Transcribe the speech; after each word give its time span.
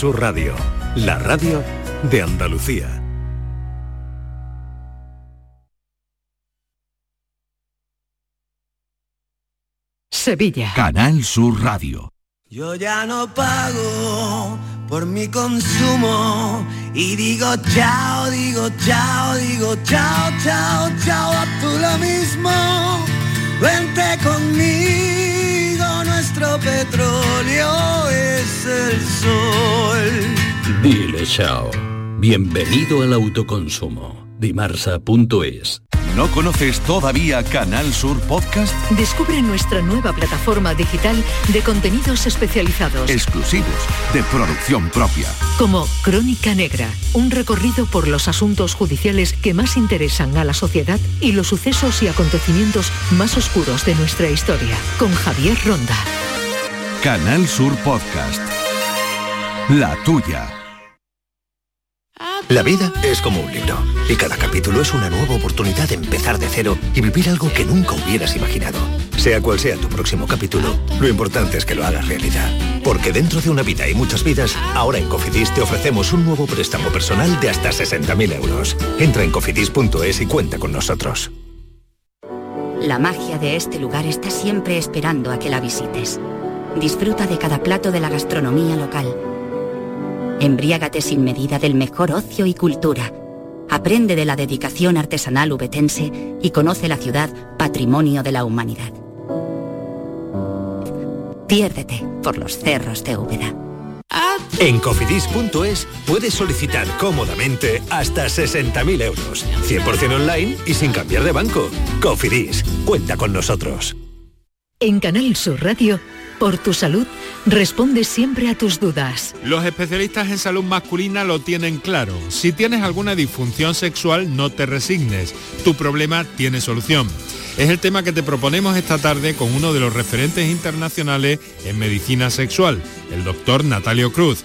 Su 0.00 0.14
Radio, 0.14 0.54
la 0.94 1.18
radio 1.18 1.62
de 2.10 2.22
Andalucía. 2.22 2.88
Sevilla. 10.10 10.72
Canal 10.74 11.22
Sur 11.22 11.62
Radio. 11.62 12.14
Yo 12.48 12.76
ya 12.76 13.04
no 13.04 13.28
pago 13.34 14.58
por 14.88 15.04
mi 15.04 15.28
consumo 15.28 16.66
y 16.94 17.14
digo 17.16 17.54
chao, 17.74 18.30
digo 18.30 18.70
chao, 18.82 19.34
digo 19.36 19.76
chao, 19.84 20.30
chao, 20.42 20.90
chao, 21.04 21.30
a 21.30 21.44
tú 21.60 21.78
lo 21.78 21.98
mismo. 21.98 22.50
Vente 23.60 24.16
conmigo, 24.24 25.29
nuestro 26.40 26.58
petróleo 26.70 28.08
es 28.08 28.66
el 28.66 29.00
sol. 29.02 30.82
Dile 30.82 31.24
chao. 31.24 31.70
Bienvenido 32.18 33.02
al 33.02 33.12
autoconsumo. 33.12 34.26
Dimarsa.es 34.38 35.82
¿No 36.16 36.28
conoces 36.32 36.80
todavía 36.80 37.42
Canal 37.44 37.92
Sur 37.92 38.18
Podcast? 38.22 38.74
Descubre 38.90 39.40
nuestra 39.42 39.80
nueva 39.80 40.12
plataforma 40.12 40.74
digital 40.74 41.22
de 41.52 41.60
contenidos 41.60 42.26
especializados. 42.26 43.10
Exclusivos, 43.10 43.68
de 44.12 44.22
producción 44.24 44.88
propia. 44.90 45.28
Como 45.58 45.86
Crónica 46.02 46.54
Negra, 46.54 46.88
un 47.12 47.30
recorrido 47.30 47.86
por 47.86 48.08
los 48.08 48.28
asuntos 48.28 48.74
judiciales 48.74 49.34
que 49.34 49.54
más 49.54 49.76
interesan 49.76 50.36
a 50.36 50.44
la 50.44 50.54
sociedad 50.54 50.98
y 51.20 51.32
los 51.32 51.48
sucesos 51.48 52.02
y 52.02 52.08
acontecimientos 52.08 52.90
más 53.12 53.36
oscuros 53.36 53.84
de 53.84 53.94
nuestra 53.94 54.28
historia. 54.30 54.76
Con 54.98 55.12
Javier 55.14 55.56
Ronda. 55.64 55.96
Canal 57.02 57.48
Sur 57.48 57.74
Podcast. 57.76 58.42
La 59.70 59.96
tuya. 60.04 60.52
La 62.50 62.62
vida 62.62 62.92
es 63.02 63.22
como 63.22 63.40
un 63.40 63.50
libro 63.50 63.78
y 64.06 64.16
cada 64.16 64.36
capítulo 64.36 64.82
es 64.82 64.92
una 64.92 65.08
nueva 65.08 65.36
oportunidad 65.36 65.88
de 65.88 65.94
empezar 65.94 66.38
de 66.38 66.46
cero 66.50 66.76
y 66.94 67.00
vivir 67.00 67.30
algo 67.30 67.50
que 67.50 67.64
nunca 67.64 67.94
hubieras 67.94 68.36
imaginado. 68.36 68.78
Sea 69.16 69.40
cual 69.40 69.58
sea 69.58 69.76
tu 69.76 69.88
próximo 69.88 70.26
capítulo, 70.26 70.78
lo 71.00 71.08
importante 71.08 71.56
es 71.56 71.64
que 71.64 71.74
lo 71.74 71.86
hagas 71.86 72.06
realidad. 72.06 72.50
Porque 72.84 73.12
dentro 73.12 73.40
de 73.40 73.48
una 73.48 73.62
vida 73.62 73.88
y 73.88 73.94
muchas 73.94 74.22
vidas, 74.22 74.54
ahora 74.74 74.98
en 74.98 75.08
Cofidis 75.08 75.54
te 75.54 75.62
ofrecemos 75.62 76.12
un 76.12 76.26
nuevo 76.26 76.46
préstamo 76.46 76.90
personal 76.90 77.40
de 77.40 77.48
hasta 77.48 77.70
60.000 77.70 78.34
euros. 78.34 78.76
Entra 78.98 79.22
en 79.22 79.30
cofidis.es 79.30 80.20
y 80.20 80.26
cuenta 80.26 80.58
con 80.58 80.70
nosotros. 80.70 81.30
La 82.82 82.98
magia 82.98 83.38
de 83.38 83.56
este 83.56 83.78
lugar 83.78 84.04
está 84.04 84.30
siempre 84.30 84.76
esperando 84.76 85.30
a 85.30 85.38
que 85.38 85.48
la 85.48 85.60
visites. 85.60 86.20
Disfruta 86.78 87.26
de 87.26 87.38
cada 87.38 87.62
plato 87.62 87.90
de 87.90 88.00
la 88.00 88.08
gastronomía 88.08 88.76
local 88.76 89.14
Embriágate 90.40 91.02
sin 91.02 91.22
medida 91.22 91.58
del 91.58 91.74
mejor 91.74 92.12
ocio 92.12 92.46
y 92.46 92.54
cultura. 92.54 93.12
Aprende 93.68 94.16
de 94.16 94.24
la 94.24 94.36
dedicación 94.36 94.96
artesanal 94.96 95.52
ubetense 95.52 96.10
y 96.40 96.50
conoce 96.50 96.88
la 96.88 96.96
ciudad 96.96 97.28
patrimonio 97.58 98.22
de 98.22 98.32
la 98.32 98.44
humanidad. 98.46 98.90
Piérdete 101.46 102.02
por 102.22 102.38
los 102.38 102.58
cerros 102.58 103.04
de 103.04 103.18
Úbeda. 103.18 103.54
En 104.58 104.78
cofidis.es 104.78 105.86
puedes 106.06 106.34
solicitar 106.34 106.86
cómodamente 106.98 107.82
hasta 107.90 108.26
60.000 108.26 109.02
euros, 109.02 109.46
100% 109.66 110.14
online 110.14 110.56
y 110.66 110.74
sin 110.74 110.92
cambiar 110.92 111.22
de 111.22 111.32
banco. 111.32 111.70
Cofidis, 112.00 112.64
cuenta 112.84 113.16
con 113.16 113.32
nosotros. 113.32 113.94
En 114.80 115.00
Canal 115.00 115.36
Sur 115.36 115.62
Radio, 115.62 116.00
por 116.40 116.58
tu 116.58 116.72
salud, 116.72 117.06
responde 117.46 118.02
siempre 118.02 118.48
a 118.48 118.56
tus 118.56 118.80
dudas. 118.80 119.34
Los 119.44 119.64
especialistas 119.64 120.30
en 120.30 120.38
salud 120.38 120.64
masculina 120.64 121.22
lo 121.22 121.38
tienen 121.38 121.76
claro. 121.76 122.14
Si 122.30 122.50
tienes 122.50 122.82
alguna 122.82 123.14
disfunción 123.14 123.74
sexual, 123.74 124.34
no 124.34 124.48
te 124.50 124.64
resignes. 124.64 125.34
Tu 125.62 125.74
problema 125.74 126.24
tiene 126.24 126.62
solución. 126.62 127.06
Es 127.58 127.68
el 127.68 127.78
tema 127.78 128.02
que 128.02 128.12
te 128.12 128.22
proponemos 128.22 128.76
esta 128.76 128.96
tarde 128.96 129.34
con 129.34 129.52
uno 129.52 129.74
de 129.74 129.80
los 129.80 129.92
referentes 129.92 130.50
internacionales 130.50 131.40
en 131.66 131.78
medicina 131.78 132.30
sexual, 132.30 132.82
el 133.12 133.22
doctor 133.22 133.62
Natalio 133.64 134.10
Cruz, 134.12 134.44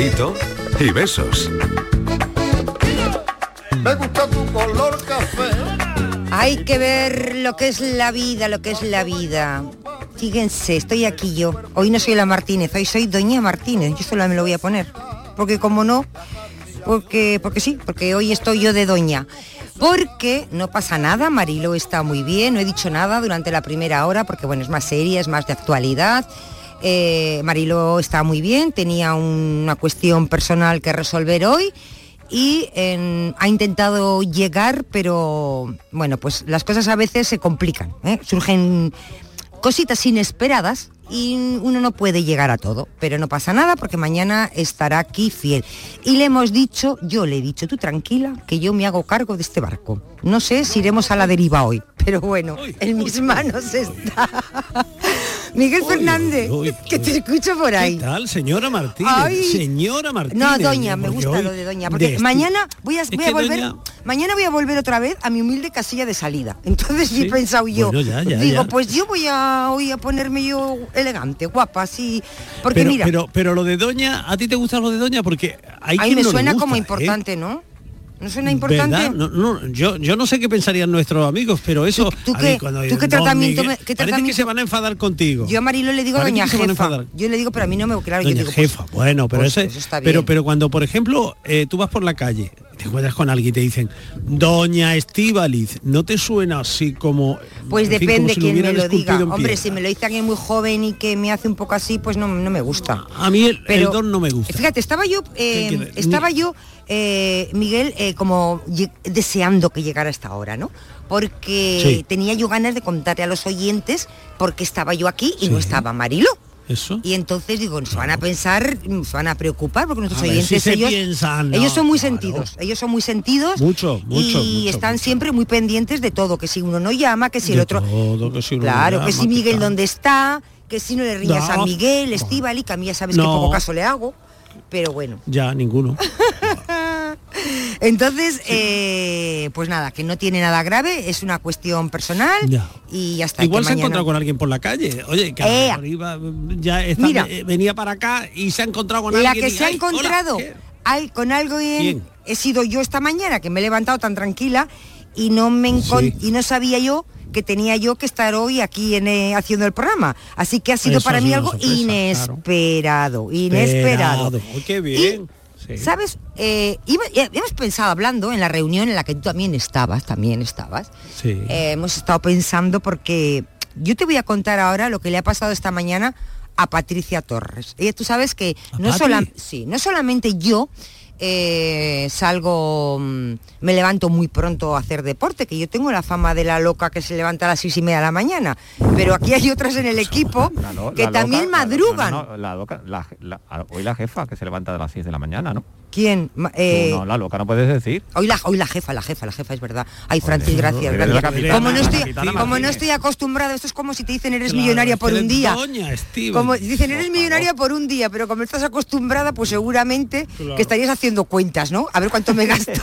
Cafelito 0.00 0.34
y 0.78 0.90
besos. 0.92 1.50
Me 3.82 3.94
gusta 3.96 4.26
tu 4.28 4.46
color 4.50 5.04
café. 5.04 5.50
Hay 6.30 6.64
que 6.64 6.78
ver 6.78 7.36
lo 7.36 7.54
que 7.54 7.68
es 7.68 7.80
la 7.80 8.10
vida, 8.10 8.48
lo 8.48 8.62
que 8.62 8.70
es 8.70 8.80
la 8.80 9.04
vida. 9.04 9.62
Fíjense, 10.16 10.76
estoy 10.76 11.04
aquí 11.04 11.34
yo. 11.34 11.52
Hoy 11.74 11.90
no 11.90 12.00
soy 12.00 12.14
la 12.14 12.24
Martínez, 12.24 12.74
hoy 12.74 12.86
soy 12.86 13.08
Doña 13.08 13.42
Martínez. 13.42 13.90
Yo 13.90 14.02
solo 14.02 14.26
me 14.26 14.34
lo 14.34 14.40
voy 14.40 14.54
a 14.54 14.58
poner. 14.58 14.90
Porque 15.36 15.58
como 15.58 15.84
no, 15.84 16.06
porque, 16.86 17.38
porque 17.42 17.60
sí, 17.60 17.78
porque 17.84 18.14
hoy 18.14 18.32
estoy 18.32 18.58
yo 18.58 18.72
de 18.72 18.86
Doña. 18.86 19.26
Porque 19.78 20.48
no 20.50 20.70
pasa 20.70 20.96
nada, 20.96 21.28
Marilo 21.28 21.74
está 21.74 22.02
muy 22.02 22.22
bien, 22.22 22.54
no 22.54 22.60
he 22.60 22.64
dicho 22.64 22.88
nada 22.88 23.20
durante 23.20 23.50
la 23.50 23.60
primera 23.60 24.06
hora, 24.06 24.24
porque 24.24 24.46
bueno, 24.46 24.62
es 24.62 24.70
más 24.70 24.84
seria, 24.84 25.20
es 25.20 25.28
más 25.28 25.46
de 25.46 25.52
actualidad. 25.52 26.26
Eh, 26.82 27.40
Marilo 27.44 27.98
está 27.98 28.22
muy 28.22 28.40
bien, 28.40 28.72
tenía 28.72 29.14
una 29.14 29.76
cuestión 29.76 30.28
personal 30.28 30.80
que 30.80 30.92
resolver 30.92 31.44
hoy 31.46 31.72
y 32.30 32.68
en- 32.74 33.34
ha 33.38 33.48
intentado 33.48 34.22
llegar, 34.22 34.84
pero 34.84 35.74
bueno, 35.92 36.16
pues 36.16 36.44
las 36.46 36.64
cosas 36.64 36.88
a 36.88 36.96
veces 36.96 37.28
se 37.28 37.38
complican, 37.38 37.92
¿eh? 38.04 38.18
surgen 38.24 38.92
cositas 39.60 40.06
inesperadas 40.06 40.90
y 41.10 41.34
uno 41.60 41.80
no 41.80 41.90
puede 41.90 42.22
llegar 42.22 42.50
a 42.52 42.56
todo, 42.56 42.86
pero 43.00 43.18
no 43.18 43.26
pasa 43.28 43.52
nada 43.52 43.74
porque 43.74 43.96
mañana 43.96 44.48
estará 44.54 45.00
aquí 45.00 45.28
fiel. 45.30 45.64
Y 46.04 46.16
le 46.18 46.26
hemos 46.26 46.52
dicho, 46.52 46.98
yo 47.02 47.26
le 47.26 47.38
he 47.38 47.42
dicho, 47.42 47.66
tú 47.66 47.76
tranquila, 47.76 48.34
que 48.46 48.60
yo 48.60 48.72
me 48.72 48.86
hago 48.86 49.02
cargo 49.02 49.34
de 49.36 49.42
este 49.42 49.60
barco. 49.60 50.00
No 50.22 50.38
sé 50.38 50.64
si 50.64 50.78
iremos 50.78 51.10
a 51.10 51.16
la 51.16 51.26
deriva 51.26 51.64
hoy, 51.64 51.82
pero 52.04 52.20
bueno, 52.20 52.56
en 52.78 52.96
mis 52.98 53.20
manos 53.20 53.74
está. 53.74 54.30
Miguel 55.54 55.82
Fernández, 55.86 56.50
que 56.88 56.98
te 56.98 57.18
escucho 57.18 57.56
por 57.56 57.74
ahí. 57.74 57.96
¿Qué 57.96 58.02
tal, 58.04 58.28
señora 58.28 58.70
Martínez? 58.70 59.12
Ay. 59.14 59.42
Señora 59.44 60.12
Martínez. 60.12 60.38
No, 60.48 60.58
doña, 60.58 60.96
me 60.96 61.08
gusta 61.08 61.42
lo 61.42 61.50
de 61.52 61.64
doña, 61.64 61.90
porque 61.90 62.08
de 62.08 62.16
esti- 62.18 62.22
mañana 62.22 62.68
voy 62.82 62.98
a, 62.98 63.04
voy 63.04 63.32
volver, 63.32 63.60
doña- 63.60 63.76
mañana 64.04 64.34
voy 64.34 64.44
a 64.44 64.50
volver 64.50 64.78
otra 64.78 64.98
vez 65.00 65.16
a 65.22 65.30
mi 65.30 65.40
humilde 65.40 65.70
casilla 65.70 66.06
de 66.06 66.14
salida. 66.14 66.56
Entonces 66.64 67.08
sí, 67.08 67.22
he 67.22 67.30
pensado 67.30 67.66
yo, 67.68 67.86
Bueno, 67.86 68.00
ya, 68.02 68.22
ya, 68.22 68.38
digo, 68.38 68.62
ya. 68.62 68.68
pues 68.68 68.92
yo 68.92 69.06
voy 69.06 69.26
a 69.28 69.70
hoy 69.70 69.90
a 69.90 69.96
ponerme 69.96 70.44
yo 70.44 70.78
elegante, 70.94 71.46
guapa, 71.46 71.82
así, 71.82 72.22
porque 72.62 72.80
pero, 72.80 72.90
mira, 72.90 73.04
pero, 73.06 73.28
pero 73.32 73.54
lo 73.54 73.64
de 73.64 73.76
Doña, 73.76 74.24
¿a 74.30 74.36
ti 74.36 74.46
te 74.48 74.56
gusta 74.56 74.78
lo 74.80 74.90
de 74.90 74.98
Doña? 74.98 75.22
Porque 75.22 75.58
hay 75.80 75.98
a 75.98 76.02
mí 76.02 76.08
quien 76.08 76.16
me 76.16 76.22
no 76.22 76.28
le 76.28 76.32
suena 76.32 76.52
gusta, 76.52 76.60
como 76.62 76.74
¿eh? 76.74 76.78
importante, 76.78 77.36
¿no? 77.36 77.62
¿No 78.20 78.28
suena 78.28 78.52
importante? 78.52 78.96
¿Verdad? 78.96 79.12
No, 79.12 79.28
no, 79.28 79.66
yo, 79.68 79.96
yo 79.96 80.14
no 80.14 80.26
sé 80.26 80.38
qué 80.38 80.48
pensarían 80.48 80.90
nuestros 80.90 81.26
amigos, 81.26 81.60
pero 81.64 81.86
eso... 81.86 82.10
tú 82.24 82.34
a 82.34 82.38
qué- 82.38 82.58
cuando 82.60 82.82
tú 82.82 82.88
qué 82.98 83.08
"Don 83.08 83.08
tratamiento 83.08 83.62
Miguel", 83.62 83.78
me- 83.78 83.84
qué 83.84 83.96
Parece 83.96 84.22
que 84.22 84.32
se 84.34 84.44
van 84.44 84.58
a 84.58 84.60
enfadar 84.60 84.96
contigo. 84.98 85.46
Yo 85.48 85.58
a 85.58 85.60
Marilo 85.62 85.92
le 85.92 86.04
digo 86.04 86.18
Parece 86.18 86.32
doña 86.32 86.44
a 86.44 86.48
jefa. 86.48 87.04
Yo 87.14 87.28
le 87.30 87.36
digo, 87.38 87.50
pero 87.50 87.64
a 87.64 87.66
mí 87.66 87.76
no 87.78 87.86
me 87.86 87.96
claro, 88.02 88.22
yo 88.22 88.28
Doña 88.28 88.42
digo, 88.42 88.52
pues, 88.54 88.68
jefa, 88.68 88.84
bueno, 88.92 89.26
pero 89.28 89.40
pues 89.42 89.56
ese, 89.56 89.78
está 89.78 90.00
pero, 90.02 90.24
pero 90.26 90.44
cuando, 90.44 90.68
por 90.70 90.82
ejemplo, 90.82 91.36
eh, 91.44 91.66
tú 91.68 91.78
vas 91.78 91.88
por 91.88 92.02
la 92.04 92.12
calle, 92.14 92.52
te 92.80 92.86
encuentras 92.86 93.14
con 93.14 93.28
alguien 93.28 93.50
y 93.50 93.52
te 93.52 93.60
dicen, 93.60 93.90
Doña 94.22 94.96
Estíbaliz, 94.96 95.78
¿no 95.82 96.02
te 96.04 96.16
suena 96.16 96.60
así 96.60 96.94
como... 96.94 97.38
Pues 97.68 97.90
en 97.90 97.98
fin, 97.98 98.08
como 98.08 98.12
depende 98.28 98.34
si 98.34 98.40
quién 98.40 98.62
me 98.62 98.72
lo 98.72 98.88
diga. 98.88 99.18
Hombre, 99.24 99.56
si 99.58 99.70
me 99.70 99.80
lo 99.82 99.88
dice 99.88 100.06
alguien 100.06 100.24
muy 100.24 100.36
joven 100.36 100.82
y 100.84 100.92
que 100.94 101.14
me 101.16 101.30
hace 101.30 101.46
un 101.46 101.56
poco 101.56 101.74
así, 101.74 101.98
pues 101.98 102.16
no, 102.16 102.26
no 102.26 102.50
me 102.50 102.62
gusta. 102.62 103.04
A 103.16 103.28
mí 103.30 103.44
el, 103.44 103.62
Pero- 103.66 103.88
el 103.88 103.92
don 103.92 104.10
no 104.10 104.18
me 104.18 104.30
gusta. 104.30 104.56
Fíjate, 104.56 104.80
estaba 104.80 105.04
yo, 105.04 105.22
eh, 105.34 105.90
¿Qué 105.94 106.00
estaba 106.00 106.30
yo, 106.30 106.54
eh, 106.88 107.50
Miguel, 107.52 107.92
eh, 107.98 108.14
como 108.14 108.62
deseando 109.04 109.70
que 109.70 109.82
llegara 109.82 110.08
esta 110.08 110.32
hora, 110.34 110.56
¿no? 110.56 110.70
Porque 111.08 111.80
Sí. 111.84 112.04
tenía 112.08 112.32
yo 112.34 112.48
ganas 112.48 112.74
de 112.74 112.80
contarle 112.80 113.24
a 113.24 113.26
los 113.26 113.46
oyentes 113.46 114.08
porque 114.38 114.64
estaba 114.64 114.94
yo 114.94 115.06
aquí 115.06 115.34
y 115.40 115.48
no 115.48 115.58
estaba 115.58 115.92
Marilo. 115.92 116.28
Eso. 116.70 117.00
Y 117.02 117.14
entonces 117.14 117.58
digo, 117.58 117.84
se 117.84 117.96
van 117.96 118.10
a 118.10 118.16
pensar, 118.18 118.78
se 118.80 119.12
van 119.16 119.26
a 119.26 119.34
preocupar 119.34 119.86
porque 119.88 120.00
nuestros 120.02 120.20
A 120.22 120.26
ver, 120.26 120.32
oyentes, 120.34 120.62
si 120.62 120.70
ellos, 120.70 120.88
piensan, 120.88 121.50
no, 121.50 121.56
ellos 121.56 121.72
son 121.72 121.84
muy 121.86 121.98
claro. 121.98 122.14
sentidos, 122.14 122.56
ellos 122.60 122.78
son 122.78 122.90
muy 122.90 123.02
sentidos 123.02 123.60
Mucho, 123.60 124.00
mucho, 124.06 124.40
y 124.40 124.58
mucho, 124.58 124.68
están 124.70 124.92
mucho. 124.94 125.04
siempre 125.04 125.32
muy 125.32 125.46
pendientes 125.46 126.00
de 126.00 126.12
todo, 126.12 126.38
que 126.38 126.46
si 126.46 126.62
uno 126.62 126.78
no 126.78 126.92
llama, 126.92 127.28
que 127.30 127.40
si 127.40 127.54
el 127.54 127.60
otro... 127.60 127.82
todo, 127.82 128.32
que 128.32 128.40
si 128.40 128.54
uno 128.54 128.62
claro, 128.64 128.98
llama, 128.98 129.06
que 129.06 129.12
si 129.12 129.26
Miguel 129.26 129.58
dónde 129.58 129.82
está, 129.82 130.42
que 130.68 130.78
si 130.78 130.94
no 130.94 131.02
le 131.02 131.18
riñas 131.18 131.48
No. 131.48 131.62
a 131.62 131.64
Miguel, 131.64 132.12
Estivali, 132.12 132.62
que 132.62 132.72
a 132.72 132.76
mí 132.76 132.86
ya 132.86 132.94
sabes 132.94 133.16
que 133.16 133.22
No. 133.22 133.32
poco 133.40 133.50
caso 133.50 133.72
le 133.72 133.82
hago, 133.82 134.14
pero 134.68 134.92
bueno. 134.92 135.18
Ya, 135.26 135.52
ninguno. 135.52 135.96
Entonces, 137.80 138.42
eh, 138.46 139.48
pues 139.54 139.68
nada, 139.68 139.90
que 139.90 140.04
no 140.04 140.18
tiene 140.18 140.40
nada 140.40 140.62
grave, 140.62 141.08
es 141.08 141.22
una 141.22 141.38
cuestión 141.38 141.88
personal 141.88 142.38
Ya. 142.48 142.68
y 142.92 143.16
ya 143.16 143.24
está. 143.24 143.42
Igual 143.42 143.62
que 143.62 143.68
se 143.68 143.72
ha 143.72 143.76
encontrado 143.76 144.04
con 144.04 144.16
alguien 144.16 144.36
por 144.36 144.48
la 144.48 144.58
calle. 144.58 145.02
Oye, 145.08 145.34
que 145.34 145.42
mejor 145.42 145.86
iba, 145.86 146.18
ya 146.58 146.84
está- 146.84 147.06
Mira. 147.06 147.26
eh, 147.28 147.42
venía 147.44 147.74
para 147.74 147.92
acá 147.92 148.28
y 148.34 148.50
se 148.50 148.62
ha 148.62 148.64
encontrado 148.66 149.04
con 149.04 149.22
La 149.22 149.30
alguien. 149.30 149.46
que 149.46 149.52
y, 149.52 149.56
se 149.56 149.64
ha 149.64 149.68
"Ay, 149.68 149.78
hola, 149.80 149.88
encontrado 149.92 150.36
¿qué?". 150.36 150.54
al- 150.84 151.12
con 151.12 151.32
algo 151.32 151.56
bien 151.58 151.80
¿Quién? 151.80 152.02
he 152.26 152.36
sido 152.36 152.62
yo 152.64 152.80
esta 152.82 153.00
mañana, 153.00 153.40
que 153.40 153.48
me 153.48 153.60
he 153.60 153.62
levantado 153.62 153.98
tan 153.98 154.14
tranquila 154.14 154.68
y 155.16 155.30
no 155.30 155.48
me 155.50 155.80
Sí. 155.80 156.14
y 156.20 156.30
no 156.32 156.42
sabía 156.42 156.78
yo 156.78 157.06
que 157.32 157.42
tenía 157.42 157.76
yo 157.76 157.94
que 157.94 158.06
estar 158.06 158.34
hoy 158.34 158.60
aquí 158.60 158.96
en, 158.96 159.06
eh, 159.08 159.34
haciendo 159.36 159.64
el 159.64 159.72
programa. 159.72 160.16
Así 160.36 160.60
que 160.60 160.72
ha 160.72 160.76
sido 160.76 160.98
Eso 160.98 161.04
para 161.04 161.20
mí 161.20 161.32
algo 161.32 161.52
sorpresa, 161.52 161.72
inesperado, 161.74 163.32
inesperado. 163.32 164.32
Qué 164.66 164.80
bien. 164.80 165.28
Sí. 165.66 165.76
¿Sabes? 165.78 166.18
Eh, 166.36 166.78
iba- 166.86 167.04
eh, 167.14 167.28
hemos 167.32 167.52
pensado 167.52 167.90
hablando 167.90 168.32
en 168.32 168.40
la 168.40 168.48
reunión 168.48 168.88
en 168.88 168.94
la 168.94 169.04
que 169.04 169.14
tú 169.14 169.20
también 169.22 169.54
estabas, 169.54 170.04
también 170.06 170.40
estabas. 170.42 170.90
Sí. 171.20 171.42
Eh, 171.48 171.72
hemos 171.72 171.96
estado 171.96 172.20
pensando 172.20 172.80
porque 172.80 173.44
yo 173.76 173.94
te 173.94 174.04
voy 174.04 174.16
a 174.16 174.22
contar 174.22 174.58
ahora 174.58 174.88
lo 174.88 174.98
que 175.00 175.10
le 175.10 175.18
ha 175.18 175.22
pasado 175.22 175.52
esta 175.52 175.70
mañana 175.70 176.14
a 176.56 176.68
Patricia 176.68 177.22
Torres. 177.22 177.74
Ella, 177.78 177.92
tú 177.92 178.04
sabes 178.04 178.34
que 178.34 178.56
¿A 178.72 178.78
no, 178.78 178.92
sola- 178.96 179.24
sí, 179.36 179.64
no 179.66 179.78
solamente 179.78 180.34
yo 180.36 180.68
eh, 181.20 182.08
salgo, 182.10 182.98
mm, 182.98 183.32
me 183.60 183.74
levanto 183.74 184.08
muy 184.08 184.26
pronto 184.28 184.74
a 184.74 184.80
hacer 184.80 185.02
deporte, 185.02 185.46
que 185.46 185.58
yo 185.58 185.68
tengo 185.68 185.92
la 185.92 186.02
fama 186.02 186.34
de 186.34 186.44
la 186.44 186.58
loca 186.58 186.90
que 186.90 187.02
se 187.02 187.16
levanta 187.16 187.44
a 187.46 187.48
las 187.50 187.60
seis 187.60 187.76
y 187.76 187.82
media 187.82 187.98
de 187.98 188.04
la 188.06 188.12
mañana, 188.12 188.56
pero 188.96 189.14
aquí 189.14 189.34
hay 189.34 189.50
otras 189.50 189.76
en 189.76 189.86
el 189.86 189.98
equipo 189.98 190.50
lo- 190.74 190.94
que 190.94 191.04
loca- 191.04 191.12
también 191.20 191.50
la- 191.50 191.58
madrugan. 191.58 192.10
no, 192.10 192.22
no, 192.24 192.36
la 192.36 192.54
loca- 192.54 192.80
la- 192.86 193.06
la- 193.20 193.40
hoy 193.70 193.82
la 193.82 193.94
jefa 193.94 194.26
que 194.26 194.36
se 194.36 194.44
levanta 194.44 194.74
a 194.74 194.78
las 194.78 194.90
6 194.92 195.04
de 195.04 195.12
la 195.12 195.18
mañana, 195.18 195.52
¿no? 195.52 195.62
¿Quién? 195.90 196.30
Eh, 196.54 196.90
no, 196.92 197.04
la 197.04 197.16
loca 197.18 197.36
no 197.38 197.46
puedes 197.46 197.68
decir. 197.68 198.02
Hoy 198.14 198.26
la, 198.26 198.38
hoy 198.44 198.56
la 198.56 198.66
jefa, 198.66 198.92
la 198.92 199.02
jefa, 199.02 199.26
la 199.26 199.32
jefa, 199.32 199.54
es 199.54 199.60
verdad. 199.60 199.86
Ay, 200.08 200.20
Francis, 200.20 200.56
gracias. 200.56 200.92
gracias. 200.92 201.20
capitana, 201.20 201.54
como 201.54 201.70
no 201.72 201.78
estoy, 201.80 202.14
como 202.14 202.58
no 202.58 202.68
estoy 202.68 202.90
acostumbrada, 202.90 203.54
esto 203.54 203.66
es 203.66 203.72
como 203.72 203.92
si 203.94 204.04
te 204.04 204.12
dicen 204.12 204.32
eres 204.34 204.52
Claro, 204.52 204.62
millonaria 204.62 204.96
por 204.96 205.12
un 205.12 205.26
día. 205.26 205.52
Doña. 205.54 205.94
Como 206.32 206.56
dicen, 206.56 206.90
eres 206.92 207.10
millonaria 207.10 207.54
por 207.54 207.72
un 207.72 207.88
día, 207.88 208.08
pero 208.08 208.28
como 208.28 208.42
estás 208.42 208.62
acostumbrada, 208.62 209.32
pues 209.32 209.48
seguramente 209.50 210.26
Claro. 210.36 210.56
que 210.56 210.62
estarías 210.62 210.90
haciendo 210.90 211.24
cuentas, 211.24 211.72
¿no? 211.72 211.86
A 211.92 212.00
ver 212.00 212.10
cuánto 212.10 212.34
me 212.34 212.46
gasto. 212.46 212.72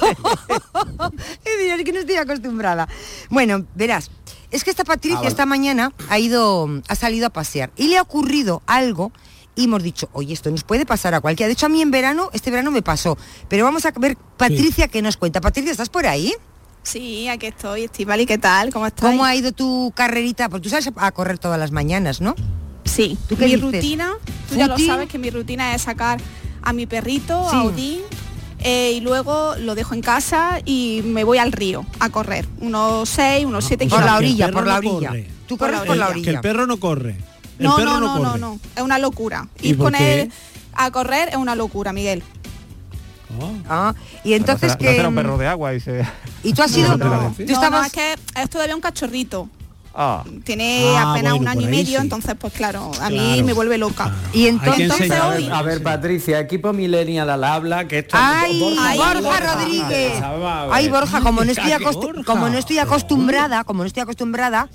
y 1.80 1.83
que 1.83 1.94
no 1.94 2.00
estoy 2.00 2.15
acostumbrada. 2.15 2.88
Bueno, 3.30 3.65
verás, 3.75 4.12
es 4.51 4.63
que 4.63 4.69
esta 4.69 4.83
Patricia 4.83 5.19
Ah, 5.24 5.27
esta 5.27 5.45
mañana 5.45 5.92
ha 6.09 6.19
ido, 6.19 6.69
ha 6.88 6.95
salido 6.95 7.27
a 7.27 7.30
pasear 7.30 7.71
y 7.75 7.88
le 7.88 7.98
ha 7.98 8.01
ocurrido 8.01 8.62
algo 8.65 9.12
y 9.57 9.65
hemos 9.65 9.83
dicho, 9.83 10.07
oye, 10.13 10.33
esto 10.33 10.50
nos 10.51 10.63
puede 10.63 10.86
pasar 10.86 11.13
a 11.13 11.19
cualquiera. 11.19 11.48
De 11.48 11.54
hecho, 11.54 11.65
a 11.65 11.69
mí 11.69 11.81
en 11.81 11.92
verano, 11.92 12.30
este 12.31 12.50
verano 12.51 12.71
me 12.71 12.81
pasó. 12.81 13.18
Pero 13.50 13.65
vamos 13.65 13.86
a 13.86 13.92
ver, 13.92 14.15
Patricia, 14.38 14.88
¿qué 14.88 15.01
nos 15.01 15.18
cuenta? 15.18 15.42
Patricia, 15.42 15.71
¿estás 15.71 15.89
por 15.89 16.06
ahí? 16.07 16.33
Sí, 16.83 17.27
aquí 17.27 17.48
estoy, 17.48 17.83
Estivali, 17.83 18.25
¿qué 18.25 18.38
tal? 18.38 18.71
¿Cómo 18.71 18.88
estás? 18.88 19.01
¿Cómo 19.09 19.25
ha 19.25 19.36
ido 19.36 19.51
tu 19.51 19.92
carrerita? 19.94 20.48
Porque 20.48 20.63
tú 20.63 20.69
sabes 20.69 20.89
a 20.95 21.12
correr 21.12 21.38
todas 21.38 21.59
las 21.59 21.71
mañanas, 21.71 22.21
¿no? 22.21 22.33
Sí, 22.86 23.18
¿Tú 23.27 23.36
qué 23.36 23.45
mi 23.45 23.56
dices? 23.56 23.62
rutina, 23.65 24.13
tú 24.48 24.56
ya 24.56 24.68
lo 24.68 24.77
sabes 24.77 25.09
que 25.09 25.18
mi 25.18 25.30
rutina 25.30 25.75
es 25.75 25.81
sacar 25.81 26.21
a 26.62 26.71
mi 26.71 26.86
perrito, 26.86 27.45
Sí. 27.51 27.56
a 27.57 27.63
Odín, 27.63 28.00
eh, 28.59 28.94
y 28.95 29.01
luego 29.01 29.56
lo 29.57 29.75
dejo 29.75 29.94
en 29.95 30.01
casa 30.01 30.59
y 30.63 31.01
me 31.04 31.25
voy 31.25 31.39
al 31.39 31.51
río 31.51 31.86
a 32.00 32.09
correr, 32.09 32.48
unos 32.62 33.09
6, 33.09 33.45
unos 33.45 33.65
7 33.65 33.88
Por 33.88 34.00
la 34.00 34.18
kilómetros. 34.18 34.18
orilla, 34.19 34.51
por 34.51 34.68
la 34.68 34.77
orilla. 34.77 35.07
corre. 35.09 35.27
Tú 35.48 35.57
corres 35.57 35.80
por 35.81 35.98
la 35.98 36.07
orilla. 36.09 36.24
Que 36.25 36.36
el 36.38 36.42
perro 36.42 36.65
no 36.68 36.77
corre. 36.80 37.18
No, 37.59 37.75
perro 37.75 38.00
no, 38.00 38.00
no, 38.00 38.19
no, 38.19 38.38
no, 38.38 38.59
es 38.75 38.81
una 38.81 38.98
locura. 39.00 39.48
¿Y 39.62 39.69
Ir 39.69 39.77
con 39.77 39.94
qué? 39.94 40.21
él 40.24 40.31
a 40.74 40.92
correr 40.92 41.30
es 41.30 41.36
una 41.38 41.56
locura, 41.56 41.92
Miguel. 41.94 42.24
Oh. 43.39 43.51
Ah, 43.69 43.94
y 44.24 44.33
entonces 44.33 44.71
no 44.74 44.80
será, 44.80 44.94
que... 44.95 45.04
no 45.04 45.09
un 45.09 45.15
perro 45.15 45.38
de 45.38 45.48
agua 45.48 45.74
y 45.74 45.80
se... 45.80 46.06
Y 46.44 46.54
tú 46.54 46.62
has 46.63 46.71
sido... 46.71 46.89
No, 46.98 47.06
no, 47.09 47.33
tú 47.36 47.44
No, 47.45 47.54
estabas... 47.54 47.80
no, 47.81 47.86
es 47.86 47.92
que 47.92 48.15
es 48.42 48.50
todavía 48.50 48.75
un 48.75 48.81
cachorrito. 48.81 49.50
Ah, 50.00 50.24
Tiene 50.45 50.83
Ah, 50.95 51.12
apenas 51.13 51.33
bueno, 51.33 51.38
un 51.42 51.48
año 51.48 51.68
y 51.68 51.71
medio, 51.71 51.98
sí. 52.00 52.04
entonces 52.04 52.36
pues 52.39 52.54
claro, 52.54 52.92
a 53.01 53.09
mí 53.09 53.42
me 53.44 53.54
vuelve 53.54 53.80
loca. 53.80 54.13
Y 54.31 54.45
entonces... 54.48 54.92
hoy- 55.12 55.50
A 55.51 55.63
ver, 55.63 55.81
Patricia, 55.81 56.39
equipo 56.39 56.71
millennial 56.71 57.27
al 57.31 57.44
habla, 57.44 57.88
que 57.88 58.00
esto... 58.00 58.15
¡Ay, 58.19 58.59
Borja, 58.95 59.56
Rodríguez! 59.56 60.21
A. 60.21 60.68
Ay, 60.71 60.88
Borja, 60.89 61.19
como 61.21 61.44
no 61.44 61.51
estoy, 61.51 61.71
Ay, 61.71 61.83
Borja. 61.83 62.24
como 62.25 62.48
no 62.48 62.57
estoy 62.59 62.77
acostumbrada, 62.77 63.63
como 63.63 63.81
no 63.81 63.88
estoy 63.88 64.04
acostumbrada, 64.04 64.69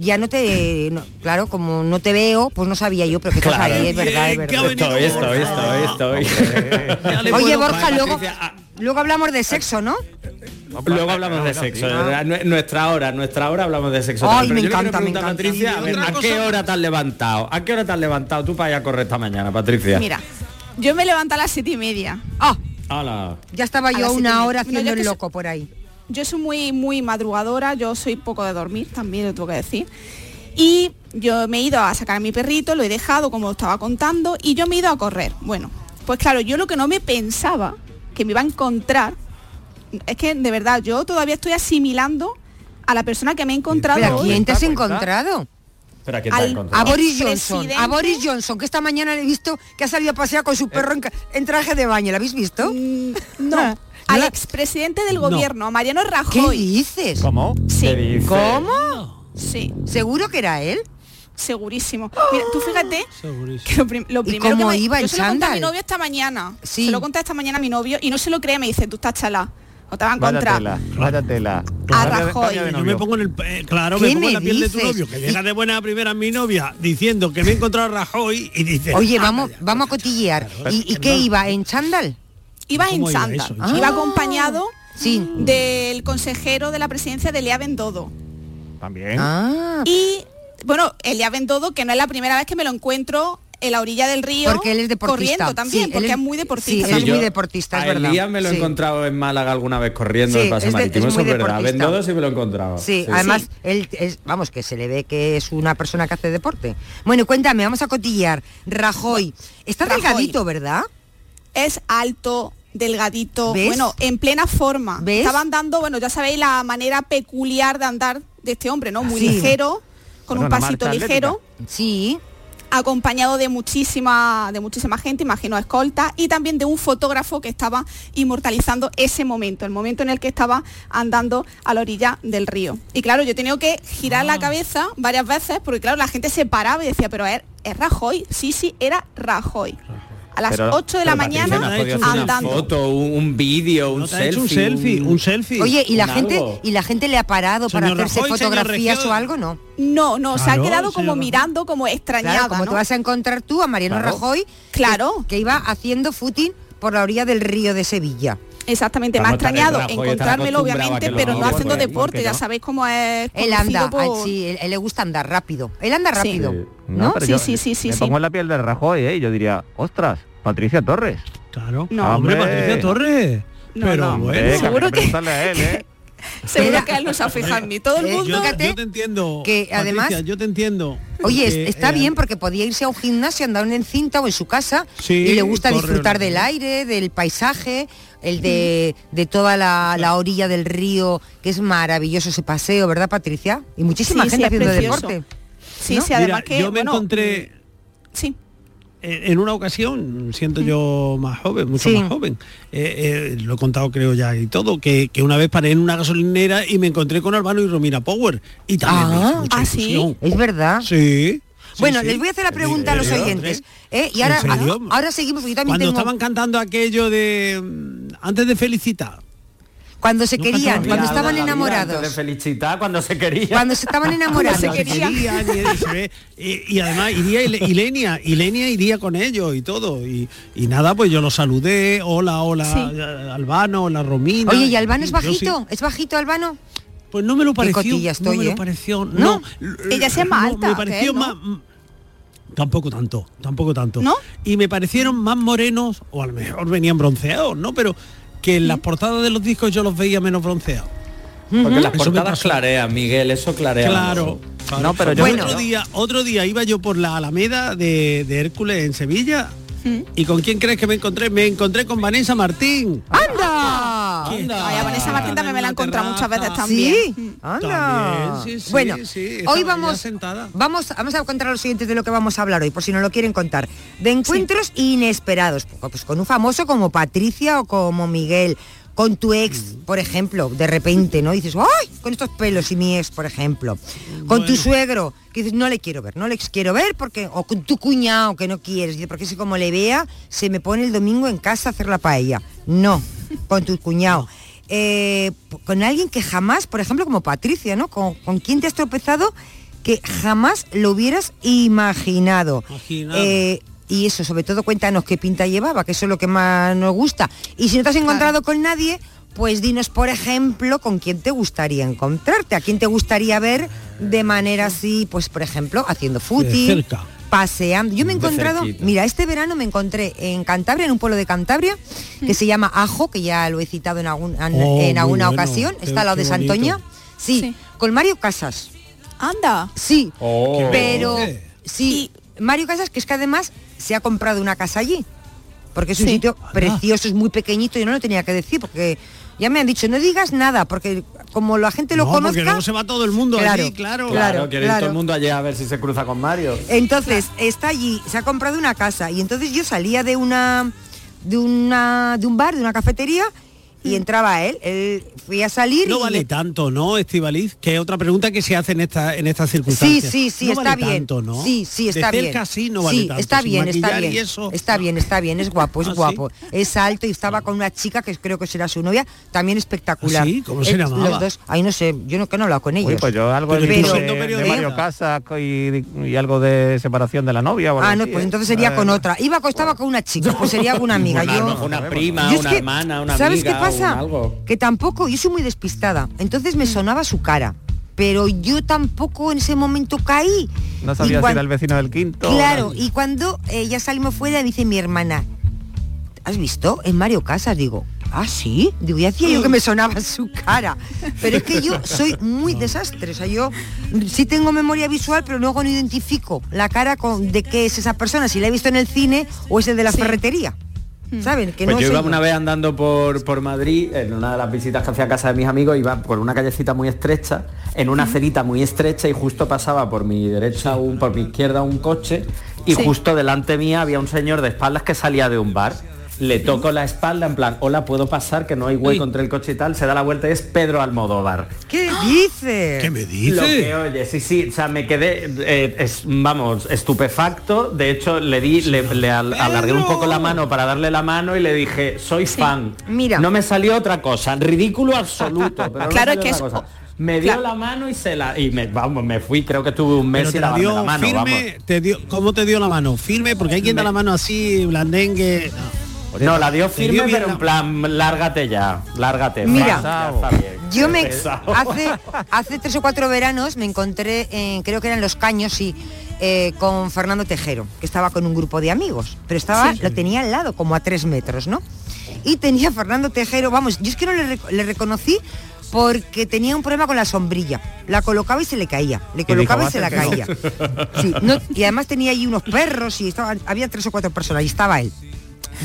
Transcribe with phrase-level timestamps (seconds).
[0.00, 0.88] ya no te...
[0.92, 3.74] no- claro, como no te veo, pues no sabía yo, pero que estás Claro.
[3.74, 4.98] ahí, es verdad, es verdad.
[4.98, 9.96] Estoy, estoy, Oye, Borja, luego, ah, luego hablamos de sexo, ¿no?
[10.86, 11.86] Luego hablamos de sexo.
[12.24, 14.30] Nu- Nuestra hora, nuestra hora hablamos de sexo.
[14.30, 15.28] Ay, Pero me encanta, me encanta.
[15.30, 17.48] Patricia, a, ver, ¿a qué hora te has levantado?
[17.52, 19.98] ¿A qué hora te has levantado tú para ir a correr esta mañana, Patricia?
[19.98, 20.20] Mira,
[20.78, 22.20] yo me levanto a las siete y media.
[22.38, 22.56] Ah,
[22.88, 23.36] Hola.
[23.52, 25.68] ya estaba yo una hora haciendo el loco por ahí.
[26.10, 29.86] Yo soy muy, muy madrugadora, yo soy poco de dormir, también lo tengo que decir.
[30.56, 33.78] Y yo me he ido a sacar a mi perrito, lo he dejado como estaba
[33.78, 35.32] contando, y yo me he ido a correr.
[35.40, 35.70] Bueno,
[36.06, 37.76] pues claro, yo lo que no me pensaba
[38.14, 39.14] que me iba a encontrar,
[40.06, 42.34] es que de verdad, yo todavía estoy asimilando
[42.86, 45.46] a la persona que me he encontrado ¿Pero a quién te has encontrado?
[46.04, 46.82] ¿Pero a quién te has encontrado?
[46.82, 50.10] A Boris Johnson, a Boris Johnson, que esta mañana le he visto que ha salido
[50.10, 50.94] a pasear con su perro
[51.32, 52.10] en, traje de baño.
[52.10, 52.72] ¿Lo habéis visto?
[52.72, 53.14] Mm,
[53.52, 53.78] Ah, No,
[54.14, 55.22] al la- expresidente del No.
[55.22, 56.56] gobierno, a Mariano ¿Qué Rajoy.
[56.56, 57.20] dices?
[57.20, 57.54] ¿Cómo?
[57.68, 58.28] Sí, ¿Qué dices?
[58.28, 59.24] ¿Cómo?
[59.34, 60.80] sí, ¿Seguro que era él?
[61.34, 62.10] segurísimo.
[62.32, 63.64] Mira, tú fíjate Segurísimo.
[63.66, 65.48] que lo, prim- lo primero cómo que me, iba yo en se lo conté a
[65.48, 65.60] mi chándal?
[65.62, 66.54] novio esta mañana.
[66.62, 66.84] Sí.
[66.86, 68.86] Se lo conté esta mañana a mi novio y no se lo cree, me dice,
[68.86, 69.50] tú estás chalá.
[69.92, 70.58] O te va a Vaya encontrar.
[70.58, 71.64] tela, vaya tela.
[71.92, 72.54] A Rajoy.
[72.54, 74.76] Yo me pongo en el eh, claro, ¿Qué me pongo en la piel de tu
[74.78, 74.92] dices?
[74.92, 78.04] novio, que llega de buena a primera mi novia diciendo que me he encontrado a
[78.04, 79.56] Rajoy y dice, Oye, "Ah, vamos, ya".
[79.60, 80.46] vamos a cotillear.
[80.70, 81.48] ¿Y, y qué iba?
[81.48, 82.16] ¿En chándal?
[82.70, 83.28] Iba en ¿Cómo iba?
[83.60, 83.72] Ah.
[83.76, 84.64] Iba acompañado
[84.96, 85.26] Sí.
[85.38, 88.10] del consejero de la presidencia de Lea Bendodo.
[88.80, 89.16] También.
[89.18, 90.24] Ah, Y
[90.64, 93.80] bueno, Elia Bendodo, que no es la primera vez que me lo encuentro en la
[93.82, 94.50] orilla del río.
[94.52, 95.36] porque él es deportista.
[95.36, 96.86] Corriendo también, Sí, él porque es, muy deportista.
[96.88, 98.08] Sí, él es muy deportista, es a verdad.
[98.10, 98.56] Elías me lo he Sí.
[98.56, 101.26] encontrado en Málaga alguna vez corriendo Sí, el paseo es de- marítimo, es eso es
[101.26, 101.46] verdad.
[101.46, 101.72] deportista.
[101.72, 102.78] Vendodo sí me lo he encontrado.
[102.78, 106.30] Sí, además, él es, vamos, que se le ve que es una persona que hace
[106.30, 106.74] deporte.
[107.04, 108.42] Bueno, cuéntame, vamos a cotillar.
[108.66, 109.34] Rajoy.
[109.66, 110.02] Está Rajoy.
[110.02, 110.82] delgadito, ¿verdad?
[111.52, 113.66] es alto, delgadito, ¿Ves?
[113.68, 115.00] bueno, en plena forma.
[115.02, 115.20] ¿Ves?
[115.26, 119.02] Estaban dando, bueno, ya sabéis la manera peculiar de andar de este hombre, ¿no?
[119.04, 119.28] Muy Sí.
[119.28, 119.82] ligero,
[120.26, 122.18] con Bueno, un pasito ligero, Sí.
[122.70, 127.84] acompañado de muchísima, de muchísima gente, imagino escolta, y también de un fotógrafo que estaba
[128.14, 132.78] inmortalizando ese momento, el momento en el que estaba andando a la orilla del río.
[132.92, 134.24] Y claro, yo he tenido que girar Ah.
[134.24, 137.44] la cabeza varias veces, porque claro, la gente se paraba y decía, pero a ver,
[137.64, 139.76] es Rajoy, sí, sí, era Rajoy.
[140.40, 142.48] A las Pero- 8 de la Patricia, mañana ¿no andando.
[142.48, 144.40] Una foto, un, un vídeo, un selfie.
[144.40, 145.60] un selfie, un selfie.
[145.60, 146.60] Oye, ¿y la gente algo.
[146.62, 149.36] y la gente le ha parado para hacerse Rajoy, fotografías o algo?
[149.36, 149.58] No.
[149.76, 152.70] No, no, se ha quedado como mirando, como extrañada, Claro, como ¿no?
[152.70, 154.12] te vas a encontrar tú a Mariano Claro.
[154.12, 155.12] Rajoy, Claro.
[155.28, 158.38] que, que iba haciendo footing por la orilla del río de Sevilla.
[158.66, 162.38] Exactamente, me ha Vamos, extrañado encontrármelo obviamente, pero no haciendo deporte, ¿por qué ya no?
[162.38, 165.70] sabéis cómo es Él anda, ah, por- sí, él, él le gusta andar rápido.
[165.80, 166.54] Él anda rápido.
[166.86, 168.00] No, pero Sí, yo sí, sí, sí, me sí.
[168.00, 169.16] pongo en la piel de Rajoy, ¿eh?
[169.16, 171.18] y Yo diría, ostras, Patricia Torres.
[171.50, 171.86] Claro.
[171.90, 172.16] No.
[172.16, 172.36] hombre, Hombre.
[172.50, 173.42] Patricia Torres.
[173.74, 174.18] No, Pero no.
[174.18, 174.38] bueno.
[174.40, 175.84] Eh, que Seguro que- preguntarle a él, ¿eh?
[176.44, 177.80] Seguro Mira, que él no se ha fijado en mí.
[177.80, 178.42] Todo el eh, mundo...
[178.42, 179.42] yo, te entiendo.
[179.44, 180.98] que Patricia, además- yo te entiendo.
[181.22, 184.32] Oye, está eh, bien porque podía irse a un gimnasio, andar en cinta o en
[184.32, 187.88] su casa Sí, y le gusta disfrutar del aire, del paisaje,
[188.22, 193.08] el de, de toda la, la orilla del río, que es maravilloso ese paseo, ¿verdad,
[193.08, 193.62] Patricia?
[193.76, 195.08] Y muchísima Sí, sí, gente es haciendo precioso.
[195.08, 195.36] deporte.
[195.80, 196.02] Sí, ¿no?
[196.02, 196.58] sí, además Mira, que...
[196.58, 197.52] yo me bueno, encontré
[198.12, 198.34] Sí.
[199.02, 201.96] En en una ocasión, siento yo más joven, mucho Sí.
[201.98, 202.36] más joven,
[202.72, 205.78] eh, eh, lo he contado creo ya y todo, que, que una vez paré en
[205.78, 208.40] una gasolinera y me encontré con Albano y Romina Power.
[208.66, 210.16] Y también me Ah, mucha ¿ah, sí?
[210.20, 210.80] Es verdad.
[210.82, 211.40] Sí.
[211.40, 211.42] sí,
[211.78, 212.06] bueno, sí.
[212.06, 213.62] les voy a hacer la pregunta a los oyentes.
[213.90, 214.10] ¿eh?
[214.14, 215.98] Y ¿En ahora, seguimos, yo también Cuando tengo...
[215.98, 219.20] estaban cantando aquello de mm, antes de felicitar.
[220.00, 222.00] Cuando se querían, cuando estaban enamorados.
[222.00, 223.48] de felicitar cuando se quería.
[223.48, 224.58] Cuando se estaban enamorados.
[224.60, 225.18] Cuando se querían, y,
[225.74, 230.06] y se ve- y- y además iría Ile- Ilenia, Ilenia iría con ellos y todo.
[230.06, 232.78] Y, y nada, pues yo los saludé, hola, hola, Sí.
[232.94, 234.50] eh, Albano, hola Romina.
[234.50, 235.14] Oye, ¿y Albano es sí.
[235.14, 235.66] bajito?
[235.68, 236.56] ¿Es bajito Albano?
[237.10, 237.82] Pues no me lo pareció.
[238.10, 238.50] estoy, no me ¿eh?
[238.50, 239.04] lo pareció.
[239.04, 239.42] ¿No?
[239.60, 239.76] No.
[239.90, 241.18] Ella más no, alta Me pareció ¿no?
[241.20, 241.34] más.
[241.36, 241.54] mm,
[242.54, 244.00] Tampoco tanto, tampoco tanto.
[244.02, 244.14] ¿No?
[244.44, 247.72] Y me parecieron más morenos, o a lo mejor venían bronceados, ¿no?
[247.74, 247.94] Pero
[248.42, 250.88] que en las portadas de los discos yo los veía menos bronceados.
[251.50, 253.88] Porque las portadas clarean, Miguel, eso clarea.
[253.88, 254.38] Claro.
[254.70, 254.80] mucho.
[254.82, 255.44] No, pero yo- Bueno.
[255.46, 259.48] otro día, otro día iba yo por la Alameda de, de Hércules en Sevilla.
[260.14, 261.30] ¿Y con quién crees que me encontré?
[261.30, 263.02] Me encontré con Vanessa Martín.
[263.08, 264.26] ¡Anda!
[264.26, 264.68] Anda.
[264.68, 266.94] Ay, a Vanessa Martín también me la he encontrado muchas veces también.
[267.14, 267.68] Sí, anda.
[267.68, 270.48] También, sí, sí, bueno, sí, hoy vamos, sentada.
[270.52, 272.82] vamos, vamos a contar a los siguientes de lo que vamos a hablar hoy, por
[272.82, 273.68] si no lo quieren contar.
[273.98, 278.56] De encuentros inesperados, pues con un famoso como Patricia o como Miguel,
[278.94, 281.32] con tu ex, por ejemplo, de repente, ¿no?
[281.32, 281.88] Dices, ¡ay!
[282.02, 283.78] Con estos pelos y mi ex, por ejemplo.
[284.26, 287.44] Con tu suegro, que dices, no le quiero ver, no le quiero ver porque, o
[287.44, 290.92] con tu cuñado que no quieres, porque si como le vea, se me pone el
[290.92, 292.42] domingo en casa a hacer la paella.
[292.66, 293.02] No,
[293.48, 294.28] con tu cuñado.
[294.72, 295.32] Eh,
[295.64, 297.88] con alguien que jamás, por ejemplo, como Patricia, ¿no?
[297.88, 299.34] Con, con quien te has tropezado
[299.82, 302.62] que jamás lo hubieras imaginado.
[302.68, 303.20] Imaginado.
[303.20, 306.74] Eh, y eso, sobre todo, cuéntanos qué pinta llevaba, que eso es lo que más
[306.76, 307.28] nos gusta.
[307.58, 308.98] Y si no te has encontrado con nadie,
[309.34, 313.68] pues dinos, por ejemplo, con quién te gustaría encontrarte, a quién te gustaría ver
[313.98, 316.84] de manera así, pues, por ejemplo, haciendo footing,
[317.28, 317.94] paseando.
[317.94, 321.26] Yo me he encontrado, mira, este verano me encontré en Cantabria, en un pueblo de
[321.26, 321.76] Cantabria,
[322.24, 325.28] que se llama Ajo, que ya lo he citado en, algún- en, Oh, en alguna
[325.28, 325.42] bueno.
[325.42, 326.24] ocasión, Qué- está al lado de.
[326.24, 326.80] Santoña.
[327.16, 327.54] Sí, Sí.
[327.78, 328.70] con Mario Casas.
[329.18, 329.70] Anda.
[329.74, 330.68] Sí, Oh.
[330.72, 331.18] pero
[331.64, 335.04] sí, Mario Casas, que es que además se ha comprado una casa allí.
[335.74, 336.12] Porque es un Sí.
[336.14, 338.98] sitio precioso, es muy pequeñito y no lo tenía que decir, porque
[339.38, 342.42] ya me han dicho, no digas nada, porque como la gente lo no, porque conozca.
[342.42, 344.08] luego se va todo el mundo Claro, allí, claro.
[344.08, 344.32] claro.
[344.34, 344.80] Claro, quiere ir claro.
[344.80, 346.58] todo el mundo allá a ver si se cruza con Mario.
[346.68, 350.72] Entonces, está allí, se ha comprado una casa y entonces yo salía de una
[351.22, 353.24] de una de un bar, de una cafetería
[353.82, 357.56] y entraba él, él fui a salir No y vale tanto, ¿no, Estivaliz?
[357.60, 360.10] Que es otra pregunta que se hace en esta en estas circunstancias.
[360.12, 360.96] Sí, sí, sí, No está vale bien.
[361.06, 361.42] tanto, ¿no?
[361.44, 362.24] Sí, sí, está de bien.
[362.32, 363.20] cerca sí no vale Sí, tanto.
[363.20, 364.16] está bien, está bien.
[364.16, 364.50] eso.
[364.52, 365.96] Está bien, está bien, es guapo, es ¿Ah, sí?
[365.96, 366.30] guapo.
[366.52, 370.22] Es alto y estaba con una chica que creo que será su novia, también espectacular.
[370.22, 370.42] ¿Ah, sí?
[370.42, 371.08] ¿Cómo se Eh, llamaba?
[371.08, 372.90] Los dos, ahí no sé, yo no que no he hablado con ellos.
[372.92, 374.48] Uy, pues yo algo Pero de, siendo de periodista.
[374.54, 377.72] Mario Casas y, y algo de separación de la novia.
[377.74, 378.24] o algo Ah, no, así, pues ¿eh?
[378.24, 379.16] entonces sería Eh, con otra.
[379.20, 381.22] Iba estaba con una chica, pues sería con una amiga.
[381.22, 383.98] Una, yo, una prima, una hermana, una ¿Sabes amiga, pasa?
[383.98, 384.42] algo.
[384.46, 387.54] Que tampoco, yo soy muy despistada, entonces me sonaba su cara,
[387.94, 390.48] pero yo tampoco en ese momento caí.
[390.84, 392.30] No sabía si cuan- era el vecino del quinto.
[392.30, 395.24] Claro, y cuando eh, ya salimos fuera, dice mi hermana,
[396.24, 396.80] ¿has visto?
[396.84, 397.84] En Mario Casas, digo.
[398.12, 400.76] Ah, sí, digo, y hacía yo que me sonaba su cara.
[401.22, 403.12] Pero es que yo soy muy desastre.
[403.12, 403.50] O sea, yo
[404.08, 407.94] sí tengo memoria visual, pero luego no identifico la cara con, de qué es esa
[407.94, 409.98] persona, si la he visto en el cine o es el de la Sí.
[409.98, 410.56] ferretería.
[411.20, 411.52] ¿Saben?
[411.52, 414.50] Que Pues no yo iba una vez andando por, por Madrid, en una de las
[414.52, 417.88] visitas que hacía a casa de mis amigos, iba por una callecita muy estrecha, en
[417.88, 421.78] una acerita muy estrecha y justo pasaba por mi derecha, un, por mi izquierda un
[421.78, 422.24] coche
[422.66, 422.84] y Sí.
[422.84, 425.72] justo delante mía había un señor de espaldas que salía de un bar.
[426.20, 429.28] Le toco la espalda en plan, hola, puedo pasar, que no hay hueco entre el
[429.28, 431.48] coche y tal, se da la vuelta y es Pedro Almodóvar.
[431.68, 432.82] ¿Qué dices?
[432.82, 437.70] ¿Qué me Lo que oye, sí, sí, o sea, me quedé, eh, es- vamos, estupefacto.
[437.70, 441.02] De hecho, le di, le, le al- alargué un poco la mano para darle la
[441.02, 442.74] mano y le dije, soy fan.
[442.86, 443.18] Mira.
[443.18, 446.64] No me salió otra cosa, ridículo absoluto, pero no Claro, que es- cosa.
[446.98, 447.40] Me dio claro.
[447.48, 450.24] la mano y se la y me vamos, me fui, creo que tuve un mes
[450.24, 451.30] Pero te la dio la mano, vamos.
[451.30, 452.94] firme, te dio, ¿cómo te dio la mano?
[452.98, 455.50] Firme, porque hay quien da la mano así, blandengue.
[455.50, 459.46] No, la dio firme, pero en plan, lárgate ya, lárgate.
[459.46, 460.58] Mira, ya está bien.
[460.70, 461.90] Yo me hace
[462.30, 465.74] hace tres o cuatro veranos me encontré en creo que eran los caños sí
[466.20, 469.80] eh, con Fernando Tejero que estaba con un grupo de amigos pero estaba Sí.
[469.82, 471.60] lo tenía al lado como a tres metros no
[472.24, 475.18] y tenía a Fernando Tejero vamos yo es que no le, rec- le reconocí
[475.72, 479.62] porque tenía un problema con la sombrilla la colocaba y se le caía le colocaba
[479.64, 482.42] y, dijo, se la "Va a ser caía Sí, no, y además tenía allí unos
[482.44, 484.92] perros y estaba, había tres o cuatro personas y estaba él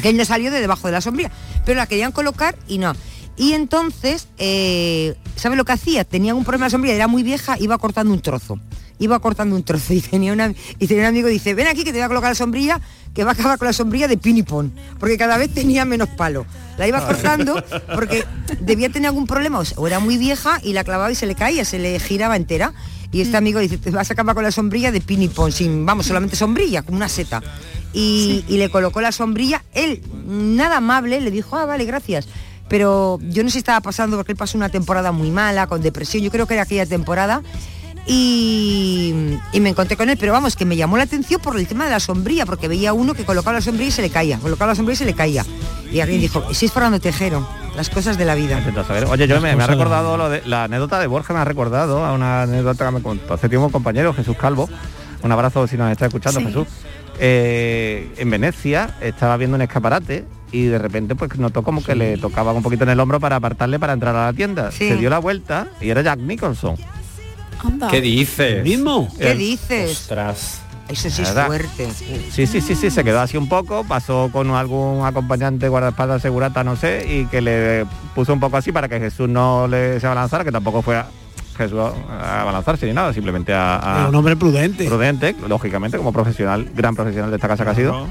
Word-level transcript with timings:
que 0.02 0.10
él 0.10 0.18
no 0.18 0.26
salió 0.26 0.52
de 0.52 0.62
debajo 0.62 0.88
de 0.88 0.94
la 0.94 1.02
sombrilla, 1.02 1.32
pero 1.66 1.78
la 1.78 1.88
querían 1.88 2.12
colocar 2.12 2.56
y 2.68 2.78
no. 2.78 2.94
Y 3.38 3.54
entonces, 3.54 4.28
eh, 4.38 5.16
¿sabe 5.36 5.56
lo 5.56 5.66
que 5.66 5.74
hacía? 5.74 6.06
Tenía 6.06 6.34
un 6.36 6.44
problema 6.44 6.66
de 6.66 6.68
la 6.68 6.72
sombrilla, 6.72 6.96
era 6.96 7.08
muy 7.08 7.24
vieja, 7.24 7.58
iba 7.60 7.78
cortando 7.78 8.14
un 8.14 8.22
trozo. 8.22 8.60
Iba 8.98 9.20
cortando 9.20 9.58
un 9.58 9.64
trozo 9.64 9.94
y 9.94 10.02
tenía, 10.02 10.32
una, 10.32 10.54
y 10.80 10.88
tenía 10.88 11.04
un 11.04 11.10
amigo 11.10 11.28
que 11.28 11.34
dice, 11.34 11.54
ven 11.54 11.68
aquí 11.68 11.84
que 11.84 11.92
te 11.92 11.98
voy 11.98 12.06
a 12.06 12.08
colocar 12.08 12.32
la 12.32 12.36
sombrilla, 12.36 12.80
que 13.14 13.24
va 13.24 13.32
a 13.32 13.34
acabar 13.34 13.58
con 13.58 13.66
la 13.66 13.74
sombrilla 13.74 14.08
de 14.08 14.18
pin 14.18 14.38
y 14.38 14.44
pon, 14.44 14.74
porque 15.00 15.18
cada 15.18 15.38
vez 15.38 15.54
tenía 15.54 15.84
menos 15.84 16.10
palo. 16.10 16.46
La 16.78 16.88
iba 16.88 17.06
cortando 17.06 17.64
porque 17.94 18.26
debía 18.62 18.90
tener 18.90 19.08
algún 19.08 19.28
problema, 19.28 19.62
o 19.76 19.88
era 19.88 20.00
muy 20.00 20.18
vieja 20.18 20.60
y 20.64 20.74
la 20.74 20.84
clavaba 20.84 21.12
y 21.12 21.16
se 21.16 21.26
le 21.26 21.36
caía, 21.36 21.66
se 21.66 21.80
le 21.80 22.00
giraba 22.00 22.36
entera. 22.36 22.74
Y 23.16 23.22
este 23.22 23.38
amigo 23.38 23.62
dice, 23.62 23.78
te 23.78 23.92
vas 23.92 24.10
a 24.10 24.14
acabar 24.14 24.36
con 24.36 24.44
la 24.44 24.52
sombrilla 24.52 24.92
de 24.92 25.00
pin 25.00 25.22
y 25.22 25.30
pon, 25.30 25.50
sin, 25.50 25.86
vamos, 25.86 26.06
solamente 26.06 26.36
sombrilla, 26.36 26.82
como 26.82 26.98
una 26.98 27.08
seta. 27.08 27.42
Y, 27.94 28.44
y 28.50 28.58
le 28.58 28.68
colocó 28.68 29.00
la 29.00 29.14
sombrilla, 29.14 29.64
él, 29.74 30.02
nada 30.28 30.78
amable, 30.78 31.22
le 31.22 31.32
dijo, 31.32 31.56
ah, 31.56 31.66
vale, 31.66 31.86
gracias. 31.86 32.28
Pero 32.68 33.18
yo 33.22 33.42
no 33.42 33.48
sé 33.48 33.54
si 33.54 33.58
estaba 33.60 33.80
pasando 33.80 34.18
porque 34.18 34.34
él 34.34 34.38
pasó 34.38 34.58
una 34.58 34.68
temporada 34.68 35.14
muy 35.14 35.32
mala, 35.32 35.68
con 35.68 35.82
depresión, 35.82 36.24
yo 36.24 36.30
creo 36.30 36.46
que 36.46 36.56
era 36.56 36.64
aquella 36.64 36.86
temporada. 36.86 37.42
Y, 38.08 39.38
y 39.52 39.60
me 39.60 39.70
encontré 39.70 39.98
con 39.98 40.10
él, 40.10 40.18
pero 40.20 40.32
vamos, 40.32 40.56
que 40.56 40.66
me 40.66 40.76
llamó 40.76 40.98
la 40.98 41.04
atención 41.04 41.42
por 41.42 41.58
el 41.58 41.68
tema 41.68 41.86
de 41.86 41.92
la 41.92 42.00
sombrilla, 42.00 42.46
porque 42.46 42.68
veía 42.68 42.94
uno 42.94 43.14
que 43.14 43.26
colocaba 43.26 43.54
la 43.54 43.62
sombrilla 43.62 43.90
y 43.90 43.92
se 43.92 44.02
le 44.02 44.10
caía, 44.10 44.38
colocaba 44.40 44.72
la 44.72 44.76
sombrilla 44.76 44.94
y 44.96 44.98
se 45.00 45.06
le 45.06 45.14
caía. 45.14 45.46
Y 45.92 46.00
alguien 46.00 46.22
dijo, 46.22 46.44
"¿Y 46.50 46.54
si 46.54 46.66
es 46.68 46.72
Fernando 46.72 47.00
Tejero, 47.00 47.48
las 47.76 47.90
cosas 47.90 48.18
de 48.18 48.26
la 48.26 48.36
vida. 48.36 48.62
Oye, 49.10 49.28
yo 49.28 49.42
me, 49.42 49.56
me 49.56 49.64
ha 49.64 49.68
recordado 49.68 50.18
lo 50.18 50.30
de, 50.30 50.42
la 50.46 50.64
anécdota 50.66 51.00
de 51.00 51.08
Borja, 51.08 51.34
me 51.34 51.40
ha 51.40 51.46
recordado 51.46 52.06
a 52.06 52.14
una 52.14 52.44
anécdota 52.44 52.86
que 52.86 52.92
me 52.92 53.02
contó 53.02 53.34
hace 53.34 53.50
tiempo 53.50 53.66
un 53.66 53.72
compañero, 53.72 54.14
Jesús 54.14 54.38
Calvo. 54.38 54.70
Un 55.24 55.32
abrazo 55.32 55.68
si 55.68 55.76
nos 55.76 55.92
está 55.92 56.06
escuchando, 56.06 56.40
Sí. 56.40 56.46
Jesús. 56.48 56.68
Eh, 57.20 58.12
en 58.18 58.30
Venecia 58.30 58.96
estaba 59.02 59.38
viendo 59.38 59.56
un 59.56 59.62
escaparate 59.62 60.26
y 60.52 60.66
de 60.66 60.78
repente 60.78 61.16
pues 61.16 61.36
notó 61.38 61.64
como 61.64 61.82
que 61.84 61.96
le 61.96 62.18
tocaba 62.18 62.52
un 62.52 62.62
poquito 62.62 62.84
en 62.84 62.90
el 62.92 63.00
hombro 63.00 63.20
para 63.20 63.38
apartarle 63.38 63.80
para 63.80 63.94
entrar 63.94 64.16
a 64.16 64.26
la 64.26 64.34
tienda. 64.34 64.72
Sí. 64.72 64.90
Se 64.90 64.98
dio 64.98 65.10
la 65.10 65.20
vuelta 65.20 65.68
y 65.82 65.90
era 65.90 66.02
Jack 66.02 66.20
Nicholson. 66.20 66.76
Anda. 67.64 67.88
¿Qué 67.90 68.02
dices? 68.02 68.64
mismo? 68.64 69.12
¿Qué 69.18 69.32
Eh, 69.32 69.36
dices? 69.36 69.92
Ostras. 69.92 70.62
Eso 70.88 71.10
sí 71.10 71.24
es 71.24 71.30
fuerte. 71.32 71.90
Sí, 72.32 72.46
sí, 72.46 72.62
sí, 72.62 72.76
sí, 72.76 72.92
se 72.92 73.04
quedó 73.04 73.20
así 73.20 73.38
un 73.38 73.50
poco, 73.50 73.84
pasó 73.86 74.30
con 74.32 74.52
algún 74.52 75.04
acompañante, 75.04 75.68
guardaespaldas, 75.68 76.22
segurata, 76.22 76.64
no 76.64 76.76
sé, 76.76 77.06
y 77.10 77.26
que 77.26 77.42
le 77.42 77.86
puso 78.14 78.34
un 78.34 78.40
poco 78.40 78.58
así 78.58 78.72
para 78.72 78.88
que 78.88 79.00
Jesús 79.00 79.28
no 79.28 79.68
le 79.68 80.00
se 80.00 80.06
abalanzara, 80.06 80.44
que 80.44 80.52
tampoco 80.52 80.84
fue 80.84 80.96
a 80.98 81.08
Jesús 81.58 81.80
a 81.80 82.42
abalanzarse 82.42 82.86
ni 82.86 82.94
nada, 82.94 83.12
simplemente 83.14 83.52
a, 83.52 83.78
a- 83.78 84.00
Era 84.02 84.10
un 84.10 84.16
hombre 84.16 84.36
prudente. 84.36 84.86
prudente, 84.86 85.36
lógicamente, 85.48 85.98
como 85.98 86.14
profesional, 86.14 86.70
gran 86.76 86.96
profesional 86.96 87.32
de 87.32 87.38
esta 87.38 87.48
casa 87.48 87.64
que 87.64 87.70
ha 87.72 87.76
sido. 87.76 88.08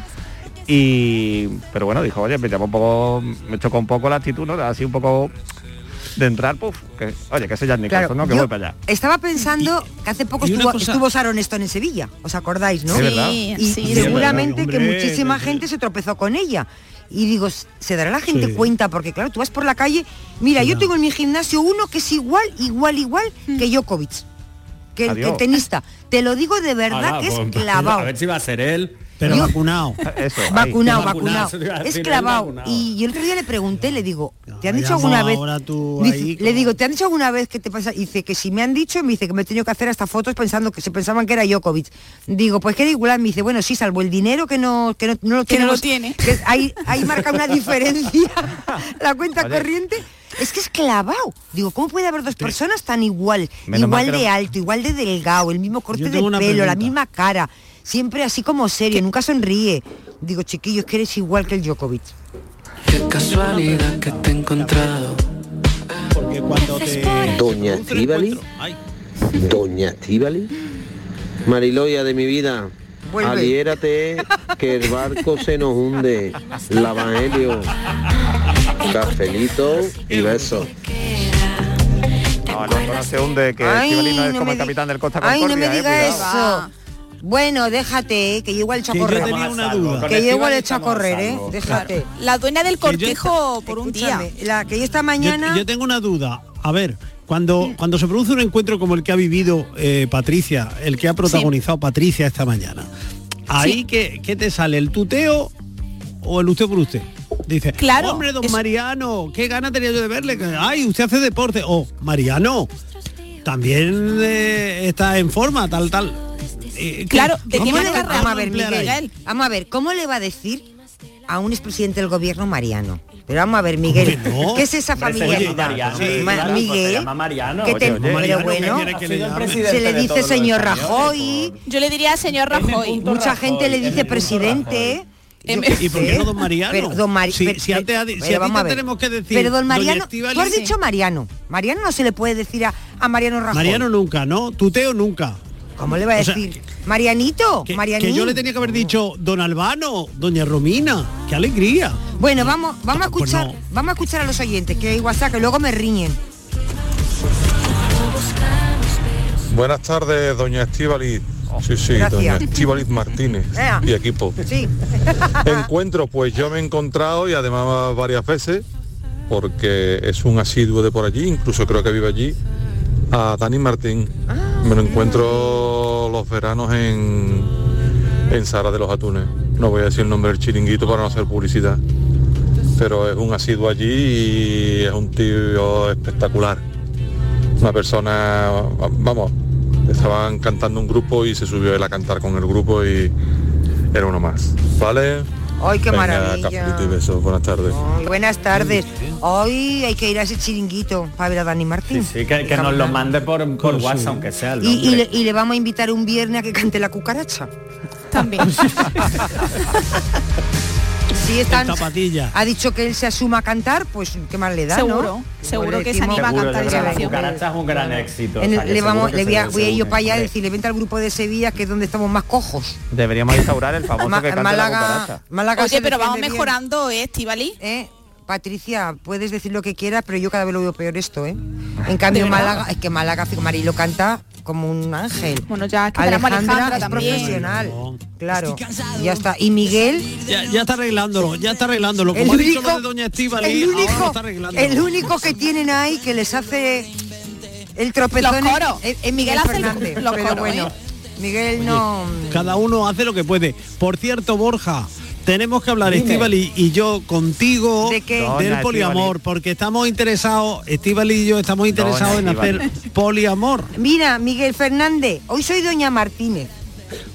Y 0.66 1.46
pero 1.72 1.86
bueno, 1.86 2.02
dijo, 2.02 2.22
oye, 2.22 2.38
me 2.38 2.48
llamó 2.48 2.64
un 2.64 2.70
poco, 2.72 3.22
me 3.48 3.58
chocó 3.58 3.78
un 3.78 3.86
poco 3.86 4.08
la 4.08 4.16
actitud, 4.16 4.46
¿no? 4.46 4.54
Así 4.54 4.84
un 4.84 4.90
poco 4.92 5.30
de 6.16 6.26
entrar, 6.26 6.56
puf, 6.56 6.76
que, 6.98 7.12
oye, 7.30 7.48
que 7.48 7.56
soy 7.56 7.68
Jack 7.68 7.80
Nicholson, 7.80 8.06
Claro, 8.06 8.14
¿no? 8.14 8.26
Que 8.28 8.34
voy 8.34 8.46
para 8.46 8.68
allá. 8.68 8.76
Estaba 8.86 9.18
pensando 9.18 9.84
que 10.04 10.10
hace 10.10 10.26
poco 10.26 10.46
estuvo, 10.46 10.72
cosa- 10.72 10.92
estuvo 10.92 11.08
Sharon 11.08 11.38
Stone 11.38 11.64
en 11.64 11.68
Sevilla, 11.68 12.08
¿os 12.22 12.34
acordáis, 12.34 12.84
no? 12.84 12.94
Sí, 12.96 13.54
Y 13.58 13.72
sí, 13.72 13.94
seguramente 13.94 14.66
que 14.66 14.76
Hombre, 14.76 14.94
muchísima 14.94 15.38
gente 15.38 15.68
se 15.68 15.78
tropezó 15.78 16.16
con 16.16 16.36
ella. 16.36 16.66
Y 17.10 17.26
digo, 17.26 17.48
¿se 17.50 17.96
dará 17.96 18.10
la 18.10 18.20
gente 18.20 18.46
Sí. 18.46 18.52
cuenta? 18.54 18.88
Porque 18.88 19.12
claro, 19.12 19.30
tú 19.30 19.40
vas 19.40 19.50
por 19.50 19.64
la 19.64 19.74
calle, 19.74 20.04
mira, 20.40 20.62
yo 20.62 20.74
Ya. 20.74 20.78
tengo 20.78 20.94
en 20.94 21.00
mi 21.02 21.10
gimnasio 21.10 21.60
uno 21.60 21.86
que 21.86 21.98
es 21.98 22.12
igual, 22.12 22.44
igual, 22.58 22.98
igual 22.98 23.24
que 23.46 23.68
Djokovic. 23.68 24.10
Que 24.94 25.06
el, 25.06 25.36
tenista. 25.36 25.82
Te 26.08 26.22
lo 26.22 26.36
digo 26.36 26.60
de 26.60 26.74
verdad 26.74 27.20
que 27.20 27.26
es 27.26 27.34
pues, 27.34 27.50
clavado. 27.50 27.98
A 28.00 28.04
ver 28.04 28.16
si 28.16 28.26
va 28.26 28.36
a 28.36 28.40
ser 28.40 28.60
él. 28.60 28.96
Pero 29.18 29.36
Yo- 29.36 29.42
vacunado. 29.46 29.94
Eso. 30.16 30.40
Vacunado, 30.52 31.04
Vacunado, 31.04 31.04
vacunado. 31.04 31.48
eso 31.48 31.58
te 31.58 31.64
iba 31.66 31.74
a 31.74 31.78
Es 31.78 31.84
decir, 31.84 32.02
clavado. 32.02 32.40
vacunado. 32.46 32.70
Y 32.70 32.96
yo 32.98 33.04
el 33.06 33.10
otro 33.12 33.22
día 33.22 33.34
le 33.34 33.44
pregunté, 33.44 33.92
le 33.92 34.02
digo, 34.02 34.34
¿te 34.60 34.68
han 34.68 34.76
dicho 34.76 34.94
alguna 34.94 35.22
vez? 35.22 35.36
ahora 35.36 35.60
tú 35.60 36.00
Dice- 36.02 36.16
ahí 36.16 36.36
le 36.36 36.52
digo, 36.52 36.74
¿te 36.74 36.84
han 36.84 36.90
dicho 36.90 37.04
alguna 37.04 37.30
vez 37.30 37.48
que 37.48 37.58
te 37.60 37.70
pasa? 37.70 37.92
Dice 37.92 38.22
que 38.24 38.34
si 38.34 38.50
me 38.50 38.62
han 38.62 38.74
dicho, 38.74 39.02
me 39.02 39.10
dice 39.10 39.26
que 39.26 39.32
me 39.32 39.42
he 39.42 39.44
tenido 39.44 39.64
que 39.64 39.70
hacer 39.70 39.88
hasta 39.88 40.06
fotos 40.06 40.34
pensando 40.34 40.72
que 40.72 40.80
se 40.80 40.90
pensaban 40.90 41.26
que 41.26 41.32
era 41.34 41.44
Djokovic. 41.44 41.86
Digo, 42.26 42.60
pues 42.60 42.74
que 42.76 42.82
era 42.82 42.90
igual, 42.90 43.18
me 43.20 43.28
dice, 43.28 43.42
bueno, 43.42 43.62
sí, 43.62 43.76
salvo 43.76 44.02
el 44.02 44.10
dinero 44.10 44.46
que 44.46 44.58
no, 44.58 44.94
que 44.98 45.06
no, 45.08 45.14
no 45.22 45.36
lo 45.36 45.44
Que 45.44 45.58
no 45.58 45.66
lo 45.66 45.78
tiene. 45.78 46.14
que 46.14 46.38
ahí, 46.46 46.74
ahí 46.86 47.04
marca 47.04 47.30
una 47.30 47.46
diferencia 47.46 48.30
la 49.00 49.14
cuenta 49.14 49.42
Oye. 49.46 49.50
corriente. 49.58 49.96
Es 50.40 50.52
que 50.52 50.58
es 50.58 50.68
clavado. 50.68 51.32
Digo, 51.52 51.70
¿cómo 51.70 51.86
puede 51.86 52.08
haber 52.08 52.24
dos 52.24 52.34
personas 52.34 52.82
tan 52.82 53.04
igual? 53.04 53.48
Menos 53.66 53.86
igual 53.86 54.10
de 54.10 54.26
alto, 54.26 54.58
igual 54.58 54.82
de 54.82 54.92
delgado, 54.92 55.52
el 55.52 55.60
mismo 55.60 55.80
corte 55.80 56.10
de 56.10 56.20
pelo, 56.40 56.66
la 56.66 56.74
misma 56.74 57.06
cara, 57.06 57.48
siempre 57.84 58.24
así 58.24 58.42
como 58.42 58.68
serio, 58.68 59.00
nunca 59.00 59.22
sonríe. 59.22 59.84
Digo, 60.20 60.42
chiquillo, 60.42 60.80
es 60.80 60.86
que 60.86 60.96
eres 60.96 61.16
igual 61.18 61.46
que 61.46 61.54
el 61.54 61.62
Djokovic. 61.62 62.02
Qué 62.86 63.00
casualidad 63.08 63.98
que 64.00 64.10
te 64.10 64.30
he 64.30 64.34
encontrado. 64.34 65.14
Porque 66.12 66.40
cuando 66.40 66.78
te... 66.78 67.02
Doña 67.38 67.74
Ay, 68.58 68.76
Doña 69.48 69.88
Estíbali. 69.90 70.48
Mariloya 71.46 72.02
de 72.04 72.14
mi 72.14 72.24
vida. 72.26 72.68
Vuelve. 73.12 73.30
Aliérate 73.30 74.16
que 74.58 74.76
el 74.76 74.88
barco 74.88 75.36
se 75.38 75.58
nos 75.58 75.74
hunde. 75.74 76.32
El 76.70 76.78
Evangelio. 76.78 77.60
Cafelito 78.92 79.80
y 80.08 80.20
besos. 80.20 80.66
No, 82.46 82.64
el 82.64 82.70
barco 82.70 82.94
no 82.94 83.02
se 83.02 83.20
hunde, 83.20 83.54
que 83.54 83.64
Ay, 83.64 83.90
no 83.90 84.00
es 84.00 84.32
no 84.32 84.38
como 84.38 84.52
el 84.52 84.58
di- 84.58 84.62
capitán 84.62 84.88
del 84.88 84.98
Costa 84.98 85.20
Ay, 85.22 85.40
Concordia, 85.40 85.66
no 85.66 85.72
me 85.72 85.76
eh, 85.78 85.80
diga 85.80 85.90
cuidado. 86.08 86.66
eso. 86.66 86.83
Bueno, 87.26 87.70
déjate, 87.70 88.36
eh, 88.36 88.42
que 88.42 88.52
yo 88.52 88.60
igual 88.60 88.78
he 88.78 88.80
hecho 88.82 88.92
a 88.92 88.94
Que 88.94 88.98
yo 88.98 89.06
correr. 89.06 89.24
tenía 89.24 89.48
una 89.48 89.74
duda. 89.74 90.08
Que 90.08 90.22
yo 90.22 90.32
igual 90.32 90.52
he 90.52 90.58
hecho 90.58 90.74
a 90.74 90.80
correr, 90.80 91.18
eh. 91.18 91.38
Déjate. 91.50 92.04
La 92.20 92.36
dueña 92.36 92.62
del 92.62 92.78
cortejo 92.78 93.62
por 93.64 93.78
un 93.78 93.92
día. 93.92 94.20
La 94.42 94.66
que 94.66 94.76
yo 94.78 94.84
esta 94.84 95.02
mañana. 95.02 95.56
yo 95.56 95.64
tengo 95.64 95.84
una 95.84 96.00
duda. 96.00 96.42
A 96.62 96.70
ver, 96.70 96.98
cuando, 97.24 97.72
cuando 97.78 97.98
se 97.98 98.06
produce 98.06 98.32
un 98.32 98.40
encuentro 98.40 98.78
como 98.78 98.94
el 98.94 99.02
que 99.02 99.10
ha 99.12 99.16
vivido 99.16 99.66
eh, 99.78 100.06
Patricia, 100.10 100.68
el 100.82 100.98
que 100.98 101.08
ha 101.08 101.14
protagonizado 101.14 101.78
Patricia 101.80 102.26
esta 102.26 102.44
mañana, 102.44 102.84
ahí 103.48 103.72
Sí. 103.72 103.84
que, 103.84 104.20
¿qué 104.22 104.36
te 104.36 104.50
sale? 104.50 104.76
¿El 104.76 104.90
tuteo 104.90 105.50
o 106.22 106.40
el 106.42 106.48
usted 106.50 106.66
por 106.66 106.78
usted? 106.78 107.00
Dice, 107.46 107.72
Claro, 107.72 108.12
hombre, 108.12 108.32
don 108.32 108.44
es- 108.44 108.52
Mariano, 108.52 109.30
qué 109.34 109.48
gana 109.48 109.72
tenía 109.72 109.90
yo 109.92 110.02
de 110.02 110.08
verle. 110.08 110.36
que- 110.36 110.44
Ay, 110.58 110.86
usted 110.86 111.04
hace 111.04 111.20
deporte. 111.20 111.62
O, 111.66 111.86
Mariano, 112.02 112.68
también 113.44 114.18
eh, 114.20 114.88
está 114.88 115.18
en 115.18 115.30
forma, 115.30 115.66
tal, 115.68 115.90
tal. 115.90 116.12
Eh, 116.76 116.96
¿qué- 117.00 117.06
Claro, 117.06 117.36
te 117.48 117.58
cómo 117.58 117.70
tiene 117.72 117.90
le- 117.90 118.02
Vamos 118.02 118.26
a 118.26 118.34
ver, 118.34 118.50
Miguel. 118.50 118.88
ahí? 118.88 119.10
Vamos 119.24 119.46
a 119.46 119.48
ver, 119.48 119.68
¿cómo 119.68 119.92
le 119.92 120.06
va 120.06 120.16
a 120.16 120.20
decir 120.20 120.74
a 121.26 121.38
un 121.38 121.52
expresidente 121.52 122.00
del 122.00 122.08
gobierno 122.08 122.46
Mariano? 122.46 123.00
Pero 123.26 123.40
vamos 123.40 123.58
a 123.58 123.62
ver, 123.62 123.78
Miguel, 123.78 124.20
que 124.22 124.28
no? 124.28 124.54
¿qué 124.54 124.62
es 124.64 124.74
esa 124.74 124.92
Hombre, 124.92 125.12
se 125.14 125.18
familia? 125.20 125.40
llama 125.40 125.54
Mariano, 125.68 125.96
Sí, 125.96 126.04
Ma- 126.22 126.34
claro, 126.34 126.50
pues 126.52 126.62
Miguel, 126.62 127.04
Mariano. 127.04 127.64
que 127.64 127.74
te- 127.76 127.92
Oye, 127.92 128.00
pero 128.02 128.38
¿qué 128.38 128.42
bueno, 128.44 128.98
que 128.98 129.08
le 129.08 129.68
se 129.70 129.80
le 129.80 129.92
de 129.94 130.00
dice 130.00 130.22
señor 130.22 130.60
Rajoy, 130.60 131.52
Yo 131.66 131.80
le 131.80 131.88
diría 131.88 132.16
señor 132.18 132.50
Rajoy. 132.50 133.00
mucha 133.00 133.34
gente 133.36 133.68
le 133.70 133.80
dice 133.80 134.04
presidente. 134.04 135.06
yo 135.42 135.60
qué 135.60 135.76
¿Y 135.80 135.88
por 135.88 136.02
qué 136.02 136.18
no 136.18 136.24
don 136.24 136.36
Mariano? 136.36 136.72
Pero 136.72 136.88
don 136.90 137.10
Mari- 137.10 137.32
Si- 137.32 137.44
pero- 137.46 137.60
si 137.60 137.72
antes 137.72 137.96
pero 138.04 138.24
si 138.24 138.32
a 138.34 138.36
ti 138.36 138.40
vamos 138.40 138.54
te 138.56 138.60
a 138.60 138.62
ver. 138.64 138.72
tenemos 138.72 138.98
que 138.98 139.08
decir, 139.10 139.36
Pero 139.38 139.50
don 139.50 139.66
Mariano, 139.66 140.06
tú 140.08 140.40
has 140.40 140.52
dicho 140.52 140.76
Mariano. 140.78 141.26
Mariano 141.48 141.80
no 141.82 141.92
se 141.92 142.02
le 142.04 142.12
puede 142.12 142.34
decir 142.34 142.64
a, 142.66 142.74
a 143.00 143.08
Mariano 143.08 143.40
Rajoy. 143.40 143.54
Mariano 143.54 143.88
nunca, 143.88 144.26
¿no? 144.26 144.52
Tuteo 144.52 144.92
nunca. 144.92 145.34
¿Cómo 145.84 145.96
le 145.96 146.06
va 146.06 146.14
a 146.16 146.20
O 146.20 146.24
sea, 146.24 146.34
decir? 146.34 146.60
Marianito, 146.86 147.64
Que, 147.64 147.76
Marianín. 147.76 148.08
que 148.08 148.14
yo 148.14 148.24
le 148.24 148.34
tenía 148.34 148.52
que 148.52 148.58
haber 148.58 148.72
dicho 148.72 149.12
don 149.18 149.40
Albano, 149.40 150.06
doña 150.16 150.44
Romina, 150.44 151.04
qué 151.28 151.34
alegría. 151.34 151.92
Bueno, 152.18 152.44
vamos, 152.44 152.76
vamos 152.84 153.06
a 153.06 153.10
Pues 153.10 153.24
escuchar, 153.32 153.46
no. 153.48 153.60
vamos 153.72 153.90
a 153.90 153.92
escuchar 153.92 154.20
a 154.22 154.24
los 154.24 154.40
oyentes, 154.40 154.76
que 154.78 154.88
hay 154.88 155.00
WhatsApp, 155.00 155.32
que 155.32 155.40
luego 155.40 155.58
me 155.60 155.70
riñen. 155.72 156.10
Buenas 159.54 159.80
tardes, 159.82 160.36
doña 160.36 160.62
Estíbaliz. 160.62 161.20
Sí, 161.60 161.76
sí, 161.76 161.92
Gracias. 161.94 162.10
doña 162.10 162.36
Estíbaliz 162.36 162.88
Martínez 162.88 163.46
Ea. 163.56 163.80
y 163.84 163.92
equipo. 163.92 164.34
Sí. 164.46 164.68
Encuentro, 165.44 166.06
pues 166.08 166.34
yo 166.34 166.50
me 166.50 166.58
he 166.58 166.64
encontrado 166.64 167.28
y 167.28 167.34
además 167.34 167.94
varias 167.94 168.26
veces, 168.26 168.64
porque 169.28 170.00
es 170.02 170.24
un 170.24 170.38
asiduo 170.40 170.82
de 170.82 170.90
por 170.90 171.04
allí, 171.04 171.28
incluso 171.28 171.66
creo 171.66 171.82
que 171.84 171.92
vive 171.92 172.08
allí, 172.08 172.34
a 173.10 173.36
Dani 173.38 173.58
Martín. 173.58 174.08
Me 174.64 174.74
lo 174.74 174.82
encuentro 174.82 176.08
los 176.10 176.28
veranos 176.28 176.72
en, 176.72 177.42
en 178.30 178.46
Sara 178.46 178.70
de 178.70 178.78
los 178.78 178.90
Atunes. 178.90 179.24
No 179.58 179.70
voy 179.70 179.82
a 179.82 179.84
decir 179.84 180.00
el 180.00 180.08
nombre 180.08 180.32
del 180.32 180.38
chiringuito 180.38 180.86
para 180.86 181.02
no 181.02 181.06
hacer 181.06 181.24
publicidad. 181.24 181.78
Pero 182.78 183.10
es 183.10 183.16
un 183.16 183.32
asiduo 183.32 183.68
allí 183.68 183.84
y 183.84 184.82
es 184.82 184.92
un 184.92 185.10
tío 185.10 185.90
espectacular. 185.90 186.58
Una 187.60 187.72
persona, 187.72 188.50
vamos, 188.98 189.30
estaban 189.88 190.38
cantando 190.38 190.80
un 190.80 190.88
grupo 190.88 191.24
y 191.24 191.34
se 191.34 191.46
subió 191.46 191.74
él 191.74 191.82
a 191.82 191.88
cantar 191.88 192.20
con 192.20 192.36
el 192.36 192.46
grupo 192.46 192.84
y 192.84 193.10
era 193.94 194.06
uno 194.06 194.20
más. 194.20 194.54
¿Vale? 194.78 195.22
Ay, 195.62 195.78
qué 195.78 195.90
Venga, 195.90 196.06
maravilla. 196.06 196.76
y 196.82 196.86
besos. 196.86 197.22
Buenas 197.22 197.42
tardes. 197.42 197.74
Ay, 197.96 198.06
buenas 198.06 198.38
tardes. 198.38 198.84
Hoy 199.20 199.84
hay 199.84 199.94
que 199.94 200.10
ir 200.10 200.18
a 200.18 200.22
ese 200.22 200.36
chiringuito 200.36 201.08
para 201.16 201.30
ver 201.30 201.38
a 201.38 201.44
Dani 201.44 201.64
Martín. 201.64 202.04
Sí, 202.04 202.26
que, 202.26 202.46
que 202.46 202.56
nos 202.56 202.74
lo 202.74 202.86
mande 202.88 203.20
por, 203.22 203.56
por 203.56 203.76
WhatsApp, 203.76 204.08
aunque 204.08 204.30
sea 204.32 204.54
el 204.54 204.64
Y, 204.64 204.68
y 204.72 204.74
nombre. 204.90 205.08
le, 205.10 205.18
y 205.18 205.24
le 205.24 205.32
vamos 205.32 205.54
a 205.54 205.56
invitar 205.56 205.90
un 205.90 206.04
viernes 206.04 206.40
a 206.40 206.42
que 206.42 206.52
cante 206.52 206.78
la 206.78 206.90
cucaracha. 206.90 207.48
También. 208.10 208.42
Si 211.26 211.40
están, 211.40 211.66
zapatilla. 211.66 212.30
ha 212.34 212.44
dicho 212.44 212.72
que 212.74 212.86
él 212.86 212.94
se 212.94 213.06
asuma 213.06 213.38
a 213.38 213.42
cantar, 213.42 213.86
pues 213.86 214.12
qué 214.30 214.36
más 214.38 214.54
le 214.54 214.66
da, 214.66 214.76
¿no? 214.78 214.84
Seguro, 214.86 215.22
seguro 215.40 215.68
Igual 215.68 215.78
le 215.78 215.84
que 215.84 215.94
se 215.94 216.02
anima 216.04 216.22
a 216.28 216.30
Seguro, 216.30 216.44
cantar 216.44 216.66
esa 216.66 216.82
canción. 216.84 217.04
cucaracha 217.10 217.48
es 217.48 217.54
un 217.54 217.66
gran 217.66 217.92
éxito. 217.92 218.42
En 218.42 218.44
o 218.44 218.44
el- 218.44 218.54
sea, 218.56 218.62
que 218.64 218.68
le 218.68 218.74
seguro 218.80 218.94
vamos, 218.94 219.12
le 219.12 219.24
voy 219.24 219.36
a, 219.36 219.48
voy 219.48 219.62
ir 219.64 219.76
yo 219.76 219.84
para 219.86 219.96
allá 219.98 220.18
y 220.18 220.20
decirle, 220.20 220.50
vente 220.50 220.66
al 220.68 220.74
grupo 220.74 220.98
de 220.98 221.10
Sevilla, 221.10 221.50
que 221.50 221.62
es 221.62 221.68
donde 221.68 221.86
estamos 221.86 222.10
más 222.10 222.24
cojos. 222.24 222.76
Deberíamos 222.90 223.36
instaurar 223.36 223.74
el 223.74 223.84
famoso 223.84 224.08
que 224.20 224.28
canta 224.28 224.36
la 224.36 224.42
Málaga, 224.42 224.78
cucaracha. 224.80 225.22
Málaga 225.30 225.62
Oye, 225.62 225.76
se 225.76 225.82
pero 225.82 225.98
vamos 225.98 226.18
mejorando, 226.18 226.90
¿eh, 226.90 227.04
Estivali? 227.04 227.54
Eh, 227.60 227.88
Patricia, 228.26 228.96
puedes 229.02 229.30
decir 229.30 229.52
lo 229.52 229.60
que 229.62 229.74
quieras, 229.74 230.02
pero 230.06 230.18
yo 230.18 230.30
cada 230.30 230.44
vez 230.44 230.54
lo 230.54 230.60
veo 230.60 230.72
peor 230.72 230.96
esto, 230.96 231.26
¿eh? 231.26 231.36
En 231.88 231.96
cambio. 231.98 232.26
Málaga, 232.26 232.66
es 232.70 232.76
que 232.78 232.88
Málaga, 232.90 233.26
Marilo 233.42 233.72
canta 233.74 234.22
como 234.42 234.70
un 234.70 234.94
ángel. 234.94 235.42
Bueno, 235.48 235.66
ya 235.66 235.90
que 235.90 236.00
Alejandra 236.02 236.38
Alejandra 236.38 236.76
es 236.76 236.80
también. 236.80 237.14
profesional, 237.16 237.70
claro. 238.18 238.56
Ya 239.02 239.12
está. 239.12 239.36
Y 239.38 239.50
Miguel, 239.50 240.02
Ya, 240.26 240.44
ya 240.44 240.62
está 240.62 240.74
arreglándolo, 240.74 241.34
ya 241.34 241.52
está 241.52 241.64
arreglándolo. 241.66 242.14
el 242.14 242.20
Como 242.22 242.32
ha 242.34 242.36
dicho 242.36 242.60
único, 242.60 242.70
lo 242.72 242.76
de 242.76 242.82
Doña 242.82 243.06
el 243.06 243.68
único, 243.68 244.06
está 244.06 244.20
arreglándolo. 244.20 244.66
el 244.66 244.80
único 244.80 245.18
que 245.18 245.34
tienen 245.34 245.70
ahí 245.70 245.98
que 245.98 246.14
les 246.14 246.32
hace 246.34 246.90
el 247.76 247.92
tropezón 247.92 248.44
es, 248.82 248.96
es 249.02 249.12
Miguel 249.12 249.38
el- 249.42 249.50
Fernández. 249.50 250.02
los 250.02 250.12
pero 250.14 250.24
coros, 250.28 250.38
bueno, 250.40 250.66
¿eh? 250.68 250.72
Miguel 251.20 251.64
no. 251.64 252.04
Cada 252.32 252.56
uno 252.56 252.86
hace 252.88 253.04
lo 253.04 253.12
que 253.14 253.24
puede. 253.24 253.54
Por 253.78 253.96
cierto, 253.96 254.36
Borja, 254.36 254.86
tenemos 255.24 255.62
que 255.62 255.70
hablar. 255.70 255.94
Estíbali 255.94 256.52
y 256.56 256.70
yo, 256.70 257.02
contigo, 257.06 257.90
¿De 257.90 258.00
qué? 258.00 258.26
del 258.38 258.60
poliamor, 258.60 259.20
porque 259.20 259.52
estamos 259.52 259.88
interesados, 259.88 260.66
Estíbali 260.66 261.14
y 261.14 261.26
yo 261.26 261.38
estamos 261.38 261.68
interesados 261.68 262.18
en 262.18 262.28
hacer 262.28 262.70
poliamor. 262.92 263.64
Mira, 263.76 264.18
Miguel 264.18 264.54
Fernández, 264.54 265.22
hoy 265.26 265.42
soy 265.42 265.62
doña 265.62 265.90
Martínez. 265.90 266.48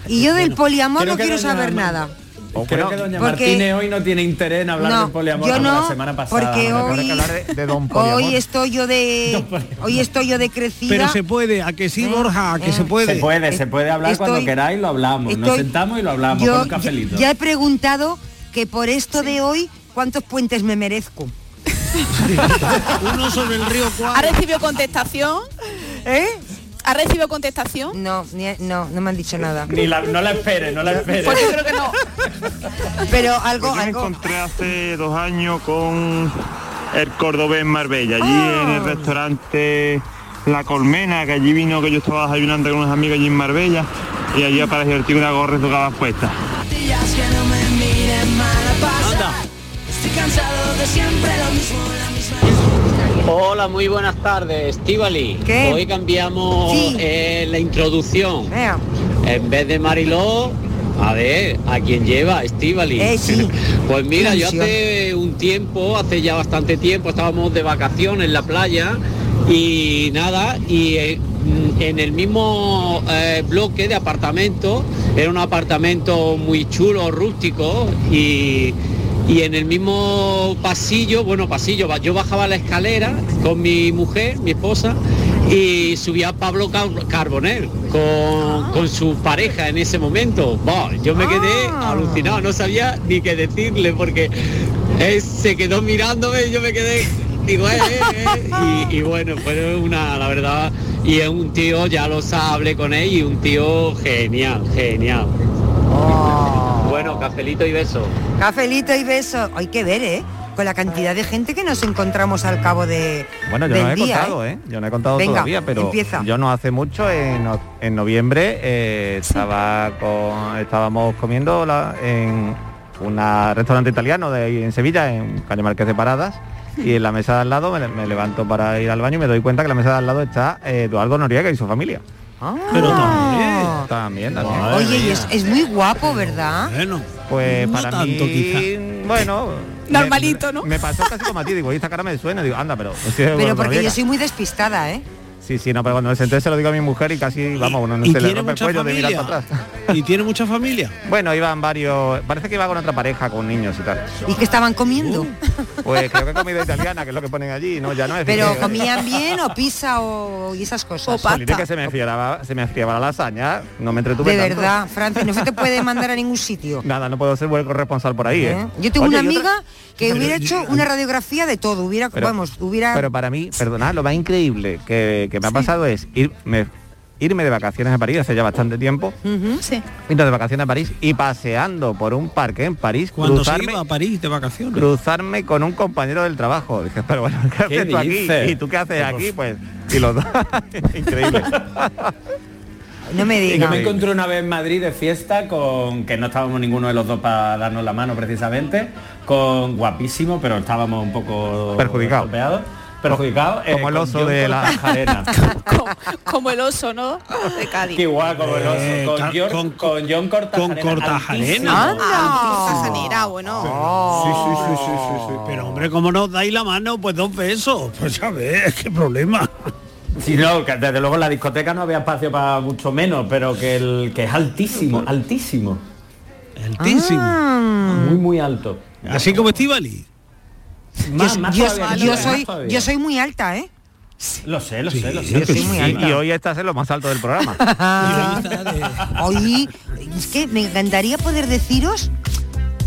Y 0.08 0.24
yo 0.24 0.34
del 0.34 0.54
poliamor 0.54 1.08
no 1.08 1.18
quiero 1.18 1.38
saber 1.38 1.74
nada. 1.74 2.10
O 2.54 2.66
Creo 2.66 2.90
que 2.90 2.96
doña 2.96 3.20
porque- 3.20 3.32
Martínez 3.46 3.74
hoy 3.76 3.90
no 3.90 4.02
tiene 4.02 4.24
interés 4.24 4.64
en 4.64 4.72
hablar 4.72 4.92
No, 4.92 5.02
del 5.04 5.12
poliamor 5.12 5.48
yo 5.48 5.60
no, 5.60 5.82
la 5.82 5.88
semana 5.88 6.16
pasada. 6.16 6.52
porque 6.52 6.70
¿no? 6.70 6.86
hoy- 6.86 7.08
de, 7.08 7.54
de 7.54 7.66
Don 7.68 7.90
estoy 8.34 8.72
yo 8.72 8.88
de 8.88 9.44
hoy 9.84 10.00
estoy 10.00 10.28
yo 10.28 10.38
de 10.40 10.50
crecida. 10.50 10.90
Pero 10.90 11.08
se 11.10 11.24
puede, 11.24 11.62
a 11.62 11.74
que 11.74 11.90
sí, 11.90 12.06
Borja, 12.08 12.54
a 12.54 12.60
que 12.60 12.72
eh. 12.72 12.74
se 12.74 12.84
puede. 12.86 13.14
Se 13.16 13.20
puede, 13.20 13.56
se 13.56 13.68
puede 13.68 13.92
hablar 13.92 14.18
cuando 14.18 14.44
queráis, 14.44 14.80
lo 14.80 14.88
hablamos. 14.88 15.38
Nos 15.38 15.56
sentamos 15.56 16.00
y 16.00 16.02
lo 16.02 16.12
hablamos 16.12 16.44
yo 16.44 16.52
con 16.54 16.62
un 16.62 16.68
ya- 16.68 16.76
cafelito. 16.76 17.16
Ya, 17.18 17.32
he 17.32 17.36
preguntado 17.36 18.18
que 18.52 18.66
por 18.66 18.90
esto 18.90 19.22
de 19.22 19.42
hoy 19.42 19.70
cuántos 19.94 20.24
puentes 20.24 20.64
me 20.64 20.76
merezco. 20.76 21.28
Uno 23.14 23.32
sobre 23.32 23.56
el 23.58 23.66
río 23.66 23.86
¿Ha 24.16 24.22
recibido 24.22 24.60
contestación? 24.60 25.40
¿Eh? 26.06 26.28
¿Ha 26.84 26.94
recibido 26.94 27.28
contestación? 27.28 28.02
No, 28.04 28.26
ni- 28.34 28.56
no, 28.60 28.86
no 28.90 29.02
me 29.02 29.10
han 29.12 29.18
dicho 29.18 29.38
nada. 29.38 29.66
Ni 29.68 29.86
la- 29.88 30.02
no 30.02 30.22
la 30.22 30.32
espere, 30.32 30.72
no 30.72 30.82
la 30.82 30.94
espere. 30.94 31.24
Pues 31.24 31.40
yo 31.42 31.52
creo 31.52 31.66
que 31.66 31.74
no. 31.74 31.92
Pero 33.12 33.36
algo, 33.40 33.68
Yo 33.68 33.76
me 33.76 33.84
algo. 33.84 34.00
encontré 34.00 34.40
hace 34.40 34.98
dos 34.98 35.16
años 35.18 35.62
con 35.62 36.32
el 36.96 37.10
cordobés 37.12 37.62
en 37.62 37.68
Marbella, 37.68 38.16
allí 38.16 38.26
Ah. 38.28 38.62
en 38.64 38.70
el 38.72 38.84
restaurante 38.84 40.02
La 40.46 40.64
Colmena, 40.64 41.26
que 41.26 41.34
allí 41.34 41.54
vino 41.54 41.82
que 41.82 41.92
yo 41.92 42.00
estaba 42.00 42.26
desayunando 42.28 42.70
con 42.70 42.80
unos 42.80 42.92
amigos 42.92 43.18
allí 43.18 43.28
en 43.28 43.36
Marbella 43.36 43.86
y 44.38 44.44
allí 44.44 44.62
apareció 44.62 44.96
el 44.96 45.04
tío 45.06 45.18
una 45.18 45.32
gorra 45.32 45.58
y 45.58 45.60
tocaba 45.62 45.92
puesta. 45.92 46.32
Hola, 53.32 53.68
muy 53.68 53.88
buenas 53.88 54.16
tardes, 54.24 54.76
Estivali. 54.78 55.38
Hoy 55.72 55.86
cambiamos 55.86 56.72
Sí. 56.72 56.96
eh, 56.98 57.48
la 57.52 57.60
introducción. 57.60 58.46
En 59.28 59.50
vez 59.52 59.68
de 59.68 59.78
Mariló, 59.78 60.52
a 61.00 61.14
ver, 61.14 61.60
¿a 61.68 61.80
quién 61.80 62.08
lleva? 62.08 62.44
Estivali. 62.44 63.00
Eh, 63.00 63.20
sí. 63.20 63.48
pues 63.88 64.04
mira, 64.04 64.34
yo 64.34 64.48
hace 64.48 65.14
un 65.14 65.34
tiempo, 65.36 65.96
hace 65.96 66.24
ya 66.24 66.34
bastante 66.34 66.76
tiempo, 66.78 67.10
estábamos 67.10 67.54
de 67.54 67.62
vacaciones 67.62 68.26
en 68.26 68.34
la 68.34 68.42
playa 68.42 68.98
y 69.48 70.10
nada, 70.12 70.58
y 70.68 70.96
eh, 70.96 71.20
mm, 71.20 71.82
en 71.84 72.00
el 72.00 72.12
mismo 72.14 73.04
eh, 73.12 73.44
bloque 73.48 73.88
de 73.88 73.94
apartamento, 73.94 74.84
era 75.16 75.30
un 75.30 75.38
apartamento 75.38 76.36
muy 76.36 76.68
chulo, 76.68 77.12
rústico 77.12 77.88
y 78.12 78.74
y 79.30 79.42
en 79.44 79.54
el 79.54 79.64
mismo 79.66 80.58
pasillo, 80.62 81.24
bueno, 81.24 81.48
pasillo, 81.48 81.88
yo 82.02 82.14
bajaba 82.14 82.48
la 82.48 82.56
escalera 82.56 83.14
con 83.44 83.62
mi 83.62 83.92
mujer, 83.92 84.40
mi 84.40 84.52
esposa, 84.52 84.96
y 85.52 85.96
subía 85.98 86.34
Pablo 86.34 86.70
Car- 86.70 86.90
Carbonell 87.08 87.70
con, 87.92 88.72
con 88.74 88.90
su 88.90 89.14
pareja 89.16 89.70
en 89.70 89.78
ese 89.78 89.98
momento. 90.00 90.60
Yo 91.04 91.16
me 91.16 91.28
quedé 91.28 91.68
Ah. 91.70 91.92
alucinado, 91.92 92.42
no 92.42 92.52
sabía 92.54 93.00
ni 93.08 93.22
qué 93.22 93.36
decirle 93.36 93.94
porque 93.94 94.30
él 95.00 95.22
se 95.22 95.56
quedó 95.56 95.82
mirándome 95.82 96.48
y 96.48 96.52
yo 96.52 96.60
me 96.62 96.74
quedé, 96.74 97.06
digo, 97.46 97.68
eh, 97.70 97.78
eh, 97.78 98.26
eh, 98.36 98.88
y, 98.92 98.96
y 98.98 99.02
bueno, 99.04 99.36
fue 99.44 99.76
una, 99.76 100.18
la 100.18 100.28
verdad, 100.28 100.72
y 101.06 101.20
es 101.20 101.30
un 101.30 101.54
tío, 101.54 101.86
ya 101.88 102.08
lo 102.08 102.22
sa- 102.22 102.54
hablé 102.54 102.76
con 102.76 102.94
él, 102.94 103.12
y 103.14 103.22
un 103.22 103.38
tío 103.42 103.96
genial, 103.96 104.64
genial. 104.76 105.28
Bueno, 107.02 107.18
cafelito 107.18 107.66
y 107.66 107.72
beso. 107.72 108.06
Cafelito 108.40 108.94
y 108.94 109.06
beso. 109.06 109.50
Hay 109.56 109.68
que 109.68 109.86
ver, 109.86 110.04
¿eh? 110.04 110.22
Con 110.58 110.66
la 110.66 110.74
cantidad 110.74 111.16
de 111.16 111.24
gente 111.24 111.56
que 111.56 111.64
nos 111.64 111.82
encontramos 111.84 112.44
al 112.44 112.60
cabo 112.60 112.86
de 112.86 113.26
Bueno, 113.50 113.68
yo 113.68 113.74
del 113.76 113.84
no 113.86 113.92
he 113.92 113.96
día, 113.96 114.18
contado, 114.18 114.46
¿eh? 114.46 114.60
Yo 114.68 114.82
no 114.82 114.88
he 114.88 114.92
contado 114.92 115.16
Venga, 115.18 115.32
todavía, 115.32 115.62
pero 115.62 115.84
empieza. 115.84 116.22
yo 116.26 116.38
no 116.38 116.52
hace 116.52 116.72
mucho, 116.72 117.10
en, 117.10 117.48
en 117.80 117.96
noviembre, 117.96 118.60
eh, 118.62 119.18
estaba 119.22 119.92
con, 119.98 120.58
estábamos 120.58 121.16
comiendo 121.16 121.66
la- 121.66 121.96
en 122.04 122.54
un 123.00 123.18
restaurante 123.56 123.92
italiano 123.92 124.30
de 124.30 124.44
ahí 124.44 124.62
en 124.64 124.74
Sevilla, 124.74 125.14
en 125.14 125.40
Calle 125.48 125.64
Marqués 125.64 125.88
de 125.88 125.96
Paradas, 125.96 126.36
y 126.76 126.96
en 126.96 127.04
la 127.04 127.14
mesa 127.14 127.36
de 127.36 127.42
al 127.44 127.50
lado 127.50 127.72
me, 127.72 127.88
me 127.88 128.06
levanto 128.08 128.46
para 128.46 128.78
ir 128.82 128.92
al 128.92 129.00
baño 129.00 129.16
y 129.16 129.20
me 129.20 129.28
doy 129.28 129.40
cuenta 129.40 129.64
que 129.64 129.68
en 129.68 129.70
la 129.70 129.76
mesa 129.76 129.92
de 129.92 129.96
al 130.00 130.06
lado 130.06 130.22
está 130.22 130.60
eh, 130.66 130.84
Eduardo 130.90 131.18
Noriega 131.18 131.50
y 131.50 131.56
su 131.56 131.66
familia. 131.66 132.02
Pero 132.72 132.90
también. 132.90 133.88
También, 133.88 134.34
también. 134.34 134.62
Oye, 134.74 134.98
y 134.98 135.10
es, 135.10 135.28
es 135.30 135.44
muy 135.46 135.64
guapo, 135.64 136.14
¿verdad? 136.14 136.70
Bueno, 136.74 137.02
Pues 137.30 137.68
no 137.68 137.74
para 137.74 137.92
tanto, 137.92 138.26
mí, 138.26 138.32
quizá. 138.32 138.60
bueno... 139.08 139.50
Normalito, 139.90 140.48
me- 140.48 140.54
¿no? 140.54 140.64
Me 140.64 140.80
pasó 140.80 141.04
casi 141.10 141.24
como 141.26 141.40
a 141.40 141.44
ti, 141.46 141.54
digo, 141.54 141.74
y 141.74 141.76
esta 141.78 141.90
cara 141.90 142.04
me 142.04 142.16
suena, 142.18 142.44
digo, 142.44 142.56
anda, 142.56 142.76
pero... 142.76 142.94
Pero 143.18 143.56
porque 143.56 143.84
yo 143.84 143.90
soy 143.90 144.04
muy 144.04 144.18
despistada, 144.18 144.92
¿eh? 144.92 145.02
Sí, 145.50 145.58
sí, 145.58 145.74
no, 145.74 145.82
pero 145.82 145.96
cuando 145.96 146.12
me 146.12 146.16
senté 146.16 146.40
se 146.40 146.48
lo 146.52 146.58
digo 146.58 146.70
a 146.70 146.72
mi 146.72 146.80
mujer 146.80 147.12
y 147.12 147.18
casi, 147.18 147.56
vamos, 147.56 147.82
uno 147.86 147.98
no 147.98 148.06
¿Y 148.06 148.12
se 148.12 148.22
le 148.22 148.28
tiene 148.28 148.36
rompe 148.42 148.52
el 148.52 148.54
mucha 148.54 148.66
cuello 148.66 148.84
de 148.84 148.94
mirar 148.94 149.12
familia? 149.14 149.28
para 149.28 149.38
atrás. 149.58 149.60
¿Y 149.98 150.04
tiene 150.04 150.24
mucha 150.24 150.46
familia? 150.46 150.92
Bueno, 151.10 151.34
iban 151.34 151.60
varios, 151.60 152.20
parece 152.28 152.48
que 152.50 152.54
iba 152.54 152.68
con 152.68 152.78
otra 152.78 152.94
pareja, 152.94 153.32
con 153.32 153.48
niños 153.48 153.76
y 153.80 153.82
tal. 153.82 154.06
¿Y 154.28 154.36
qué 154.36 154.44
estaban 154.44 154.76
comiendo? 154.76 155.26
Pues 155.84 156.12
creo 156.12 156.24
que 156.28 156.34
comida 156.36 156.62
italiana, 156.64 157.04
que 157.04 157.10
es 157.10 157.16
lo 157.16 157.22
que 157.24 157.30
ponen 157.30 157.50
allí, 157.50 157.82
no, 157.82 157.94
ya 157.94 158.08
no 158.08 158.16
es. 158.16 158.26
Pero 158.26 158.54
que- 158.54 158.60
comían 158.60 159.04
bien 159.08 159.40
o 159.40 159.52
pizza 159.56 160.02
o 160.02 160.54
y 160.54 160.62
esas 160.62 160.86
cosas. 160.86 161.20
Jolines, 161.20 161.58
que 161.58 161.66
se 161.66 161.76
me 161.76 161.86
enfriaba, 161.86 162.44
se 162.44 162.54
me 162.54 162.62
enfriaba 162.62 162.94
la 162.94 163.00
lasaña, 163.08 163.64
no 163.80 163.92
me 163.92 164.02
entretuve 164.02 164.34
De 164.34 164.38
tanto. 164.38 164.56
verdad, 164.58 164.88
Francis, 164.94 165.26
no 165.26 165.34
se 165.34 165.42
te 165.42 165.52
puede 165.52 165.82
mandar 165.82 166.12
a 166.12 166.16
ningún 166.16 166.38
sitio. 166.38 166.82
Nada, 166.86 167.10
no 167.10 167.18
puedo 167.18 167.36
ser 167.36 167.48
buen 167.48 167.66
corresponsal 167.66 168.14
por 168.16 168.28
ahí, 168.28 168.46
¿eh? 168.46 168.52
¿eh? 168.52 168.68
Yo 168.82 168.92
tengo 168.92 169.08
Oye, 169.08 169.18
una 169.18 169.28
amiga 169.28 169.64
que 169.98 170.14
hubiera 170.14 170.36
hecho 170.36 170.64
una 170.70 170.86
radiografía 170.86 171.46
de 171.48 171.58
todo, 171.58 171.84
hubiera, 171.84 172.10
Pero- 172.12 172.28
vamos, 172.28 172.54
hubiera... 172.60 172.94
Pero 172.94 173.12
para 173.12 173.30
mí, 173.32 173.50
perdonad, 173.58 173.94
lo 173.96 174.04
más 174.04 174.14
increíble 174.14 174.80
que, 174.86 175.28
que 175.30 175.39
me 175.42 175.48
ha 175.48 175.52
pasado 175.52 175.86
es 175.86 176.08
ir, 176.14 176.32
me, 176.46 176.66
irme 177.20 177.44
de 177.44 177.50
vacaciones 177.50 177.94
a 177.94 177.98
París 177.98 178.20
hace 178.20 178.34
ya 178.36 178.44
bastante 178.44 178.78
tiempo. 178.78 179.14
Sí. 179.62 179.82
Irme 180.10 180.24
de 180.24 180.30
vacaciones 180.32 180.64
a 180.64 180.68
París 180.68 180.92
y 181.02 181.14
paseando 181.14 181.94
por 181.94 182.14
un 182.14 182.30
parque 182.30 182.66
en 182.66 182.76
París, 182.76 183.12
Cuando 183.12 183.38
se 183.38 183.42
cruzarme, 183.44 183.72
iba 183.74 183.82
a 183.82 183.86
París 183.86 184.22
de 184.22 184.28
vacaciones. 184.28 184.74
cruzarme 184.74 185.46
con 185.46 185.64
un 185.64 185.74
compañero 185.74 186.24
del 186.24 186.38
trabajo. 186.38 186.84
Dije, 186.84 187.04
pero 187.08 187.22
bueno, 187.22 187.38
¿qué, 187.44 187.50
¿Qué 187.68 187.80
haces 187.80 187.90
tú 187.90 187.98
aquí? 187.98 188.28
¿Y 188.52 188.56
tú 188.56 188.70
qué 188.70 188.78
haces 188.78 189.04
aquí? 189.04 189.32
Pues, 189.34 189.58
y 189.92 190.00
los 190.00 190.16
dos. 190.16 190.26
Increíble. 190.96 191.44
No 193.16 193.26
me 193.26 193.44
Y 193.44 193.48
que 193.48 193.54
digas. 193.56 193.70
me 193.72 193.82
encontré 193.82 194.12
una 194.12 194.28
vez 194.28 194.38
en 194.44 194.50
Madrid 194.50 194.82
de 194.82 194.92
fiesta 194.92 195.48
con 195.48 196.06
que 196.06 196.16
no 196.16 196.28
estábamos 196.28 196.60
ninguno 196.60 196.88
de 196.88 196.94
los 196.94 197.08
dos 197.08 197.20
para 197.20 197.58
darnos 197.58 197.84
la 197.84 197.92
mano 197.92 198.14
precisamente, 198.14 198.90
con 199.26 199.78
guapísimo, 199.78 200.40
pero 200.40 200.58
estábamos 200.58 201.04
un 201.04 201.12
poco 201.12 201.74
Perjudicados. 201.76 202.30
Perjudicados. 203.02 203.64
eh, 203.66 203.74
Como 203.74 203.90
el 203.90 203.98
oso 203.98 204.26
de 204.26 204.48
la- 204.48 204.62
Cortajarena. 204.64 205.24
Como 206.24 206.50
el 206.52 206.60
oso, 206.60 206.94
¿no? 206.94 207.20
De 207.58 207.68
Cádiz. 207.68 207.96
Qué 207.98 208.04
igual 208.04 208.38
como 208.38 208.56
el 208.58 208.64
Eh, 208.66 209.08
oso. 209.08 209.16
Con, 209.24 209.32
John, 209.34 209.50
con- 209.50 209.70
con 209.72 210.10
John 210.10 210.28
Cortajarena. 210.30 210.82
con 210.82 210.94
Cortajarena. 210.96 211.96
Ah, 212.00 212.68
Cortajarena, 212.82 213.26
bueno. 213.28 213.62
Sí, 214.24 214.30
sí, 214.36 214.56
sí, 214.66 214.84
sí, 214.86 214.92
sí, 214.92 215.26
sí. 215.28 215.34
Pero 215.48 215.68
hombre, 215.68 215.90
como 215.90 216.12
nos 216.12 216.32
dais 216.32 216.54
la 216.54 216.64
mano, 216.64 216.98
pues 217.00 217.16
dos 217.16 217.34
besos. 217.36 217.92
Pues 218.00 218.20
ya 218.20 218.30
ves, 218.30 218.74
qué 218.76 218.92
problema. 218.92 219.50
Sí, 220.20 220.36
no, 220.36 220.66
que 220.66 220.76
desde 220.76 221.00
luego 221.00 221.16
en 221.16 221.22
la 221.22 221.30
discoteca 221.30 221.74
no 221.74 221.82
había 221.84 222.00
espacio 222.00 222.30
para 222.32 222.60
mucho 222.60 222.92
menos, 222.92 223.26
pero 223.30 223.56
que 223.58 223.78
el 223.78 224.12
que 224.14 224.26
es 224.26 224.34
altísimo, 224.34 225.02
altísimo. 225.06 225.78
Altísimo. 226.66 227.22
Muy, 227.22 228.18
muy 228.18 228.40
alto. 228.40 228.78
Así 229.10 229.34
como 229.34 229.50
Estivali. 229.50 230.06
Más, 231.12 231.34
yo, 231.36 231.40
más 231.40 231.56
yo- 231.56 231.66
todavía, 231.68 232.06
yo 232.06 232.12
más 232.12 232.20
soy, 232.24 232.46
yo 232.70 232.82
soy 232.82 232.98
muy 232.98 233.20
alta, 233.20 233.58
¿eh? 233.58 233.70
Lo 234.46 234.60
sé, 234.60 234.84
lo 234.84 234.92
Sí, 234.92 235.00
sé, 235.00 235.14
lo 235.14 235.24
sé. 235.24 235.62
Muy 235.62 235.78
Y, 235.78 235.80
alta. 235.80 236.10
y 236.10 236.12
hoy 236.12 236.32
estás 236.32 236.58
en 236.58 236.66
lo 236.66 236.74
más 236.74 236.92
alto 236.92 237.08
del 237.08 237.20
programa. 237.20 237.56
Hoy 239.22 239.70
es 240.18 240.28
que 240.28 240.46
me 240.48 240.62
encantaría 240.66 241.18
poder 241.18 241.48
deciros 241.48 242.12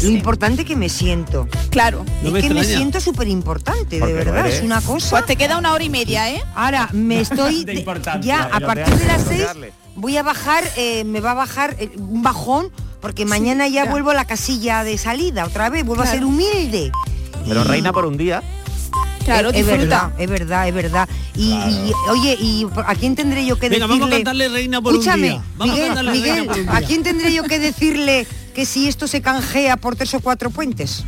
lo 0.02 0.08
importante 0.10 0.64
que 0.64 0.74
me 0.76 0.88
siento. 0.88 1.48
Claro. 1.70 2.04
No 2.22 2.28
es 2.28 2.32
me 2.34 2.40
que 2.42 2.50
me 2.52 2.64
siento 2.64 3.00
súper 3.00 3.28
importante, 3.28 3.98
de 4.00 4.12
verdad. 4.12 4.46
Es 4.46 4.60
una 4.62 4.80
cosa. 4.82 5.10
Pues 5.10 5.26
te 5.26 5.36
queda 5.36 5.56
una 5.58 5.72
hora 5.72 5.84
y 5.84 5.88
media, 5.90 6.28
¿eh? 6.30 6.42
Ahora 6.54 6.88
me 6.92 7.20
estoy 7.22 7.64
De 7.64 7.84
ya 8.20 8.50
a 8.52 8.60
partir 8.60 8.94
de 8.94 9.06
las 9.06 9.22
seis 9.22 9.46
voy 9.94 10.16
a 10.16 10.22
bajar, 10.22 10.64
eh, 10.76 11.04
me 11.04 11.20
va 11.20 11.30
a 11.32 11.34
bajar 11.34 11.76
eh, 11.78 11.90
un 11.98 12.22
bajón 12.22 12.70
porque 13.00 13.24
mañana 13.26 13.68
ya 13.68 13.84
ya. 13.84 13.90
vuelvo 13.90 14.10
a 14.10 14.14
la 14.14 14.24
casilla 14.24 14.84
de 14.84 14.96
salida 14.98 15.44
otra 15.44 15.68
vez, 15.70 15.84
vuelvo 15.84 16.02
a 16.02 16.06
ser 16.06 16.24
humilde. 16.24 16.90
Pero 17.46 17.62
Y- 17.62 17.64
reina 17.64 17.92
por 17.92 18.04
un 18.04 18.16
día. 18.16 18.42
Claro, 19.24 19.50
es, 19.50 19.56
es 19.56 19.66
disfruta. 19.66 20.08
verdad, 20.08 20.12
es 20.20 20.28
verdad, 20.30 20.68
es 20.68 20.74
verdad. 20.74 21.08
Y, 21.36 21.52
y, 21.52 21.92
oye, 22.10 22.36
y 22.40 22.66
a 22.84 22.94
quién 22.96 23.14
tendré 23.14 23.46
yo 23.46 23.54
que 23.56 23.68
Venga, 23.68 23.86
decirle? 23.86 24.00
vamos 24.00 24.08
a 24.08 24.16
cantarle 24.16 24.48
reina 24.48 24.82
por 24.82 24.92
un 24.94 24.98
Escúchame, 25.00 25.28
día. 25.28 25.44
Vamos 25.56 25.60
a 25.60 25.76
Miguel, 25.76 25.86
cantarle 25.86 26.12
Miguel, 26.12 26.34
reina 26.36 26.52
por 26.52 26.60
un 26.60 26.68
¿a 26.68 26.78
día. 26.78 26.86
quién 26.88 27.02
tendré 27.04 27.32
yo 27.32 27.42
que 27.44 27.58
decirle 27.60 28.26
que 28.52 28.66
si 28.66 28.88
esto 28.88 29.06
se 29.06 29.22
canjea 29.22 29.76
por 29.76 29.94
tres 29.94 30.12
o 30.14 30.20
cuatro 30.20 30.50
puentes? 30.50 31.04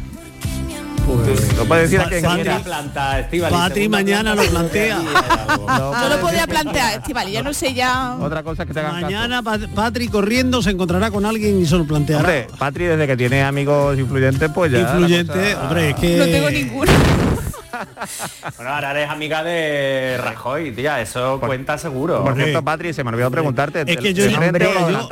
Lo 1.06 1.64
puede 1.66 1.82
decir 1.82 2.00
a 2.00 2.08
quien 2.08 2.24
Patri- 2.24 2.62
planta, 2.62 3.20
Estíbaliz, 3.20 3.58
Patri 3.58 3.88
mañana 3.88 4.32
planta, 4.34 4.44
lo 4.44 4.58
plantea. 4.58 4.98
No 4.98 5.92
puede 5.92 6.08
lo 6.08 6.20
podía 6.20 6.46
plantear, 6.46 6.98
Estivali, 6.98 7.32
ya 7.32 7.42
no 7.42 7.52
sé 7.52 7.74
ya. 7.74 8.16
Otra 8.20 8.42
cosa 8.42 8.62
es 8.62 8.68
que 8.68 8.74
te 8.74 8.80
hagan 8.80 8.92
caso. 8.94 9.04
Mañana 9.06 9.42
Pat- 9.42 9.68
Patri 9.74 10.08
corriendo 10.08 10.62
se 10.62 10.70
encontrará 10.70 11.10
con 11.10 11.26
alguien 11.26 11.60
y 11.60 11.66
se 11.66 11.76
lo 11.76 11.84
planteará. 11.84 12.20
Hombre, 12.22 12.46
Patri 12.58 12.84
desde 12.86 13.06
que 13.06 13.16
tiene 13.16 13.42
amigos 13.42 13.98
influyentes, 13.98 14.50
pues 14.54 14.72
ya. 14.72 14.78
Influyente, 14.80 15.32
cosa- 15.32 15.62
hombre, 15.62 15.90
es 15.90 15.96
que... 15.96 16.16
No 16.16 16.24
tengo 16.24 16.50
ninguno. 16.50 16.92
Bueno, 18.56 18.70
ahora 18.72 18.92
eres 18.92 19.10
amiga 19.10 19.42
de 19.42 20.16
Rajoy, 20.22 20.70
tía, 20.72 21.00
eso 21.00 21.40
cuenta 21.40 21.76
seguro. 21.76 22.22
Por 22.22 22.36
cierto, 22.36 22.62
Patri, 22.62 22.92
se 22.92 23.02
me 23.02 23.10
olvidó 23.10 23.30
preguntarte. 23.32 23.80
Es 23.80 23.86
¿de- 23.86 23.96
que 23.96 24.14
yo- 24.14 24.30
frente 24.30 24.64
hombre, 24.66 24.92
yo-? 24.92 25.08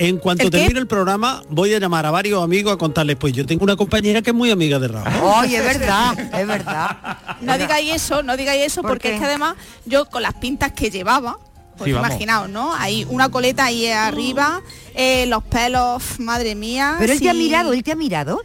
En 0.00 0.16
cuanto 0.16 0.44
¿El 0.44 0.50
qué? 0.50 0.56
termine 0.60 0.80
el 0.80 0.86
programa, 0.86 1.42
voy 1.50 1.74
a 1.74 1.78
llamar 1.78 2.06
a 2.06 2.10
varios 2.10 2.42
amigos 2.42 2.72
a 2.72 2.78
contarles, 2.78 3.16
pues 3.16 3.34
yo 3.34 3.44
tengo 3.44 3.64
una 3.64 3.76
compañera 3.76 4.22
que 4.22 4.30
es 4.30 4.34
muy 4.36 4.50
amiga 4.50 4.78
de 4.78 4.88
Raúl. 4.88 5.06
Oye, 5.22 5.58
es 5.58 5.78
verdad, 5.78 6.18
es 6.40 6.46
verdad. 6.46 7.18
No 7.42 7.58
digáis 7.58 7.96
eso, 7.96 8.22
no 8.22 8.34
digáis 8.38 8.62
eso, 8.64 8.80
¿Por 8.80 8.92
porque 8.92 9.08
qué? 9.08 9.14
es 9.16 9.20
que 9.20 9.26
además 9.26 9.56
yo 9.84 10.06
con 10.06 10.22
las 10.22 10.32
pintas 10.32 10.72
que 10.72 10.90
llevaba, 10.90 11.38
pues 11.76 11.90
Sí, 11.90 11.96
imaginaos, 11.96 12.48
¿no? 12.48 12.74
Hay 12.74 13.06
una 13.10 13.28
coleta 13.28 13.66
ahí 13.66 13.88
arriba, 13.88 14.62
eh, 14.94 15.26
los 15.26 15.42
pelos, 15.44 16.18
madre 16.18 16.54
mía. 16.54 16.96
Pero 16.98 17.12
él 17.12 17.20
te 17.20 17.28
ha 17.28 17.34
mirado, 17.34 17.74
él 17.74 17.82
te 17.82 17.92
ha 17.92 17.96
mirado. 17.96 18.40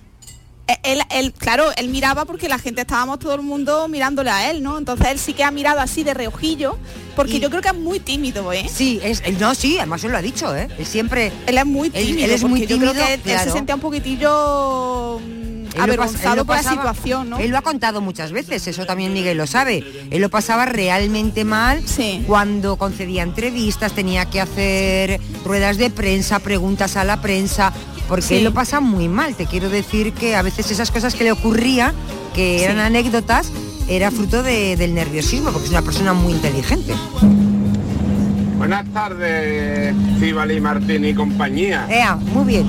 Él, 0.84 1.00
él, 1.12 1.32
claro, 1.34 1.66
él 1.78 1.90
miraba 1.90 2.26
porque 2.26 2.50
la 2.50 2.58
gente 2.58 2.82
estábamos 2.82 3.20
todo 3.20 3.36
el 3.36 3.42
mundo 3.44 3.88
mirándole 3.88 4.32
a 4.32 4.50
él, 4.50 4.64
¿no? 4.64 4.78
Entonces 4.80 5.08
él 5.12 5.20
sí 5.20 5.34
que 5.34 5.44
ha 5.44 5.52
mirado 5.52 5.80
así 5.80 6.04
de 6.04 6.14
reojillo, 6.16 6.78
porque 7.16 7.34
Y- 7.36 7.40
yo 7.40 7.50
creo 7.52 7.62
que 7.62 7.68
es 7.70 7.76
muy 7.76 8.00
tímido, 8.00 8.52
¿eh? 8.52 8.66
Sí, 8.72 9.00
es, 9.04 9.22
él- 9.26 9.38
no, 9.40 9.54
sí, 9.54 9.78
además 9.78 10.04
él 10.04 10.12
lo 10.12 10.18
ha 10.18 10.22
dicho, 10.24 10.56
¿eh? 10.56 10.68
Él 10.80 10.86
siempre... 10.88 11.32
Él 11.46 11.58
es 11.60 11.66
muy 11.68 11.92
tímido, 11.92 12.26
él 12.26 12.32
es 12.32 12.42
muy 12.44 12.62
porque 12.62 12.74
yo 12.74 12.80
creo 12.80 12.92
tímido, 12.94 13.08
que 13.08 13.14
él, 13.14 13.22
él 13.26 13.40
se 13.42 13.52
sentía 13.52 13.76
un 13.76 13.82
poquitillo 13.82 15.20
mm, 15.20 15.80
avergonzado 15.80 16.46
por 16.46 16.56
la 16.56 16.64
situación, 16.64 17.30
¿no? 17.30 17.38
Él 17.38 17.52
lo 17.52 17.58
ha 17.58 17.62
contado 17.62 18.02
muchas 18.02 18.32
veces, 18.32 18.66
eso 18.68 18.86
también 18.86 19.14
Miguel 19.14 19.38
lo 19.38 19.46
sabe. 19.48 19.84
Él 20.10 20.22
lo 20.22 20.30
pasaba 20.30 20.66
realmente 20.66 21.44
mal 21.46 21.84
Sí. 21.88 22.24
cuando 22.26 22.78
concedía 22.78 23.24
entrevistas, 23.24 23.94
tenía 23.94 24.26
que 24.26 24.42
hacer 24.42 25.20
ruedas 25.44 25.78
de 25.78 25.90
prensa, 25.90 26.40
preguntas 26.40 26.96
a 26.98 27.04
la 27.04 27.22
prensa, 27.22 27.72
porque 28.08 28.22
Sí. 28.24 28.36
él 28.36 28.44
lo 28.44 28.54
pasa 28.54 28.80
muy 28.80 29.08
mal. 29.10 29.36
Te 29.36 29.46
quiero 29.46 29.70
decir 29.70 30.14
que 30.14 30.36
a 30.36 30.42
veces 30.42 30.70
esas 30.72 30.92
cosas 30.92 31.16
que 31.16 31.24
le 31.24 31.32
ocurría, 31.32 31.94
que 32.34 32.64
eran 32.64 32.78
Sí. 32.78 32.82
anécdotas, 32.84 33.52
era 33.88 34.12
fruto 34.12 34.44
de- 34.44 34.76
del 34.78 34.94
nerviosismo, 34.94 35.52
porque 35.52 35.66
es 35.66 35.72
una 35.72 35.82
persona 35.82 36.14
muy 36.14 36.34
inteligente. 36.34 36.94
Buenas 38.58 38.86
tardes, 38.94 39.94
Cibali 40.20 40.60
Martín 40.62 41.06
y 41.06 41.14
compañía. 41.14 41.86
Ea, 41.90 42.16
muy 42.16 42.46
bien. 42.46 42.66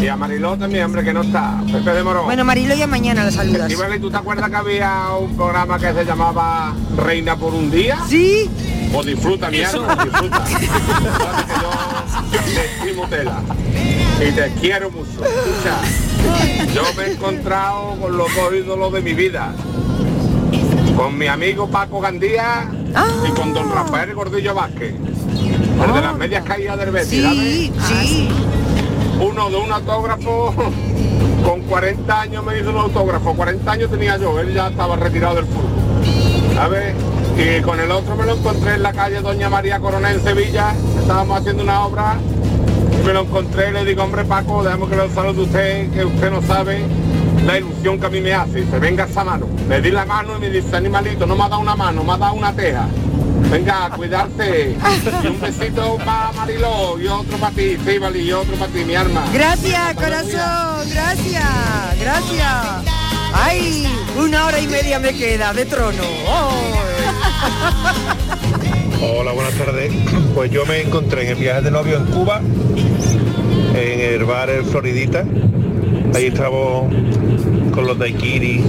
Y 0.00 0.06
a 0.06 0.16
Mariló 0.16 0.56
también, 0.56 0.84
hombre, 0.84 1.02
que 1.02 1.12
no 1.12 1.22
está. 1.22 1.60
Pepe 1.70 1.92
de 1.92 2.02
Morón. 2.04 2.26
Bueno, 2.26 2.44
Marilo, 2.44 2.74
ya 2.74 2.86
mañana 2.86 3.24
la 3.24 3.32
saludas. 3.32 3.68
Cibali, 3.68 3.98
¿tú 3.98 4.10
te 4.10 4.16
acuerdas 4.16 4.48
que 4.48 4.56
había 4.56 5.08
un 5.18 5.36
programa 5.36 5.78
que 5.78 5.92
se 5.92 6.04
llamaba 6.04 6.72
Reina 6.96 7.36
por 7.36 7.52
un 7.52 7.70
día? 7.70 7.98
Sí. 8.08 8.48
Pues 8.92 9.06
disfruta, 9.06 9.50
mi 9.50 9.62
alma, 9.62 9.96
disfruta. 10.04 10.44
Yo 12.32 13.06
te 13.08 13.16
tela. 13.16 13.40
Y 14.20 14.32
te 14.32 14.52
quiero 14.60 14.90
mucho. 14.90 15.24
Escucha, 15.24 15.80
yo 16.74 16.82
me 16.96 17.04
he 17.04 17.12
encontrado 17.12 17.96
con 18.00 18.16
los 18.16 18.34
dos 18.34 18.54
ídolos 18.54 18.92
de 18.92 19.00
mi 19.00 19.14
vida. 19.14 19.52
Con 20.96 21.16
mi 21.16 21.26
amigo 21.28 21.68
Paco 21.68 22.00
Gandía 22.00 22.68
y 23.26 23.30
con 23.32 23.54
don 23.54 23.70
Rafael 23.72 24.14
Gordillo 24.14 24.54
Vázquez. 24.54 24.94
El 24.94 25.94
de 25.94 26.00
las 26.00 26.16
medias 26.16 26.44
caídas 26.44 26.78
del 26.78 26.90
Betis, 26.90 27.22
¿sabes? 27.22 27.38
Sí, 27.38 27.72
sí. 27.86 28.28
Uno 29.20 29.50
de 29.50 29.56
un 29.56 29.72
autógrafo 29.72 30.54
con 31.44 31.60
40 31.62 32.20
años 32.20 32.44
me 32.44 32.58
hizo 32.58 32.70
un 32.70 32.78
autógrafo, 32.78 33.34
40 33.34 33.70
años 33.70 33.90
tenía 33.90 34.16
yo, 34.16 34.38
él 34.40 34.54
ya 34.54 34.68
estaba 34.68 34.96
retirado 34.96 35.36
del 35.36 35.46
fútbol. 35.46 36.54
¿Sabes? 36.54 36.94
Y 37.36 37.62
con 37.62 37.78
el 37.80 37.90
otro 37.90 38.16
me 38.16 38.24
lo 38.24 38.34
encontré 38.34 38.74
en 38.74 38.82
la 38.82 38.92
calle 38.92 39.20
Doña 39.20 39.48
María 39.48 39.78
Coronel 39.78 40.16
en 40.16 40.22
Sevilla, 40.22 40.74
estábamos 41.00 41.38
haciendo 41.38 41.62
una 41.62 41.84
obra 41.84 42.16
me 43.08 43.14
lo 43.14 43.22
encontré 43.22 43.70
y 43.70 43.72
le 43.72 43.84
digo, 43.86 44.02
hombre 44.02 44.22
Paco, 44.24 44.62
déjame 44.62 44.86
que 44.86 44.96
lo 44.96 45.08
salude 45.08 45.40
usted, 45.40 45.90
que 45.92 46.04
usted 46.04 46.30
no 46.30 46.42
sabe 46.42 46.84
la 47.46 47.58
ilusión 47.58 47.98
que 47.98 48.04
a 48.04 48.10
mí 48.10 48.20
me 48.20 48.34
hace. 48.34 48.60
Dice, 48.60 48.78
venga 48.78 49.04
esa 49.04 49.24
mano. 49.24 49.46
Le 49.66 49.80
di 49.80 49.90
la 49.90 50.04
mano 50.04 50.36
y 50.36 50.40
me 50.40 50.50
dice, 50.50 50.76
animalito, 50.76 51.26
no 51.26 51.34
me 51.34 51.44
ha 51.44 51.48
dado 51.48 51.62
una 51.62 51.74
mano, 51.74 52.04
me 52.04 52.12
ha 52.12 52.18
dado 52.18 52.34
una 52.34 52.52
teja. 52.52 52.86
Venga, 53.50 53.90
cuidarse. 53.96 54.76
Y 55.22 55.26
un 55.26 55.40
besito 55.40 55.96
para 56.04 56.32
Mariló 56.32 57.00
y 57.00 57.06
otro 57.06 57.38
para 57.38 57.54
ti, 57.54 57.76
Cibali, 57.84 58.20
y 58.20 58.32
otro 58.32 58.54
para 58.56 58.70
ti, 58.72 58.84
mi 58.84 58.94
arma. 58.94 59.24
Gracias, 59.32 59.94
corazón, 59.94 60.88
gracias, 60.90 61.98
gracias. 62.00 62.84
Ay, 63.32 63.86
una 64.18 64.46
hora 64.46 64.60
y 64.60 64.66
media 64.66 64.98
me 64.98 65.14
queda 65.14 65.52
de 65.52 65.64
trono. 65.66 66.02
Hola, 69.00 69.32
buenas 69.32 69.54
tardes. 69.54 69.92
Pues 70.34 70.50
yo 70.52 70.64
me 70.66 70.82
encontré 70.82 71.22
en 71.22 71.28
el 71.30 71.34
viaje 71.34 71.62
de 71.62 71.70
novio 71.72 71.96
en 71.96 72.06
Cuba, 72.06 72.40
en 73.74 74.00
el 74.00 74.24
bar 74.24 74.50
El 74.50 74.64
Floridita. 74.64 75.24
Ahí 76.14 76.26
estábamos 76.26 76.92
con 77.72 77.86
los 77.86 77.98
daiquiri 77.98 78.62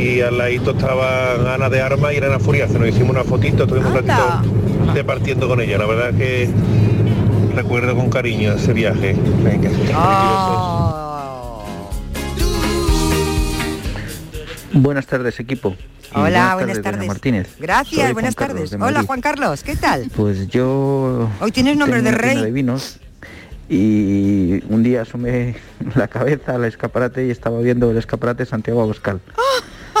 y 0.00 0.20
al 0.22 0.38
ladito 0.38 0.70
estaban 0.70 1.46
Ana 1.46 1.68
de 1.68 1.80
Armas 1.82 2.12
y 2.12 2.16
Elena 2.16 2.38
Furiazo. 2.38 2.78
Nos 2.78 2.88
hicimos 2.88 3.10
una 3.10 3.24
fotito, 3.24 3.64
estuvimos 3.64 3.90
un 3.90 3.96
ratito 3.96 4.42
departiendo 4.94 5.46
con 5.48 5.60
ella. 5.60 5.78
La 5.78 5.86
verdad 5.86 6.10
es 6.10 6.16
que 6.16 6.50
recuerdo 7.54 7.94
con 7.94 8.08
cariño 8.10 8.52
ese 8.54 8.72
viaje. 8.72 9.14
Venga, 9.44 9.70
Buenas 14.72 15.06
tardes, 15.06 15.38
equipo. 15.40 15.76
Y 16.14 16.18
Hola, 16.18 16.54
buenas 16.54 16.80
tardes. 16.80 17.06
Martínez. 17.06 17.56
Gracias, 17.58 18.04
Soy 18.04 18.12
buenas 18.12 18.34
Juan 18.34 18.48
tardes. 18.48 18.70
de 18.70 18.76
Hola. 18.76 19.02
Juan 19.02 19.20
Carlos, 19.20 19.62
¿qué 19.62 19.76
tal? 19.76 20.10
Pues 20.16 20.48
yo... 20.48 21.28
Hoy 21.40 21.52
tienes 21.52 21.76
nombre 21.76 21.98
tengo 22.02 22.10
de 22.10 22.16
rey. 22.16 22.42
de 22.42 22.50
vinos 22.50 22.98
y 23.68 24.62
un 24.68 24.82
día 24.82 25.02
asomé 25.02 25.54
la 25.94 26.08
cabeza 26.08 26.56
al 26.56 26.64
escaparate 26.64 27.26
y 27.26 27.30
estaba 27.30 27.60
viendo 27.60 27.90
el 27.90 27.98
escaparate 27.98 28.44
Santiago 28.46 28.82
Abascal. 28.82 29.20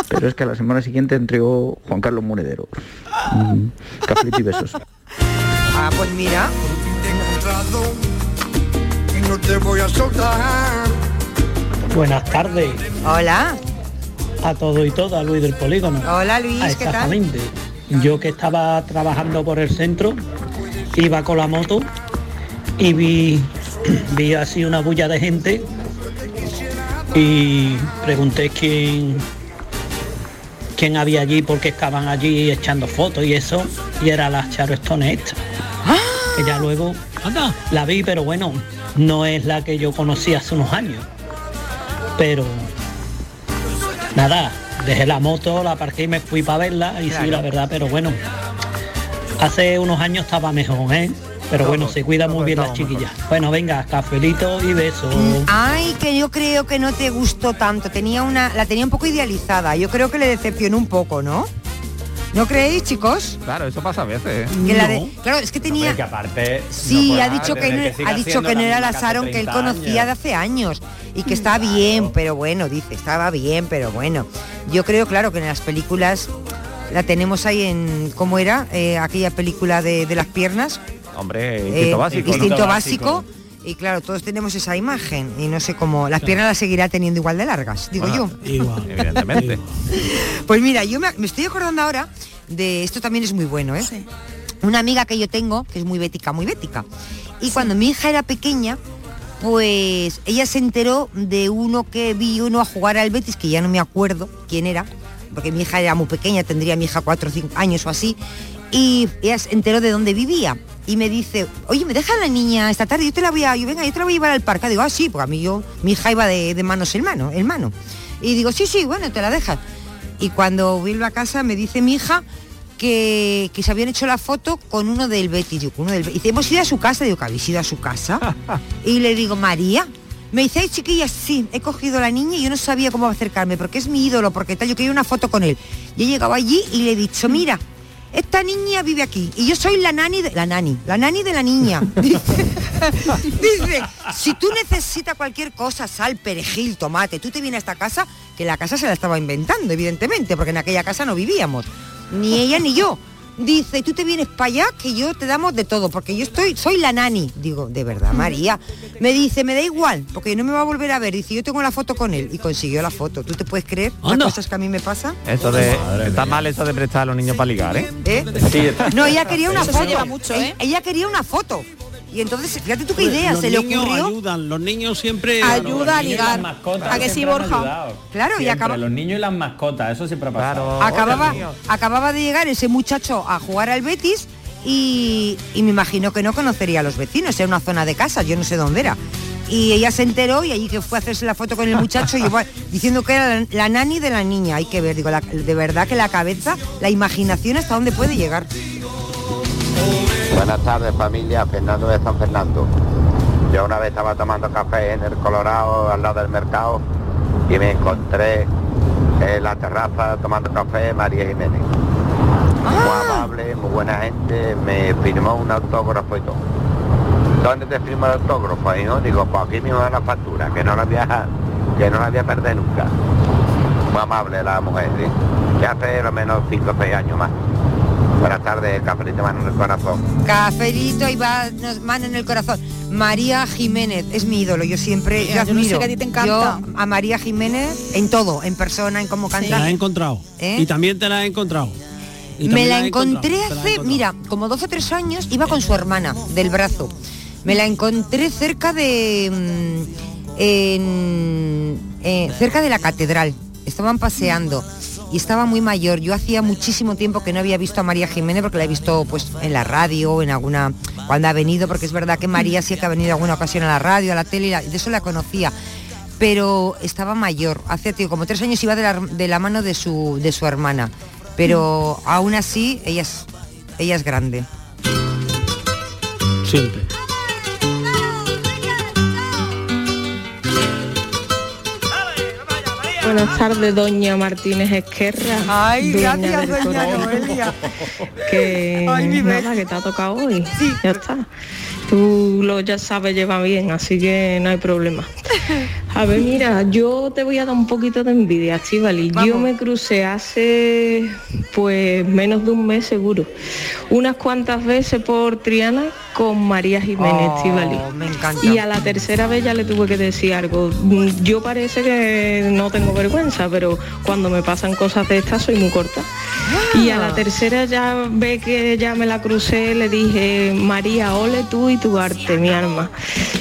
Pero 0.08 0.28
es 0.28 0.34
que 0.34 0.44
a 0.44 0.46
la 0.46 0.54
semana 0.54 0.82
siguiente 0.82 1.14
entregó 1.14 1.78
Juan 1.88 2.00
Carlos 2.00 2.24
Monedero. 2.24 2.68
Mm, 3.32 3.66
Cafelito 4.06 4.40
y 4.40 4.42
besos. 4.42 4.76
Ah, 5.74 5.90
pues 5.96 6.10
mira. 6.12 6.48
Y 9.16 9.28
no 9.28 9.38
te 9.38 9.56
voy 9.58 9.80
a 9.80 9.88
soltar. 9.88 10.40
Buenas 11.94 12.24
tardes. 12.24 12.70
Hola. 13.04 13.56
A 14.42 14.54
todo 14.54 14.84
y 14.84 14.90
toda, 14.90 15.22
Luis 15.22 15.42
del 15.42 15.54
Polígono. 15.54 16.00
Hola, 16.08 16.40
Luis, 16.40 16.60
¿qué 16.76 16.84
tal? 16.84 16.94
Exactamente. 16.94 17.40
Yo 18.02 18.18
que 18.20 18.28
estaba 18.28 18.82
trabajando 18.86 19.44
por 19.44 19.58
el 19.58 19.68
centro, 19.68 20.14
iba 20.96 21.22
con 21.24 21.36
la 21.36 21.46
moto 21.46 21.80
y 22.78 22.92
vi, 22.92 23.44
vi 24.16 24.34
así 24.34 24.64
una 24.64 24.80
bulla 24.80 25.08
de 25.08 25.20
gente 25.20 25.64
y 27.14 27.76
pregunté 28.04 28.48
quién 28.50 29.16
quién 30.80 30.96
había 30.96 31.20
allí 31.20 31.42
porque 31.42 31.68
estaban 31.68 32.08
allí 32.08 32.50
echando 32.50 32.86
fotos 32.86 33.22
y 33.22 33.34
eso 33.34 33.62
y 34.02 34.08
era 34.08 34.30
la 34.30 34.48
Charo 34.48 34.72
Stone 34.72 35.12
esta. 35.12 35.34
que 36.34 36.42
ya 36.42 36.58
luego 36.58 36.94
la 37.70 37.84
vi 37.84 38.02
pero 38.02 38.24
bueno 38.24 38.50
no 38.96 39.26
es 39.26 39.44
la 39.44 39.62
que 39.62 39.76
yo 39.76 39.92
conocí 39.92 40.32
hace 40.34 40.54
unos 40.54 40.72
años 40.72 41.04
pero 42.16 42.46
nada 44.16 44.50
dejé 44.86 45.04
la 45.04 45.20
moto 45.20 45.62
la 45.62 45.72
aparqué 45.72 46.04
y 46.04 46.08
me 46.08 46.18
fui 46.18 46.42
para 46.42 46.56
verla 46.56 47.02
y 47.02 47.10
sí 47.10 47.26
la 47.26 47.42
verdad 47.42 47.66
pero 47.68 47.86
bueno 47.86 48.10
hace 49.38 49.78
unos 49.78 50.00
años 50.00 50.24
estaba 50.24 50.50
mejor 50.50 50.94
¿eh? 50.94 51.10
Pero 51.50 51.66
bueno 51.66 51.88
se 51.88 52.04
cuida 52.04 52.28
muy 52.28 52.44
bien 52.44 52.58
las 52.58 52.72
chiquillas 52.72 53.10
bueno 53.28 53.50
venga 53.50 53.84
cafelito 53.84 54.60
y 54.62 54.72
besos 54.72 55.14
Ay, 55.48 55.96
que 56.00 56.16
yo 56.16 56.30
creo 56.30 56.64
que 56.66 56.78
no 56.78 56.92
te 56.92 57.10
gustó 57.10 57.54
tanto. 57.54 57.90
Tenía 57.90 58.22
una, 58.22 58.52
la 58.54 58.66
tenía 58.66 58.84
un 58.84 58.90
poco 58.90 59.06
idealizada. 59.06 59.74
Yo 59.76 59.88
creo 59.88 60.10
que 60.10 60.18
le 60.18 60.26
decepcionó 60.26 60.76
un 60.78 60.86
poco, 60.86 61.22
¿no? 61.22 61.46
¿No 62.34 62.46
creéis, 62.46 62.84
chicos? 62.84 63.38
Claro, 63.44 63.66
eso 63.66 63.82
pasa 63.82 64.02
a 64.02 64.04
veces. 64.04 64.48
Que 64.66 64.74
la 64.74 64.86
de- 64.86 65.10
claro, 65.22 65.38
es 65.38 65.50
que 65.50 65.58
tenía. 65.58 65.96
Que 65.96 66.02
aparte 66.02 66.62
Sí, 66.70 67.12
no 67.16 67.22
ha 67.22 67.28
dicho 67.28 67.54
que 67.56 67.72
no, 67.72 67.96
que 67.96 68.04
ha 68.06 68.14
dicho 68.14 68.42
que 68.42 68.54
no 68.54 68.60
era 68.60 68.78
la 68.80 68.92
Sharon 68.92 69.24
que 69.24 69.40
él 69.40 69.46
30 69.46 69.52
conocía 69.52 70.04
de 70.04 70.10
hace 70.12 70.34
años 70.34 70.80
y 71.14 71.24
que 71.24 71.34
está 71.34 71.58
bien, 71.58 72.10
pero 72.12 72.36
bueno, 72.36 72.68
dice, 72.68 72.94
estaba 72.94 73.30
bien, 73.30 73.66
pero 73.68 73.90
bueno. 73.90 74.26
Yo 74.70 74.84
creo, 74.84 75.06
claro, 75.06 75.32
que 75.32 75.38
en 75.38 75.46
las 75.46 75.60
películas 75.60 76.28
la 76.92 77.02
tenemos 77.02 77.46
ahí 77.46 77.62
en, 77.62 78.12
¿cómo 78.14 78.38
era? 78.38 78.66
Eh, 78.72 78.98
aquella 78.98 79.30
película 79.30 79.82
de, 79.82 80.06
de 80.06 80.14
las 80.14 80.26
piernas. 80.26 80.80
Hombre, 81.20 81.56
Eh, 81.62 81.68
instinto 81.68 81.98
básico. 81.98 82.28
¿no? 82.28 82.34
instinto 82.34 82.66
básico. 82.66 83.24
Y 83.62 83.74
claro, 83.74 84.00
todos 84.00 84.22
tenemos 84.22 84.54
esa 84.54 84.74
imagen 84.76 85.30
y 85.38 85.46
no 85.46 85.60
sé 85.60 85.74
cómo. 85.74 86.08
Las 86.08 86.22
piernas 86.22 86.46
las 86.46 86.56
seguirá 86.58 86.88
teniendo 86.88 87.20
igual 87.20 87.36
de 87.36 87.44
largas, 87.44 87.90
digo 87.92 88.08
yo. 88.08 88.30
Evidentemente. 88.44 89.58
Pues 90.46 90.62
mira, 90.62 90.82
yo 90.84 90.98
me, 90.98 91.12
me 91.16 91.26
estoy 91.26 91.44
acordando 91.44 91.82
ahora 91.82 92.08
de 92.48 92.82
esto 92.82 93.00
también 93.00 93.22
es 93.22 93.32
muy 93.32 93.44
bueno, 93.44 93.76
¿eh? 93.76 93.84
Una 94.62 94.80
amiga 94.80 95.04
que 95.04 95.16
yo 95.16 95.28
tengo, 95.28 95.62
que 95.64 95.78
es 95.78 95.84
muy 95.84 95.98
bética, 95.98 96.32
muy 96.32 96.44
bética. 96.44 96.84
Y 97.40 97.50
cuando 97.50 97.74
mi 97.76 97.90
hija 97.90 98.10
era 98.10 98.22
pequeña, 98.24 98.76
pues 99.40 100.20
ella 100.26 100.46
se 100.46 100.58
enteró 100.58 101.08
de 101.14 101.48
uno 101.50 101.84
que 101.88 102.14
vi 102.14 102.40
uno 102.40 102.60
a 102.60 102.64
jugar 102.64 102.98
al 102.98 103.10
Betis, 103.10 103.36
que 103.36 103.48
ya 103.48 103.62
no 103.62 103.68
me 103.68 103.78
acuerdo 103.78 104.28
quién 104.48 104.66
era, 104.66 104.84
porque 105.34 105.52
mi 105.52 105.62
hija 105.62 105.80
era 105.80 105.94
muy 105.94 106.06
pequeña, 106.06 106.42
tendría 106.42 106.74
mi 106.76 106.86
hija 106.86 107.00
cuatro 107.00 107.28
o 107.30 107.32
cinco 107.32 107.50
años 107.54 107.86
o 107.86 107.90
así, 107.90 108.16
y 108.70 109.08
ella 109.22 109.38
se 109.38 109.52
enteró 109.52 109.80
de 109.80 109.90
dónde 109.90 110.14
vivía. 110.14 110.56
Y 110.86 110.96
me 110.96 111.08
dice, 111.08 111.46
oye, 111.68 111.84
¿me 111.84 111.94
deja 111.94 112.16
la 112.16 112.28
niña 112.28 112.70
esta 112.70 112.86
tarde? 112.86 113.04
Yo 113.04 113.12
te 113.12 113.20
la 113.20 113.30
voy 113.30 113.44
a, 113.44 113.54
yo 113.54 113.66
venga, 113.66 113.84
yo 113.84 113.92
te 113.92 113.98
la 113.98 114.04
voy 114.04 114.14
a 114.14 114.16
llevar 114.16 114.30
al 114.32 114.40
parque. 114.40 114.68
Digo, 114.68 114.82
ah, 114.82 114.90
sí, 114.90 115.08
porque 115.08 115.24
a 115.24 115.26
mí 115.26 115.40
yo, 115.40 115.62
mi 115.82 115.92
hija 115.92 116.10
iba 116.10 116.26
de, 116.26 116.54
de 116.54 116.62
manos 116.62 116.94
en 116.94 117.02
mano, 117.02 117.30
en 117.32 117.46
mano. 117.46 117.72
Y 118.20 118.34
digo, 118.34 118.52
sí, 118.52 118.66
sí, 118.66 118.84
bueno, 118.84 119.12
te 119.12 119.20
la 119.20 119.30
dejas. 119.30 119.58
Y 120.18 120.30
cuando 120.30 120.78
vuelvo 120.78 121.04
a 121.04 121.10
casa 121.10 121.42
me 121.42 121.56
dice 121.56 121.80
mi 121.80 121.94
hija 121.94 122.22
que, 122.76 123.50
que 123.52 123.62
se 123.62 123.70
habían 123.70 123.88
hecho 123.88 124.06
la 124.06 124.18
foto 124.18 124.56
con 124.56 124.88
uno 124.88 125.08
del 125.08 125.28
Betis. 125.28 125.60
Digo, 125.60 125.72
uno 125.76 125.92
del 125.92 126.02
Betis. 126.02 126.14
Dice, 126.14 126.28
hemos 126.30 126.50
ido 126.50 126.62
a 126.62 126.64
su 126.64 126.78
casa. 126.78 127.04
Digo, 127.04 127.16
¿que 127.16 127.24
habéis 127.24 127.48
ido 127.48 127.60
a 127.60 127.64
su 127.64 127.78
casa? 127.78 128.18
y 128.84 129.00
le 129.00 129.14
digo, 129.14 129.36
María. 129.36 129.86
Me 130.32 130.42
dice, 130.42 130.60
ay 130.60 130.68
chiquilla, 130.68 131.08
sí, 131.08 131.48
he 131.52 131.60
cogido 131.60 131.98
a 131.98 132.02
la 132.02 132.10
niña 132.12 132.36
y 132.36 132.44
yo 132.44 132.50
no 132.50 132.56
sabía 132.56 132.92
cómo 132.92 133.08
acercarme, 133.08 133.56
porque 133.56 133.78
es 133.78 133.88
mi 133.88 134.06
ídolo, 134.06 134.30
porque 134.30 134.54
tal, 134.54 134.68
yo 134.68 134.76
quería 134.76 134.92
una 134.92 135.02
foto 135.02 135.28
con 135.28 135.42
él. 135.42 135.58
Y 135.96 136.04
he 136.04 136.06
llegado 136.06 136.32
allí 136.32 136.62
y 136.72 136.84
le 136.84 136.92
he 136.92 136.96
dicho, 136.96 137.28
mira, 137.28 137.58
esta 138.12 138.42
niña 138.42 138.82
vive 138.82 139.02
aquí 139.02 139.30
y 139.36 139.46
yo 139.46 139.56
soy 139.56 139.76
la 139.76 139.92
nani 139.92 140.22
de 140.22 140.30
la 140.32 140.46
nani, 140.46 140.78
la 140.86 140.98
nani 140.98 141.22
de 141.22 141.32
la 141.32 141.42
niña. 141.42 141.80
Dice, 142.00 142.46
dice, 143.40 143.82
si 144.14 144.34
tú 144.34 144.48
necesitas 144.54 145.14
cualquier 145.14 145.52
cosa, 145.52 145.86
sal, 145.86 146.16
perejil, 146.16 146.76
tomate, 146.76 147.18
tú 147.18 147.30
te 147.30 147.40
vienes 147.40 147.58
a 147.58 147.58
esta 147.58 147.74
casa, 147.74 148.06
que 148.36 148.44
la 148.44 148.56
casa 148.56 148.78
se 148.78 148.86
la 148.86 148.94
estaba 148.94 149.18
inventando, 149.18 149.72
evidentemente, 149.72 150.36
porque 150.36 150.50
en 150.50 150.56
aquella 150.56 150.82
casa 150.82 151.04
no 151.04 151.14
vivíamos, 151.14 151.66
ni 152.12 152.40
ella 152.40 152.58
ni 152.58 152.74
yo. 152.74 152.98
Dice, 153.38 153.82
tú 153.82 153.92
te 153.94 154.04
vienes 154.04 154.26
para 154.28 154.46
allá, 154.48 154.66
que 154.80 154.94
yo 154.94 155.14
te 155.14 155.26
damos 155.26 155.54
de 155.54 155.64
todo, 155.64 155.88
porque 155.88 156.14
yo 156.16 156.22
estoy, 156.24 156.56
soy 156.56 156.76
la 156.78 156.92
nani. 156.92 157.30
Digo, 157.36 157.68
de 157.68 157.84
verdad, 157.84 158.12
María. 158.12 158.58
Me 159.00 159.12
dice, 159.12 159.44
me 159.44 159.54
da 159.54 159.62
igual, 159.62 160.04
porque 160.12 160.36
no 160.36 160.44
me 160.44 160.52
va 160.52 160.60
a 160.60 160.64
volver 160.64 160.90
a 160.92 160.98
ver. 160.98 161.14
Dice, 161.14 161.34
yo 161.34 161.42
tengo 161.42 161.62
la 161.62 161.70
foto 161.70 161.94
con 161.94 162.12
él. 162.14 162.28
Y 162.32 162.38
consiguió 162.38 162.82
la 162.82 162.90
foto. 162.90 163.22
¿Tú 163.24 163.34
te 163.34 163.44
puedes 163.44 163.64
creer 163.64 163.92
las 164.02 164.12
Anda. 164.12 164.24
cosas 164.26 164.46
que 164.46 164.54
a 164.54 164.58
mí 164.58 164.68
me 164.68 164.80
pasan? 164.80 165.14
Eso 165.26 165.50
de 165.52 165.76
está 166.06 166.26
mal 166.26 166.46
eso 166.46 166.64
de 166.64 166.74
prestar 166.74 167.02
a 167.02 167.04
los 167.06 167.16
niños 167.16 167.36
para 167.36 167.46
ligar, 167.46 167.76
¿eh? 167.76 167.88
¿Eh? 168.04 168.24
No, 168.94 169.06
ella 169.06 169.24
quería 169.24 169.50
una 169.50 169.62
Eso 169.62 169.72
se 169.72 169.78
foto. 169.78 169.88
lleva 169.88 170.04
mucho, 170.04 170.34
¿eh? 170.34 170.54
Ella 170.58 170.80
quería 170.82 171.08
una 171.08 171.22
foto. 171.22 171.64
Y 172.12 172.20
entonces, 172.20 172.60
fíjate 172.62 172.84
tú 172.84 172.94
qué 172.94 173.04
idea, 173.04 173.32
los 173.32 173.40
se 173.40 173.50
le 173.50 173.58
niños 173.62 173.84
ocurrió. 173.84 174.06
ayudan, 174.06 174.48
los 174.48 174.60
niños 174.60 174.98
siempre 174.98 175.42
Ayuda 175.42 175.98
a 175.98 176.02
ligar. 176.02 176.28
las 176.30 176.40
mascotas 176.40 176.92
¿A 176.94 176.98
que 176.98 177.08
sí, 177.08 177.24
Borja? 177.24 177.88
Claro, 178.12 178.40
y 178.40 178.48
acaba- 178.48 178.76
Los 178.76 178.90
niños 178.90 179.18
y 179.18 179.20
las 179.20 179.32
mascotas, 179.32 179.92
eso 179.92 180.06
siempre 180.08 180.28
ha 180.28 180.32
pasado. 180.32 180.82
Acababa, 180.82 181.32
acababa 181.68 182.12
de 182.12 182.22
llegar 182.22 182.48
ese 182.48 182.66
muchacho 182.68 183.24
a 183.28 183.38
jugar 183.38 183.70
al 183.70 183.82
Betis 183.82 184.26
y, 184.64 185.38
y 185.54 185.62
me 185.62 185.70
imagino 185.70 186.12
que 186.12 186.22
no 186.22 186.32
conocería 186.32 186.80
a 186.80 186.82
los 186.82 186.96
vecinos, 186.96 187.38
era 187.38 187.46
una 187.46 187.60
zona 187.60 187.84
de 187.84 187.94
casa, 187.94 188.22
yo 188.22 188.36
no 188.36 188.44
sé 188.44 188.56
dónde 188.56 188.80
era. 188.80 188.96
Y 189.48 189.72
ella 189.72 189.90
se 189.90 190.02
enteró 190.04 190.44
y 190.44 190.52
allí 190.52 190.68
que 190.68 190.80
fue 190.80 190.98
a 190.98 191.00
hacerse 191.00 191.26
la 191.26 191.34
foto 191.34 191.56
con 191.56 191.68
el 191.68 191.74
muchacho 191.76 192.16
y 192.16 192.22
igual, 192.22 192.46
diciendo 192.70 193.02
que 193.02 193.14
era 193.14 193.40
la, 193.40 193.46
la 193.50 193.68
nani 193.68 193.98
de 193.98 194.10
la 194.10 194.22
niña. 194.22 194.56
Hay 194.56 194.64
que 194.64 194.80
ver, 194.80 194.94
digo, 194.94 195.10
la- 195.10 195.20
de 195.20 195.54
verdad 195.54 195.88
que 195.88 195.96
la 195.96 196.08
cabeza, 196.08 196.56
la 196.80 196.88
imaginación 196.90 197.56
hasta 197.56 197.74
dónde 197.74 197.90
puede 197.90 198.16
llegar. 198.16 198.46
Buenas 200.40 200.60
tardes 200.60 200.94
familia, 200.94 201.44
Fernando 201.44 201.86
de 201.86 201.98
San 201.98 202.16
Fernando. 202.16 202.66
Yo 203.52 203.66
una 203.66 203.78
vez 203.78 203.90
estaba 203.90 204.14
tomando 204.14 204.48
café 204.50 204.94
en 204.94 205.04
el 205.04 205.12
Colorado 205.16 205.92
al 205.92 206.00
lado 206.00 206.18
del 206.18 206.30
mercado 206.30 206.80
y 207.50 207.58
me 207.58 207.72
encontré 207.72 208.46
en 209.20 209.42
la 209.42 209.54
terraza 209.56 210.16
tomando 210.16 210.50
café 210.50 210.94
María 210.94 211.26
Jiménez. 211.26 211.60
Muy 211.60 213.10
amable, 213.10 213.54
muy 213.54 213.70
buena 213.70 213.98
gente, 213.98 214.56
me 214.64 214.94
firmó 215.02 215.34
un 215.34 215.50
autógrafo 215.50 216.16
y 216.16 216.20
todo. 216.22 216.36
¿Dónde 217.44 217.66
te 217.66 217.78
firmó 217.78 218.06
el 218.06 218.12
autógrafo? 218.12 218.76
Y 218.76 218.84
no, 218.84 218.98
digo, 219.02 219.26
pues 219.26 219.44
aquí 219.46 219.60
mismo 219.60 219.84
en 219.84 219.92
la 219.92 220.00
factura, 220.00 220.48
que 220.54 220.64
no 220.64 220.74
la 220.74 220.86
voy 220.86 220.96
a, 220.96 221.26
que 221.76 221.90
no 221.90 222.00
la 222.00 222.08
voy 222.08 222.18
a 222.18 222.24
perder 222.24 222.56
nunca. 222.56 222.86
Muy 223.92 224.00
amable 224.00 224.42
la 224.42 224.58
mujer, 224.62 224.88
¿sí? 224.96 225.04
Ya 225.60 225.72
hace 225.72 226.02
lo 226.02 226.10
menos 226.10 226.38
5 226.48 226.70
o 226.70 226.74
6 226.80 226.94
años 226.94 227.18
más. 227.18 227.28
Buenas 228.20 228.42
tardes, 228.44 228.82
cafelito 228.82 229.22
mano 229.22 229.40
en 229.40 229.46
el 229.48 229.54
corazón. 229.54 230.00
Cafelito 230.26 231.08
y 231.08 231.16
va, 231.16 231.48
mano 231.82 232.04
en 232.04 232.14
el 232.14 232.24
corazón. 232.26 232.60
María 232.90 233.46
Jiménez 233.46 234.04
es 234.12 234.26
mi 234.26 234.42
ídolo, 234.42 234.62
yo 234.64 234.76
siempre 234.76 235.24
Mira, 235.28 235.44
yo 235.44 235.48
yo 235.48 235.54
no 235.54 235.60
sé 235.60 235.66
admiro. 235.66 235.78
que 235.78 235.84
a 235.84 235.88
ti 235.88 235.96
te 235.96 236.04
encanta. 236.04 236.26
Yo 236.26 236.72
a 236.76 236.86
María 236.86 237.18
Jiménez 237.18 237.94
en 237.94 238.10
todo, 238.10 238.42
en 238.42 238.54
persona, 238.56 239.00
en 239.00 239.06
cómo 239.08 239.28
Te 239.28 239.34
la 239.42 239.48
canta. 239.48 239.68
he 239.68 239.72
encontrado. 239.72 240.20
¿Eh? 240.38 240.56
Y 240.60 240.66
también 240.66 240.98
te 240.98 241.08
la 241.08 241.24
he 241.24 241.28
encontrado. 241.28 241.70
Y 242.38 242.48
Me 242.48 242.66
la 242.66 242.84
encontré 242.86 243.30
la 243.30 243.36
he 243.36 243.44
hace, 243.44 243.54
encontrado. 243.54 243.84
mira, 243.84 244.14
como 244.28 244.48
12 244.48 244.64
o 244.66 244.68
3 244.68 244.92
años, 244.92 245.28
iba 245.30 245.46
con 245.46 245.60
su 245.62 245.72
hermana 245.74 246.14
del 246.34 246.50
brazo. 246.50 246.88
Me 247.44 247.54
la 247.54 247.64
encontré 247.64 248.28
cerca 248.30 248.72
de 248.74 249.30
mm, 249.32 250.36
en- 250.38 251.80
eh, 252.02 252.30
cerca 252.38 252.60
de 252.60 252.68
la 252.68 252.78
catedral. 252.78 253.32
Estaban 253.66 253.98
paseando 253.98 254.64
y 255.12 255.16
estaba 255.16 255.44
muy 255.44 255.60
mayor. 255.60 256.00
Yo 256.00 256.14
hacía 256.14 256.42
muchísimo 256.42 256.96
tiempo 256.96 257.22
que 257.22 257.32
no 257.32 257.40
había 257.40 257.58
visto 257.58 257.80
a 257.80 257.84
María 257.84 258.06
Jiménez 258.06 258.42
porque 258.42 258.58
la 258.58 258.64
he 258.64 258.68
visto 258.68 259.04
pues 259.04 259.28
en 259.42 259.52
la 259.52 259.64
radio, 259.64 260.22
en 260.22 260.30
alguna 260.30 260.72
cuando 261.06 261.28
ha 261.28 261.32
venido, 261.32 261.66
porque 261.66 261.86
es 261.86 261.92
verdad 261.92 262.18
que 262.18 262.28
María 262.28 262.62
sí 262.62 262.76
que 262.76 262.86
ha 262.86 262.88
venido 262.88 263.08
en 263.08 263.12
alguna 263.14 263.34
ocasión 263.34 263.64
a 263.64 263.68
la 263.68 263.78
radio, 263.78 264.12
a 264.12 264.14
la 264.14 264.24
tele, 264.24 264.48
de 264.48 264.76
eso 264.76 264.90
la 264.90 265.00
conocía. 265.00 265.52
Pero 266.18 266.76
estaba 266.82 267.14
mayor, 267.14 267.62
hace 267.66 267.92
tío, 267.92 268.08
como 268.08 268.26
tres 268.26 268.42
años 268.42 268.62
iba 268.62 268.76
de 268.76 268.82
la, 268.82 269.00
de 269.00 269.26
la 269.26 269.38
mano 269.38 269.62
de 269.62 269.74
su, 269.74 270.18
de 270.22 270.32
su 270.32 270.46
hermana. 270.46 270.90
Pero 271.36 272.00
aún 272.04 272.34
así, 272.34 272.82
ella 272.84 273.02
es, 273.02 273.24
ella 273.78 273.96
es 273.96 274.04
grande. 274.04 274.44
Siempre. 276.44 276.82
Buenas 283.02 283.38
tardes, 283.38 283.74
doña 283.74 284.16
Martínez 284.16 284.70
Esquerra. 284.72 285.38
Ay, 285.48 285.92
gracias, 285.92 286.64
doña. 286.64 286.98
Noelia. 286.98 287.54
Que 288.30 288.86
Ay, 288.88 289.08
mi 289.08 289.22
nada, 289.22 289.54
que 289.54 289.64
te 289.64 289.74
ha 289.74 289.80
tocado 289.80 290.14
hoy. 290.14 290.44
Ya 290.82 290.90
está. 290.90 291.16
Tú 291.90 292.40
lo 292.44 292.60
ya 292.60 292.78
sabes, 292.78 293.16
lleva 293.16 293.42
bien, 293.42 293.72
así 293.72 293.98
que 293.98 294.38
no 294.40 294.50
hay 294.50 294.58
problema. 294.58 295.04
A 295.94 296.04
ver, 296.04 296.20
mira, 296.20 296.62
yo 296.70 297.10
te 297.12 297.24
voy 297.24 297.38
a 297.38 297.44
dar 297.44 297.52
un 297.54 297.66
poquito 297.66 298.04
de 298.04 298.12
envidia, 298.12 298.54
Estivali. 298.54 299.10
Yo 299.26 299.38
me 299.38 299.56
crucé 299.56 300.04
hace 300.04 301.10
pues 301.52 302.06
menos 302.06 302.44
de 302.44 302.52
un 302.52 302.64
mes 302.64 302.86
seguro, 302.86 303.26
unas 303.90 304.14
cuantas 304.14 304.64
veces 304.64 305.02
por 305.02 305.38
Triana 305.38 305.86
con 306.14 306.40
María 306.46 306.80
Jiménez, 306.80 307.30
Oh, 307.42 307.90
me 307.96 308.06
encanta. 308.06 308.44
Y 308.46 308.58
a 308.58 308.66
la 308.66 308.80
tercera 308.82 309.26
vez 309.26 309.42
ya 309.42 309.54
le 309.54 309.64
tuve 309.64 309.86
que 309.86 309.96
decir 309.96 310.34
algo. 310.34 310.70
Mm, 310.82 311.08
Yo 311.22 311.42
parece 311.42 311.82
que 311.82 312.48
no 312.52 312.70
tengo 312.70 312.92
vergüenza, 312.92 313.48
pero 313.48 313.78
cuando 314.04 314.30
me 314.30 314.42
pasan 314.42 314.74
cosas 314.74 315.08
de 315.08 315.18
estas 315.18 315.42
soy 315.42 315.56
muy 315.56 315.70
corta. 315.70 316.02
Y 316.74 316.90
a 316.90 316.98
la 316.98 317.14
tercera 317.14 317.64
ya 317.64 318.06
ve 318.10 318.38
que 318.38 318.76
ya 318.78 318.94
me 318.94 319.06
la 319.06 319.22
crucé, 319.22 319.74
le 319.74 319.88
dije, 319.88 320.52
María, 320.54 321.14
ole 321.14 321.44
tú 321.50 321.68
y 321.68 321.76
tu 321.80 321.98
arte, 321.98 322.36
mi 322.36 322.50
alma. 322.50 322.90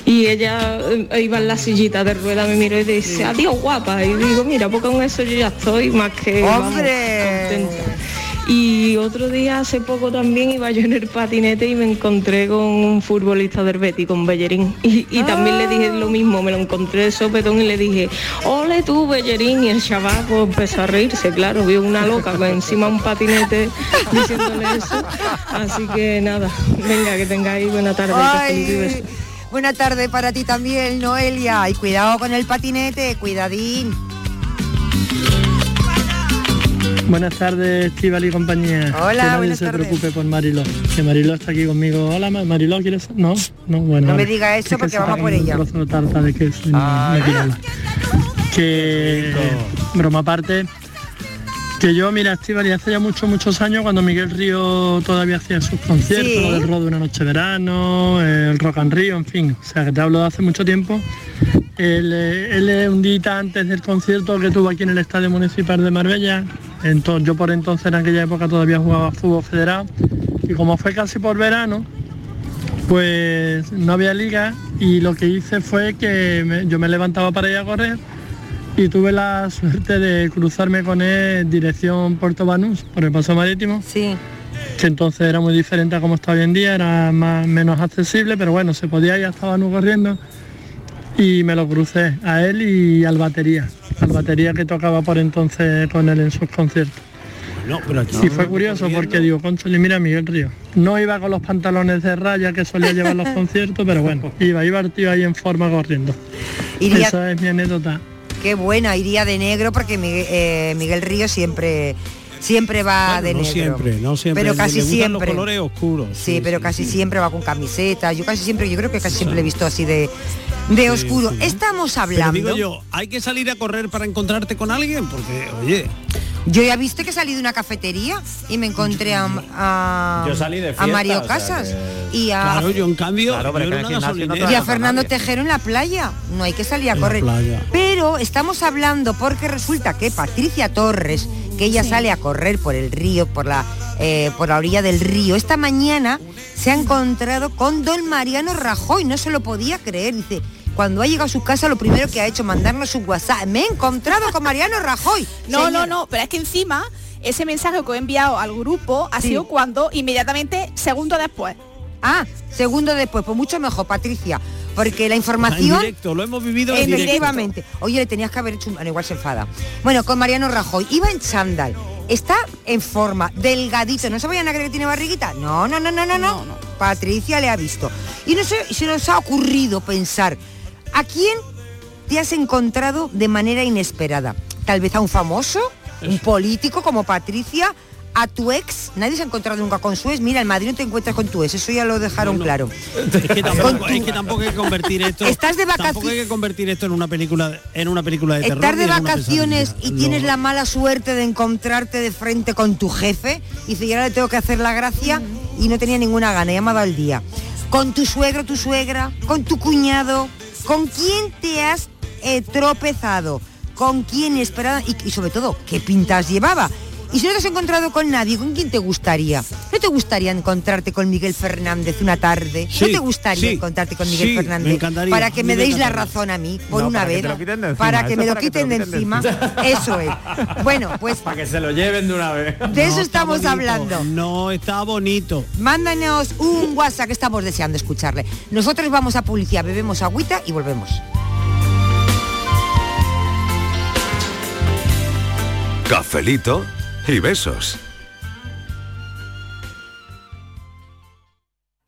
Y 0.06 0.28
ella 0.28 0.80
eh, 1.12 1.22
iba 1.22 1.38
en 1.38 1.48
la 1.48 1.58
sillita 1.58 2.04
de 2.04 2.14
rueda, 2.14 2.48
me 2.48 2.56
miró 2.56 2.80
y 2.80 2.84
dice, 2.84 3.24
adiós 3.26 3.60
guapa. 3.62 4.04
Y 4.04 4.14
digo, 4.14 4.44
mira, 4.44 4.70
pues 4.70 4.82
con 4.82 5.02
eso 5.02 5.24
yo 5.24 5.38
ya 5.38 5.48
estoy 5.48 5.92
más 5.92 6.12
que 6.14 6.42
vamos, 6.42 6.68
¡Hombre! 6.68 7.68
contenta. 7.68 8.09
Y 8.50 8.98
otro 8.98 9.30
día, 9.30 9.60
hace 9.60 9.80
poco 9.80 10.12
también, 10.12 10.50
iba 10.50 10.72
yo 10.72 10.82
en 10.82 10.94
el 10.94 11.08
patinete 11.08 11.68
y 11.68 11.76
me 11.76 11.92
encontré 11.92 12.48
con 12.48 12.58
un 12.58 13.00
futbolista 13.00 13.64
del 13.64 13.78
Betis, 13.78 14.08
con 14.08 14.26
Bellerín. 14.26 14.76
Y, 14.82 15.06
y 15.12 15.22
también 15.22 15.60
le 15.60 15.68
dije 15.68 15.94
lo 15.94 16.10
mismo, 16.10 16.42
me 16.42 16.50
lo 16.50 16.58
encontré 16.58 17.04
de 17.04 17.12
sopetón 17.12 17.62
y 17.62 17.68
le 17.68 17.78
dije, 17.78 18.10
ole 18.46 18.82
tú, 18.82 19.08
Bellerín. 19.08 19.64
Y 19.64 19.70
el 19.70 19.84
chaval 19.84 20.26
pues, 20.28 20.50
empezó 20.50 20.82
a 20.82 20.88
reírse, 20.88 21.30
claro, 21.30 21.64
vio 21.64 21.84
una 21.84 22.08
loca 22.08 22.34
con 22.34 22.48
encima 22.48 22.88
un 22.88 23.00
patinete 23.00 23.70
diciéndole 24.12 24.66
eso. 24.78 25.04
Así 25.50 25.86
que 25.94 26.20
nada, 26.20 26.50
venga, 26.88 27.18
que 27.18 27.28
tengáis 27.28 27.72
buena 27.72 27.94
tarde. 27.94 28.14
Ay, 28.16 29.04
buena 29.52 29.74
tarde 29.74 30.10
para 30.10 30.34
ti 30.34 30.44
también, 30.44 30.98
Noelia. 30.98 31.70
Y 31.70 31.76
cuidado 31.76 32.18
con 32.18 32.34
el 32.34 32.48
patinete, 32.48 33.16
cuidadín. 33.20 33.94
Buenas 37.10 37.34
tardes, 37.36 37.88
Estival 37.88 38.26
y 38.26 38.30
compañía. 38.30 38.94
Hola, 39.02 39.24
que 39.24 39.30
nadie 39.30 39.56
se 39.56 39.66
tardes. 39.66 39.88
preocupe 39.88 40.12
por 40.12 40.26
Mariló. 40.26 40.62
Que 40.96 41.02
Mariló 41.02 41.34
está 41.34 41.52
aquí 41.52 41.66
conmigo. 41.66 42.10
Hola, 42.16 42.30
Ma- 42.30 42.44
Mariló, 42.44 42.80
¿quieres? 42.82 43.10
No, 43.16 43.34
no, 43.68 43.80
bueno. 43.80 44.08
No 44.10 44.16
me 44.16 44.26
diga 44.28 44.56
eso 44.58 44.68
Es 44.68 44.70
que 44.70 44.78
porque 44.78 45.00
vamos 45.00 45.20
por 45.20 45.34
ella. 45.34 45.58
Un 45.58 45.66
trozo 45.66 45.80
de 45.80 45.92
tarta 45.92 46.22
de 46.22 46.34
queso 46.34 46.62
y 46.70 46.74
hablar. 46.74 47.50
Que, 48.56 49.34
broma 49.96 50.20
aparte, 50.20 50.66
que 51.80 51.96
yo, 51.96 52.12
mira, 52.12 52.34
Estival, 52.34 52.72
hace 52.72 52.92
ya 52.92 53.00
muchos, 53.00 53.28
muchos 53.28 53.60
años, 53.62 53.82
cuando 53.82 54.02
Miguel 54.04 54.30
Río 54.30 55.02
todavía 55.04 55.38
hacía 55.38 55.62
sus 55.62 55.80
conciertos, 55.80 56.28
Sí. 56.32 56.52
del 56.52 56.68
Rodo 56.68 56.82
de 56.82 56.88
una 56.88 57.00
noche 57.00 57.20
de 57.20 57.26
verano, 57.26 58.22
el 58.22 58.60
Rock 58.60 58.78
and 58.78 58.94
Río, 58.94 59.18
en 59.18 59.26
fin, 59.26 59.56
o 59.60 59.64
sea, 59.64 59.86
que 59.86 59.92
te 59.92 60.02
hablo 60.02 60.20
de 60.20 60.28
hace 60.28 60.42
mucho 60.44 60.64
tiempo. 60.64 61.02
Él, 61.80 62.12
eh, 62.14 62.58
él, 62.58 62.90
un 62.90 63.02
día 63.02 63.40
antes 63.40 63.66
del 63.66 63.82
concierto 63.82 64.38
que 64.38 64.52
tuvo 64.52 64.68
aquí 64.70 64.84
en 64.84 64.90
el 64.90 64.98
Estadio 64.98 65.30
Municipal 65.30 65.82
de 65.82 65.90
Marbella, 65.90 66.44
entonces, 66.84 67.26
yo 67.26 67.36
por 67.36 67.52
entonces 67.52 67.86
en 67.88 67.96
aquella 67.96 68.24
época 68.24 68.50
todavía 68.50 68.80
jugaba 68.80 69.12
fútbol 69.12 69.44
federado 69.44 69.86
y 70.44 70.54
como 70.56 70.76
fue 70.76 70.94
casi 70.94 71.20
por 71.20 71.38
verano, 71.38 71.86
pues 72.90 73.72
no 73.72 73.94
había 73.94 74.14
liga. 74.14 74.54
Y 74.80 75.00
lo 75.02 75.14
que 75.16 75.28
hice 75.28 75.62
fue 75.62 75.94
que 75.94 76.44
me- 76.46 76.68
yo 76.68 76.80
me 76.80 76.88
levantaba 76.90 77.32
para 77.32 77.50
ir 77.50 77.58
a 77.58 77.64
correr. 77.64 77.98
Y 78.78 78.88
tuve 78.90 79.12
la 79.12 79.50
suerte 79.50 80.00
de 80.00 80.30
cruzarme 80.30 80.84
con 80.84 81.02
él 81.02 81.50
dirección 81.50 82.16
Puerto 82.16 82.46
Banús 82.46 82.84
por 82.94 83.04
el 83.04 83.12
paso 83.12 83.36
marítimo. 83.36 83.82
Sí. 83.86 84.16
Que 84.80 84.88
entonces 84.88 85.22
era 85.22 85.40
muy 85.40 85.54
diferente 85.54 85.96
a 85.96 86.02
como 86.02 86.16
está 86.16 86.32
hoy 86.34 86.42
en 86.42 86.54
día, 86.54 86.76
era 86.76 87.12
más 87.12 87.46
menos 87.48 87.80
accesible, 87.80 88.36
pero 88.38 88.52
bueno, 88.52 88.74
se 88.74 88.88
podía 88.88 89.18
ir 89.18 89.26
hasta 89.26 89.48
Banús 89.48 89.72
corriendo 89.72 90.18
y 91.20 91.44
me 91.44 91.56
lo 91.56 91.68
crucé 91.68 92.18
a 92.24 92.44
él 92.46 92.62
y 92.62 93.06
al 93.06 93.18
batería, 93.18 93.68
al 94.00 94.08
batería 94.10 94.54
que 94.54 94.66
tocaba 94.66 95.02
por 95.02 95.18
entonces 95.18 95.90
con 95.92 96.08
él 96.10 96.20
en 96.20 96.32
sus 96.32 96.50
conciertos. 96.50 96.96
No, 97.68 97.80
pero 97.86 98.02
aquí 98.02 98.16
Y 98.24 98.30
fue 98.30 98.48
curioso 98.48 98.90
porque 98.90 99.20
digo, 99.20 99.40
conchole, 99.40 99.78
mira 99.78 100.00
Miguel 100.00 100.26
Río. 100.26 100.50
No 100.76 100.98
iba 101.00 101.20
con 101.20 101.30
los 101.30 101.42
pantalones 101.42 102.02
de 102.02 102.16
raya 102.16 102.52
que 102.54 102.66
solía 102.66 102.94
llevar 102.94 103.16
los 103.16 103.30
conciertos, 103.36 103.86
pero 103.86 104.02
bueno, 104.02 104.32
iba, 104.40 104.66
iba 104.66 104.80
el 104.80 104.92
tío 104.92 105.12
ahí 105.12 105.24
en 105.24 105.36
forma 105.36 105.70
corriendo. 105.70 106.16
Iría- 106.80 107.08
Esa 107.10 107.32
es 107.32 107.42
mi 107.42 107.50
anécdota. 107.50 108.00
Qué 108.42 108.56
buena, 108.56 108.96
iría 108.96 109.26
de 109.26 109.38
negro 109.38 109.72
porque 109.72 109.98
Miguel, 109.98 110.26
eh, 110.30 110.74
Miguel 110.78 111.02
Río 111.02 111.28
siempre 111.28 111.96
siempre 112.40 112.84
va 112.84 113.22
de 113.22 113.34
no 113.34 113.40
negro. 113.42 113.52
siempre, 113.54 113.98
no 114.00 114.16
siempre. 114.16 114.44
Pero 114.46 114.56
casi 114.56 114.82
siempre. 114.82 115.28
los 115.28 115.36
colores 115.36 115.60
oscuros. 115.60 116.08
Sí, 116.14 116.40
pero 116.42 116.62
casi 116.62 116.86
siempre 116.86 117.20
va 117.20 117.30
con 117.30 117.42
camiseta. 117.42 118.14
Yo 118.14 118.24
casi 118.24 118.46
siempre, 118.46 118.70
yo 118.70 118.78
creo 118.78 118.90
que 118.90 119.02
casi 119.02 119.18
siempre 119.18 119.36
le 119.36 119.42
he 119.42 119.44
visto 119.44 119.66
así 119.66 119.84
de, 119.84 120.10
de 120.70 120.92
oscuro. 120.92 121.32
Estamos 121.42 121.92
Pero 121.94 122.04
hablando. 122.04 122.34
digo 122.34 122.56
yo, 122.56 122.82
¿hay 122.92 123.08
que 123.08 123.22
salir 123.22 123.50
a 123.50 123.56
correr 123.56 123.90
para 123.90 124.06
encontrarte 124.06 124.56
con 124.56 124.72
alguien? 124.72 125.08
Porque, 125.08 125.48
oye, 125.64 125.88
Yo 126.46 126.64
ya 126.64 126.76
viste 126.78 127.04
que 127.04 127.12
salí 127.12 127.34
de 127.34 127.40
una 127.40 127.54
cafetería 127.54 128.22
y 128.48 128.58
me 128.58 128.66
encontré 128.68 129.14
a, 129.14 129.30
a, 129.54 130.26
Yo 130.28 130.36
salí 130.36 130.60
de 130.60 130.74
a 130.78 130.88
Mario 130.88 131.18
o 131.18 131.20
sea 131.20 131.28
Casas 131.28 131.68
que- 132.12 132.18
y 132.18 132.32
a, 132.32 132.42
Claro, 132.42 132.70
yo 132.72 132.86
en 132.86 132.96
cambio, 132.96 133.34
Claro, 133.34 133.52
yo 133.60 133.66
en 133.66 133.70
no 134.28 134.36
y 134.36 134.56
a 134.56 134.64
Fernando 134.64 135.04
nadie. 135.04 135.10
Tejero 135.18 135.42
en 135.42 135.48
la 135.50 135.60
playa. 135.60 136.12
No 136.38 136.44
hay 136.44 136.54
que 136.54 136.64
salir 136.64 136.90
a 136.90 136.94
En 136.94 137.00
correr. 137.02 137.24
Pero 137.72 138.18
estamos 138.18 138.64
hablando 138.64 139.14
porque 139.14 139.48
resulta 139.48 139.98
que 139.98 140.10
Patricia 140.12 140.74
Torres, 140.74 141.28
que 141.58 141.66
ella 141.66 141.84
sale 141.84 142.10
a 142.10 142.18
correr 142.18 142.58
por 142.58 142.74
el 142.74 142.90
río, 142.92 143.28
por 143.28 143.46
la, 143.46 143.66
eh, 144.00 144.32
por 144.38 144.48
la 144.50 144.58
orilla 144.58 144.82
del 144.82 145.02
río, 145.02 145.36
esta 145.36 145.58
mañana 145.58 146.20
se 146.56 146.72
ha 146.72 146.74
encontrado 146.74 147.50
con 147.56 147.84
don 147.84 148.08
Mariano 148.10 148.54
Rajoy. 148.54 149.04
No 149.04 149.18
se 149.18 149.30
lo 149.30 149.42
podía 149.42 149.78
creer. 149.78 150.16
Dice, 150.16 150.42
cuando 150.76 151.02
ha 151.02 151.08
llegado 151.08 151.26
a 151.26 151.30
su 151.30 151.44
casa 151.44 151.68
lo 151.68 151.76
primero 151.76 152.08
que 152.10 152.22
ha 152.22 152.28
hecho 152.28 152.44
mandarnos 152.44 152.96
un 152.96 153.08
WhatsApp. 153.08 153.46
Me 153.48 153.62
he 153.62 153.66
encontrado 153.68 154.32
con 154.32 154.44
Mariano 154.44 154.80
Rajoy. 154.80 155.28
No, 155.48 155.66
Señora. 155.66 155.72
no, 155.72 155.88
no, 155.88 156.08
pero 156.08 156.24
es 156.24 156.30
que 156.30 156.38
encima 156.38 156.86
ese 157.22 157.46
mensaje 157.46 157.84
que 157.84 157.92
he 157.94 157.98
enviado 157.98 158.38
al 158.38 158.54
grupo 158.58 159.10
ha 159.12 159.22
Sí. 159.22 159.30
sido 159.30 159.44
cuando 159.46 159.90
inmediatamente, 159.92 160.72
segundo 160.76 161.18
después. 161.18 161.56
Ah, 162.02 162.26
segundo 162.56 162.96
después, 162.96 163.26
pues 163.26 163.36
mucho 163.36 163.60
mejor, 163.60 163.86
Patricia, 163.86 164.40
porque 164.74 165.10
la 165.10 165.16
En 165.16 165.20
información... 165.20 165.80
directo, 165.80 166.16
lo 166.16 166.24
hemos 166.24 166.42
vivido 166.42 166.74
en 166.76 166.86
directo. 166.86 167.04
Efectivamente. 167.04 167.66
Oye, 167.82 167.98
le 167.98 168.06
tenías 168.06 168.32
que 168.32 168.40
haber 168.40 168.54
hecho 168.54 168.70
un... 168.70 168.76
Bueno, 168.76 168.88
igual 168.90 169.04
se 169.04 169.16
enfada. 169.16 169.48
Bueno, 169.84 170.06
con 170.06 170.18
Mariano 170.18 170.48
Rajoy. 170.48 170.88
Iba 170.92 171.12
en 171.12 171.20
chándal. 171.20 171.76
Está 172.08 172.38
en 172.66 172.80
forma, 172.82 173.32
delgadito. 173.36 174.10
¿No 174.10 174.18
se 174.20 174.28
vayan 174.28 174.48
a 174.48 174.52
creer 174.52 174.68
que 174.68 174.72
tiene 174.72 174.86
barriguita? 174.86 175.34
No, 175.34 175.68
no, 175.68 175.80
no, 175.80 175.92
no, 175.92 176.06
no, 176.06 176.18
no. 176.18 176.46
Patricia 176.80 177.40
le 177.42 177.50
ha 177.50 177.56
visto. 177.58 177.92
Y 178.26 178.34
no 178.34 178.44
sé, 178.46 178.74
se 178.74 178.86
nos 178.88 179.10
ha 179.10 179.18
ocurrido 179.18 179.82
pensar, 179.82 180.38
¿a 180.94 181.04
quién 181.04 181.38
te 182.08 182.20
has 182.20 182.32
encontrado 182.34 183.10
de 183.14 183.28
manera 183.28 183.64
inesperada? 183.64 184.36
Tal 184.66 184.82
vez 184.82 184.96
a 184.96 185.00
un 185.00 185.10
famoso, 185.10 185.60
un 186.02 186.20
político 186.20 186.82
como 186.82 187.04
Patricia, 187.04 187.74
a 188.14 188.28
tu 188.28 188.52
ex. 188.52 188.92
Nadie 188.96 189.16
se 189.16 189.22
ha 189.22 189.26
encontrado 189.26 189.62
nunca 189.62 189.78
con 189.80 189.96
su 189.96 190.10
ex. 190.10 190.20
Mira, 190.20 190.42
en 190.42 190.48
Madrid 190.48 190.68
no 190.68 190.76
te 190.76 190.84
encuentras 190.84 191.16
con 191.16 191.28
tu 191.28 191.44
ex. 191.44 191.54
Eso 191.54 191.72
ya 191.72 191.86
lo 191.86 192.00
dejaron 192.00 192.38
claro. 192.40 192.70
Es 193.14 193.32
que, 193.32 193.44
tampoco, 193.44 193.88
es 193.88 194.04
que 194.04 194.12
tampoco 194.12 194.42
hay 194.42 194.50
que 194.50 194.56
convertir 194.56 195.02
esto. 195.04 195.26
Estás 195.26 195.58
de 195.58 195.66
Tampoco 195.66 195.84
vacaciones. 195.84 196.12
hay 196.12 196.24
que 196.24 196.28
convertir 196.28 196.70
esto 196.70 196.86
en 196.86 196.92
una 196.92 197.08
película, 197.08 197.60
en 197.74 197.88
una 197.88 198.04
película 198.04 198.36
de 198.36 198.42
terror. 198.44 198.64
Estar 198.64 198.76
de 198.76 198.88
vacaciones 198.88 199.76
y 199.82 199.92
tienes 199.92 200.24
la 200.24 200.38
mala 200.38 200.66
suerte 200.66 201.14
de 201.14 201.24
encontrarte 201.24 202.00
de 202.00 202.12
frente 202.12 202.54
con 202.54 202.76
tu 202.78 202.90
jefe 202.90 203.42
y 203.68 203.72
dice, 203.72 203.86
y 203.86 203.94
ahora 203.94 204.08
le 204.08 204.14
tengo 204.14 204.28
que 204.28 204.38
hacer 204.38 204.60
la 204.60 204.74
gracia 204.74 205.22
y 205.60 205.68
no 205.68 205.78
tenía 205.78 205.98
ninguna 205.98 206.34
gana, 206.34 206.52
ya 206.52 206.62
me 206.62 206.72
ha 206.72 206.74
dado 206.74 206.88
el 206.88 206.96
día. 206.96 207.22
Con 207.70 207.94
tu 207.94 208.06
suegro, 208.06 208.44
tu 208.44 208.58
suegra, 208.58 209.12
con 209.28 209.44
tu 209.44 209.60
cuñado, 209.60 210.28
¿con 210.66 210.88
quién 210.88 211.32
te 211.42 211.62
has 211.64 211.90
eh, 212.22 212.42
tropezado? 212.42 213.42
¿Con 213.76 214.04
quién 214.04 214.38
esperaba? 214.38 214.82
Y, 214.82 214.96
y 215.06 215.12
sobre 215.12 215.30
todo, 215.30 215.56
¿qué 215.66 215.80
pintas 215.80 216.30
llevaba? 216.30 216.70
Y 217.12 217.20
si 217.20 217.26
no 217.26 217.32
te 217.32 217.38
has 217.40 217.46
encontrado 217.46 217.92
con 217.92 218.10
nadie, 218.12 218.38
¿con 218.38 218.54
quién 218.54 218.70
te 218.70 218.78
gustaría? 218.78 219.44
¿No 219.80 219.84
te 219.88 219.88
gustaría 219.94 220.32
encontrarte 220.32 220.92
con 220.92 221.10
Miguel 221.10 221.34
Fernández 221.34 222.02
una 222.02 222.18
tarde? 222.18 222.68
Sí, 222.70 222.84
¿No 222.84 222.88
te 222.92 222.98
gustaría 222.98 223.50
sí, 223.52 223.56
encontrarte 223.56 223.96
con 223.96 224.10
Miguel 224.10 224.28
sí, 224.28 224.36
me 224.36 224.42
Fernández? 224.42 224.74
encantaría, 224.74 225.10
para 225.10 225.32
que 225.32 225.42
me 225.42 225.56
me 225.56 225.64
deis 225.64 225.78
la 225.78 225.88
razón 225.90 226.30
a 226.30 226.38
mí, 226.38 226.60
por 226.70 226.82
No, 226.82 226.90
una 226.90 227.00
para 227.00 227.08
que 227.08 227.14
vez. 227.16 227.22
te 227.22 227.28
lo 227.30 227.38
quiten 227.38 227.62
de 227.62 227.68
encima, 227.70 227.86
para 227.86 228.06
que 228.06 228.18
me 228.18 228.26
lo 228.26 228.32
para 228.34 228.42
que 228.42 228.52
te 228.52 228.60
quiten 228.60 228.70
lo 228.70 228.76
de 228.76 228.76
quiten 228.76 228.92
de 228.92 228.98
encima. 228.98 229.22
encima. 229.24 229.64
Eso 229.80 230.00
es. 230.02 230.64
Bueno, 230.66 230.92
pues 231.00 231.20
Para 231.20 231.38
que 231.38 231.46
se 231.46 231.62
lo 231.62 231.72
lleven 231.72 232.10
de 232.10 232.14
una 232.14 232.34
vez. 232.34 232.60
de 232.60 232.86
eso 232.86 232.98
No, 232.98 233.02
estamos 233.04 233.38
bonito. 233.42 233.50
hablando. 233.52 234.04
No, 234.04 234.52
está 234.52 234.84
bonito. 234.84 235.46
Mándanos 235.60 236.32
un 236.40 236.78
WhatsApp 236.78 237.08
que 237.08 237.14
estamos 237.14 237.42
deseando 237.46 237.78
escucharle. 237.78 238.26
Nosotros 238.52 238.90
vamos 238.92 239.16
a 239.16 239.22
publicidad, 239.22 239.64
bebemos 239.64 240.02
agüita 240.02 240.42
y 240.46 240.52
volvemos. 240.52 240.90
Cafelito 245.88 246.66
y 247.08 247.20
besos. 247.20 247.78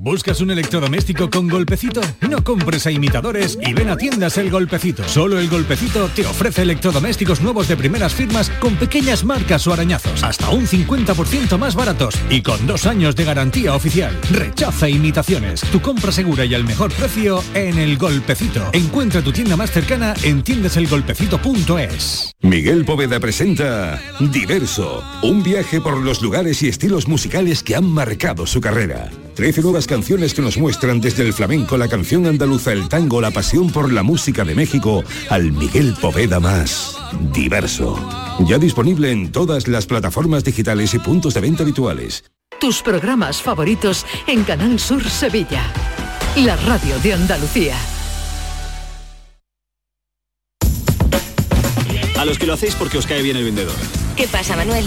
¿Buscas 0.00 0.40
un 0.40 0.52
electrodoméstico 0.52 1.28
con 1.28 1.48
golpecito? 1.48 2.00
No 2.20 2.44
compres 2.44 2.86
a 2.86 2.92
imitadores 2.92 3.58
y 3.60 3.72
ven 3.74 3.88
a 3.88 3.96
tiendas 3.96 4.38
El 4.38 4.48
Golpecito. 4.48 5.02
Solo 5.08 5.40
El 5.40 5.48
Golpecito 5.48 6.08
te 6.14 6.24
ofrece 6.24 6.62
electrodomésticos 6.62 7.40
nuevos 7.40 7.66
de 7.66 7.76
primeras 7.76 8.14
firmas 8.14 8.48
con 8.60 8.76
pequeñas 8.76 9.24
marcas 9.24 9.66
o 9.66 9.72
arañazos, 9.72 10.22
hasta 10.22 10.50
un 10.50 10.68
50% 10.68 11.58
más 11.58 11.74
baratos 11.74 12.14
y 12.30 12.42
con 12.42 12.64
dos 12.64 12.86
años 12.86 13.16
de 13.16 13.24
garantía 13.24 13.74
oficial. 13.74 14.16
Rechaza 14.30 14.88
imitaciones. 14.88 15.62
Tu 15.62 15.82
compra 15.82 16.12
segura 16.12 16.44
y 16.44 16.54
al 16.54 16.62
mejor 16.62 16.92
precio 16.92 17.42
en 17.54 17.76
El 17.76 17.98
Golpecito. 17.98 18.70
Encuentra 18.72 19.20
tu 19.20 19.32
tienda 19.32 19.56
más 19.56 19.72
cercana 19.72 20.14
en 20.22 20.44
tiendaselgolpecito.es. 20.44 22.34
Miguel 22.42 22.84
Poveda 22.84 23.18
presenta 23.18 24.00
Diverso, 24.20 25.02
un 25.24 25.42
viaje 25.42 25.80
por 25.80 25.98
los 25.98 26.22
lugares 26.22 26.62
y 26.62 26.68
estilos 26.68 27.08
musicales 27.08 27.64
que 27.64 27.74
han 27.74 27.90
marcado 27.90 28.46
su 28.46 28.60
carrera. 28.60 29.10
Trece 29.38 29.62
nuevas 29.62 29.86
canciones 29.86 30.34
que 30.34 30.42
nos 30.42 30.58
muestran 30.58 31.00
desde 31.00 31.24
el 31.24 31.32
flamenco, 31.32 31.78
la 31.78 31.86
canción 31.86 32.26
andaluza, 32.26 32.72
el 32.72 32.88
tango, 32.88 33.20
la 33.20 33.30
pasión 33.30 33.70
por 33.70 33.92
la 33.92 34.02
música 34.02 34.44
de 34.44 34.56
México, 34.56 35.04
al 35.30 35.52
Miguel 35.52 35.94
Poveda 36.00 36.40
más 36.40 36.96
diverso. 37.32 37.96
Ya 38.48 38.58
disponible 38.58 39.12
en 39.12 39.30
todas 39.30 39.68
las 39.68 39.86
plataformas 39.86 40.42
digitales 40.42 40.92
y 40.94 40.98
puntos 40.98 41.34
de 41.34 41.40
venta 41.40 41.62
habituales. 41.62 42.24
Tus 42.58 42.82
programas 42.82 43.40
favoritos 43.40 44.04
en 44.26 44.42
Canal 44.42 44.80
Sur 44.80 45.08
Sevilla. 45.08 45.62
La 46.38 46.56
radio 46.56 46.98
de 46.98 47.12
Andalucía. 47.12 47.76
A 52.18 52.24
los 52.24 52.40
que 52.40 52.46
lo 52.46 52.54
hacéis 52.54 52.74
porque 52.74 52.98
os 52.98 53.06
cae 53.06 53.22
bien 53.22 53.36
el 53.36 53.44
vendedor. 53.44 53.76
¿Qué 54.16 54.26
pasa, 54.26 54.56
Manuel? 54.56 54.86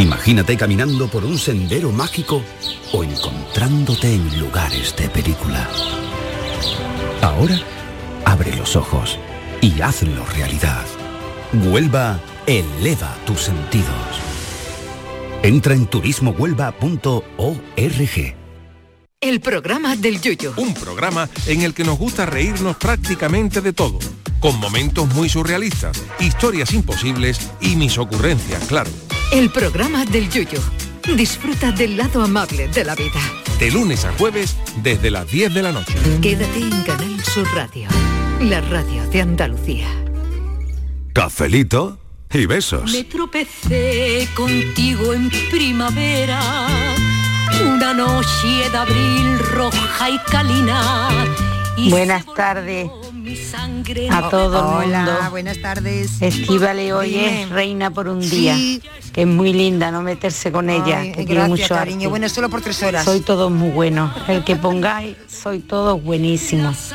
Imagínate 0.00 0.56
caminando 0.56 1.08
por 1.08 1.26
un 1.26 1.36
sendero 1.36 1.92
mágico 1.92 2.42
o 2.92 3.04
encontrándote 3.04 4.14
en 4.14 4.40
lugares 4.40 4.96
de 4.96 5.10
película. 5.10 5.68
Ahora, 7.20 7.58
abre 8.24 8.56
los 8.56 8.76
ojos 8.76 9.18
y 9.60 9.78
hazlo 9.82 10.24
realidad. 10.24 10.86
Huelva 11.52 12.18
eleva 12.46 13.14
tus 13.26 13.42
sentidos. 13.42 13.90
Entra 15.42 15.74
en 15.74 15.86
turismohuelva.org. 15.86 18.34
El 19.20 19.40
programa 19.40 19.96
del 19.96 20.22
Yuyo. 20.22 20.54
Un 20.56 20.72
programa 20.72 21.28
en 21.46 21.60
el 21.60 21.74
que 21.74 21.84
nos 21.84 21.98
gusta 21.98 22.24
reírnos 22.24 22.76
prácticamente 22.76 23.60
de 23.60 23.74
todo, 23.74 23.98
con 24.40 24.58
momentos 24.58 25.14
muy 25.14 25.28
surrealistas, 25.28 26.02
historias 26.20 26.72
imposibles 26.72 27.50
y 27.60 27.76
mis 27.76 27.98
ocurrencias, 27.98 28.64
claro. 28.64 28.90
El 29.32 29.48
programa 29.50 30.04
del 30.04 30.28
Yuyo. 30.28 30.58
Disfruta 31.16 31.70
del 31.70 31.96
lado 31.96 32.22
amable 32.22 32.66
de 32.66 32.84
la 32.84 32.96
vida. 32.96 33.20
De 33.60 33.70
lunes 33.70 34.04
a 34.04 34.12
jueves 34.14 34.56
desde 34.82 35.10
las 35.10 35.30
10 35.30 35.54
de 35.54 35.62
la 35.62 35.70
noche. 35.70 35.94
Quédate 36.20 36.58
en 36.58 36.82
Canal 36.82 37.24
Sur 37.24 37.46
Radio. 37.54 37.88
La 38.40 38.60
radio 38.60 39.06
de 39.08 39.20
Andalucía. 39.20 39.86
Cafelito 41.12 41.98
y 42.32 42.46
besos. 42.46 42.90
Me 42.90 43.04
tropecé 43.04 44.28
contigo 44.34 45.14
en 45.14 45.30
primavera, 45.50 46.40
una 47.64 47.94
noche 47.94 48.68
de 48.70 48.76
abril 48.76 49.38
roja 49.38 50.10
y 50.10 50.18
calina. 50.28 51.08
Buenas 51.88 52.24
tardes 52.34 52.90
a 54.10 54.28
todo 54.28 54.80
el 54.82 54.88
Hola, 54.88 55.04
mundo. 55.04 55.30
buenas 55.30 55.60
tardes. 55.60 56.20
Estíbale 56.20 56.92
hoy 56.92 57.14
es 57.16 57.48
reina 57.48 57.90
por 57.90 58.08
un 58.08 58.22
Sí. 58.22 58.36
día, 58.40 58.56
que 59.12 59.22
es 59.22 59.26
muy 59.26 59.52
linda, 59.52 59.90
no 59.90 60.02
meterse 60.02 60.50
con 60.52 60.68
ella, 60.68 61.00
Ay, 61.00 61.08
que 61.12 61.18
tiene 61.24 61.34
gracias, 61.34 61.48
mucho 61.48 61.74
cariño. 61.74 61.96
arte. 61.98 62.06
Bueno, 62.08 62.28
solo 62.28 62.48
por 62.50 62.60
tres 62.60 62.82
horas. 62.82 63.04
Soy 63.04 63.20
todos 63.20 63.50
muy 63.50 63.70
buenos. 63.70 64.10
El 64.28 64.44
que 64.44 64.56
pongáis, 64.56 65.16
soy 65.28 65.60
todos 65.60 66.02
buenísimos. 66.02 66.92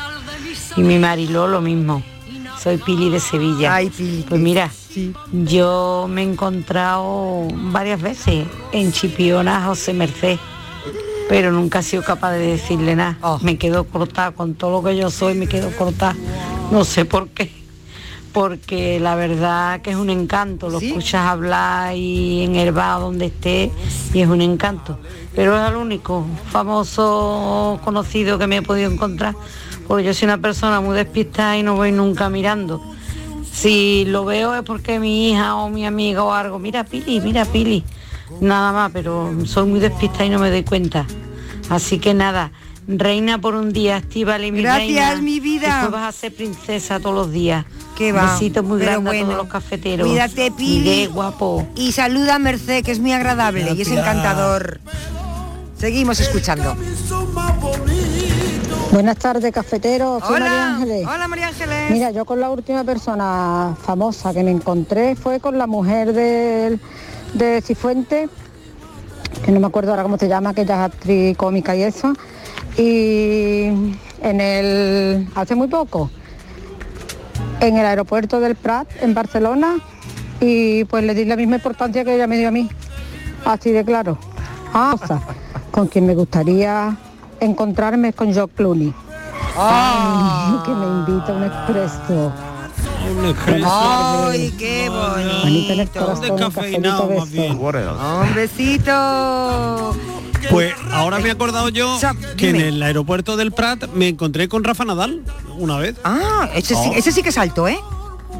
Y 0.76 0.82
mi 0.82 0.98
Mariló 0.98 1.48
lo 1.48 1.60
mismo. 1.60 2.02
Soy 2.62 2.78
Pili 2.78 3.10
de 3.10 3.20
Sevilla. 3.20 3.78
pues 4.28 4.40
mira, 4.40 4.70
yo 5.32 6.06
me 6.08 6.22
he 6.22 6.24
encontrado 6.24 7.48
varias 7.52 8.00
veces 8.00 8.46
en 8.72 8.92
Chipiona 8.92 9.64
José 9.64 9.92
Merced, 9.92 10.38
pero 11.28 11.52
nunca 11.52 11.80
he 11.80 11.82
sido 11.82 12.02
capaz 12.02 12.32
de 12.32 12.46
decirle 12.46 12.96
nada. 12.96 13.18
Oh. 13.22 13.38
Me 13.42 13.58
quedo 13.58 13.84
cortada 13.84 14.32
con 14.32 14.54
todo 14.54 14.70
lo 14.70 14.88
que 14.88 14.96
yo 14.96 15.10
soy, 15.10 15.34
me 15.34 15.46
quedo 15.46 15.70
cortada. 15.76 16.16
No 16.70 16.84
sé 16.84 17.04
por 17.04 17.28
qué. 17.28 17.50
Porque 18.32 19.00
la 19.00 19.14
verdad 19.14 19.80
que 19.80 19.90
es 19.90 19.96
un 19.96 20.10
encanto, 20.10 20.68
lo 20.68 20.78
escuchas 20.78 21.26
hablar 21.26 21.96
y 21.96 22.42
en 22.42 22.56
el 22.56 22.70
bar 22.70 23.00
donde 23.00 23.26
esté 23.26 23.72
y 24.12 24.20
es 24.20 24.28
un 24.28 24.42
encanto. 24.42 24.98
Pero 25.34 25.56
es 25.56 25.70
el 25.70 25.76
único 25.76 26.26
famoso 26.50 27.80
conocido 27.82 28.38
que 28.38 28.46
me 28.46 28.58
he 28.58 28.62
podido 28.62 28.90
encontrar, 28.90 29.34
porque 29.88 30.04
yo 30.04 30.12
soy 30.12 30.26
una 30.26 30.38
persona 30.38 30.82
muy 30.82 30.96
despistada 30.96 31.56
y 31.56 31.62
no 31.62 31.76
voy 31.76 31.92
nunca 31.92 32.28
mirando. 32.28 32.82
Si 33.50 34.04
lo 34.04 34.26
veo 34.26 34.54
es 34.54 34.62
porque 34.64 35.00
mi 35.00 35.30
hija 35.30 35.54
o 35.54 35.70
mi 35.70 35.86
amiga 35.86 36.22
o 36.22 36.30
algo, 36.30 36.58
mira 36.58 36.84
Pili, 36.84 37.22
mira 37.22 37.46
Pili, 37.46 37.84
nada 38.40 38.72
más, 38.72 38.90
pero 38.92 39.32
soy 39.46 39.66
muy 39.68 39.80
despistada 39.80 40.24
y 40.24 40.30
no 40.30 40.38
me 40.38 40.50
doy 40.50 40.64
cuenta. 40.64 41.06
Así 41.68 41.98
que 41.98 42.14
nada, 42.14 42.52
reina 42.86 43.40
por 43.40 43.54
un 43.54 43.72
día, 43.72 43.96
Estíbal 43.98 44.40
mi 44.52 44.62
Gracias, 44.62 45.10
reina. 45.10 45.22
mi 45.22 45.40
vida. 45.40 45.68
Después 45.80 45.90
vas 45.92 46.14
a 46.14 46.18
ser 46.18 46.34
princesa 46.34 47.00
todos 47.00 47.14
los 47.14 47.32
días. 47.32 47.64
Qué 47.96 48.12
va, 48.12 48.32
Besitos 48.34 48.62
muy 48.64 48.78
grandes 48.78 49.06
a 49.06 49.10
bueno. 49.10 49.24
todos 49.26 49.36
los 49.38 49.48
cafeteros. 49.52 50.06
Cuídate, 50.06 50.46
Y 50.46 50.50
Pili. 50.50 50.84
de 51.02 51.06
guapo. 51.08 51.66
Y 51.76 51.92
saluda 51.92 52.34
a 52.34 52.38
Merced, 52.38 52.84
que 52.84 52.92
es 52.92 53.00
muy 53.00 53.12
agradable 53.12 53.72
y 53.72 53.82
es 53.82 53.88
encantador. 53.88 54.80
Seguimos 55.78 56.20
escuchando. 56.20 56.74
Buenas 58.92 59.16
tardes, 59.16 59.52
cafeteros. 59.52 60.22
Soy 60.24 60.36
Hola. 60.36 60.44
María 60.46 60.66
Ángeles. 60.74 61.06
Hola, 61.06 61.28
María 61.28 61.48
Ángeles. 61.48 61.90
Mira, 61.90 62.10
yo 62.12 62.24
con 62.24 62.40
la 62.40 62.50
última 62.50 62.84
persona 62.84 63.74
famosa 63.82 64.32
que 64.32 64.42
me 64.42 64.50
encontré 64.50 65.16
fue 65.16 65.40
con 65.40 65.58
la 65.58 65.66
mujer 65.66 66.12
del- 66.12 66.80
de 67.36 67.60
Cifuente, 67.60 68.28
que 69.44 69.52
no 69.52 69.60
me 69.60 69.66
acuerdo 69.66 69.90
ahora 69.90 70.02
cómo 70.02 70.18
se 70.18 70.28
llama, 70.28 70.54
que 70.54 70.62
ella 70.62 70.86
es 70.86 70.92
actriz 70.92 71.36
cómica 71.36 71.76
y 71.76 71.82
eso. 71.82 72.14
Y 72.76 73.66
en 74.22 74.40
el 74.40 75.28
hace 75.34 75.54
muy 75.54 75.68
poco, 75.68 76.10
en 77.60 77.76
el 77.76 77.86
aeropuerto 77.86 78.40
del 78.40 78.54
Prat, 78.54 78.88
en 79.00 79.14
Barcelona, 79.14 79.76
y 80.40 80.84
pues 80.84 81.04
le 81.04 81.14
di 81.14 81.24
la 81.24 81.36
misma 81.36 81.56
importancia 81.56 82.04
que 82.04 82.14
ella 82.14 82.26
me 82.26 82.38
dio 82.38 82.48
a 82.48 82.52
mí. 82.52 82.68
Así 83.44 83.70
de 83.70 83.84
claro. 83.84 84.18
Ah, 84.72 84.96
o 85.00 85.06
sea, 85.06 85.20
con 85.70 85.86
quien 85.88 86.06
me 86.06 86.14
gustaría 86.14 86.96
encontrarme 87.40 88.08
es 88.08 88.14
con 88.14 88.32
George 88.32 88.54
Clooney. 88.56 88.94
Ay, 89.58 90.58
que 90.64 90.70
me 90.70 90.86
invita 90.86 91.32
a 91.32 92.45
un 93.10 93.26
expreso. 93.26 93.68
Ay, 93.68 94.54
qué 94.58 94.88
corazón, 94.88 96.30
un 96.30 96.38
cafelito 96.38 97.08
beso. 97.08 97.24
Un 98.22 98.34
besito. 98.34 99.96
Pues 100.50 100.74
ahora 100.92 101.18
me 101.18 101.28
he 101.28 101.32
acordado 101.32 101.68
yo 101.70 101.98
que 102.36 102.50
en 102.50 102.56
el 102.56 102.82
aeropuerto 102.82 103.36
del 103.36 103.52
Prat 103.52 103.88
me 103.94 104.08
encontré 104.08 104.48
con 104.48 104.64
Rafa 104.64 104.84
Nadal 104.84 105.22
una 105.58 105.78
vez. 105.78 105.96
Ah, 106.04 106.48
ese 106.54 106.74
sí, 106.74 106.92
ese 106.94 107.12
sí 107.12 107.22
que 107.22 107.30
es 107.30 107.38
alto, 107.38 107.66
¿eh? 107.66 107.78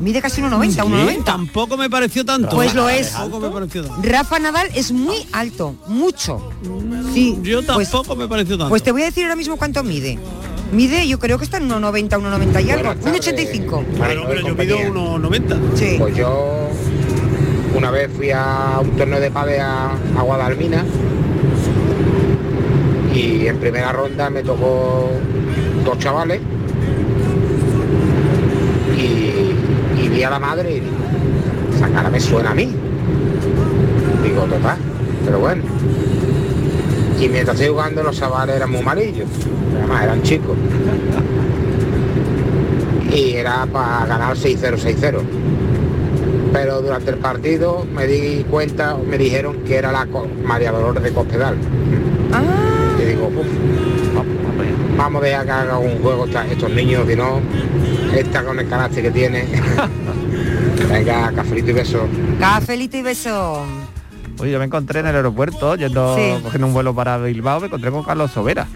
Mide 0.01 0.21
casi 0.21 0.43
1,90, 0.43 0.71
Sí, 0.71 0.79
1,90. 0.79 1.25
Tampoco 1.25 1.77
me 1.77 1.89
pareció 1.89 2.25
tanto. 2.25 2.51
Pues 2.51 2.75
lo 2.75 2.89
es. 2.89 3.13
Tampoco 3.13 3.47
me 3.47 3.53
pareció 3.53 3.85
tanto. 3.85 4.03
Rafa 4.09 4.39
Nadal 4.39 4.69
es 4.75 4.93
muy 4.93 5.27
alto, 5.33 5.75
mucho. 5.87 6.51
Sí, 7.15 7.39
Yo 7.43 7.63
tampoco 7.63 8.17
me 8.17 8.29
pareció 8.29 8.57
tanto. 8.59 8.69
Pues 8.71 8.83
te 8.83 8.93
voy 8.93 9.03
a 9.03 9.07
decir 9.07 9.25
ahora 9.25 9.37
mismo 9.37 9.57
cuánto 9.57 9.83
mide. 9.83 10.19
Mide, 10.73 11.07
yo 11.07 11.19
creo 11.19 11.39
que 11.39 11.45
está 11.45 11.59
en 11.59 11.69
1,90, 11.71 12.09
1,90 12.09 12.65
y 12.67 12.71
algo. 12.71 12.91
1,85. 12.95 13.85
Bueno, 13.97 14.23
pero 14.27 14.41
yo 14.41 14.55
mido 14.55 14.79
1,90. 14.79 15.59
Sí. 15.77 15.97
Pues 15.99 16.17
yo 16.17 16.69
una 17.75 17.91
vez 17.91 18.11
fui 18.15 18.31
a 18.33 18.79
un 18.83 18.91
torneo 18.97 19.21
de 19.21 19.31
pádel 19.31 19.61
a, 19.61 19.93
a 20.17 20.23
Guadalmina 20.23 20.85
y 23.15 23.47
en 23.47 23.59
primera 23.59 23.93
ronda 23.93 24.29
me 24.29 24.43
tocó 24.43 25.11
dos 25.85 25.99
chavales 25.99 26.41
y 28.99 29.36
vi 30.17 30.23
a 30.23 30.31
la 30.31 30.39
madre 30.39 30.77
y 30.77 30.81
digo, 30.81 30.97
esa 31.75 31.89
cara 31.91 32.09
me 32.09 32.19
suena 32.19 32.51
a 32.51 32.55
mí. 32.55 32.75
Digo, 34.23 34.43
total, 34.45 34.79
pero 35.25 35.39
bueno. 35.41 35.63
Y 37.21 37.29
mientras 37.29 37.57
estoy 37.57 37.69
jugando 37.69 38.03
los 38.03 38.17
chavales 38.17 38.57
eran 38.57 38.71
muy 38.71 38.81
amarillos, 38.81 39.29
además 39.77 40.05
eran 40.05 40.23
chicos. 40.23 40.57
Y 43.13 43.35
era 43.35 43.67
para 43.67 44.07
ganar 44.07 44.37
6-0, 44.37 44.79
6-0. 44.79 45.21
Pero 46.53 46.81
durante 46.81 47.11
el 47.11 47.19
partido 47.19 47.87
me 47.95 48.07
di 48.07 48.45
cuenta, 48.45 48.97
me 48.97 49.19
dijeron 49.19 49.57
que 49.67 49.77
era 49.77 49.93
la 49.93 50.07
María 50.45 50.73
Dolores 50.73 51.03
de 51.03 51.13
Cospedal. 51.13 51.57
Y 52.99 53.05
digo, 53.05 53.27
"Uf, 53.27 53.47
vamos 54.97 55.23
a 55.23 55.25
dejar 55.27 55.45
que 55.45 55.53
haga 55.53 55.79
un 55.79 55.99
juego 56.03 56.27
estos 56.27 56.71
niños, 56.71 57.07
que 57.07 57.17
no, 57.17 57.41
esta 58.17 58.45
con 58.45 58.59
el 58.59 58.69
carácter 58.69 59.03
que 59.05 59.11
tiene. 59.11 59.45
Venga, 60.91 61.33
cafelito 61.33 61.71
y 61.71 61.75
beso. 61.75 62.09
Cafelito 62.39 62.97
y 62.97 63.03
beso. 63.03 63.65
Oye, 64.39 64.51
yo 64.53 64.59
me 64.59 64.67
encontré 64.67 65.01
en 65.01 65.07
el 65.07 65.17
aeropuerto, 65.17 65.75
yendo, 65.77 66.15
Sí. 66.17 66.35
cogiendo 66.43 66.67
un 66.67 66.75
vuelo 66.75 66.95
para 66.95 67.17
Bilbao, 67.19 67.61
me 67.61 67.67
encontré 67.67 67.91
con 67.91 68.03
Carlos 68.03 68.31
Sobera. 68.33 68.67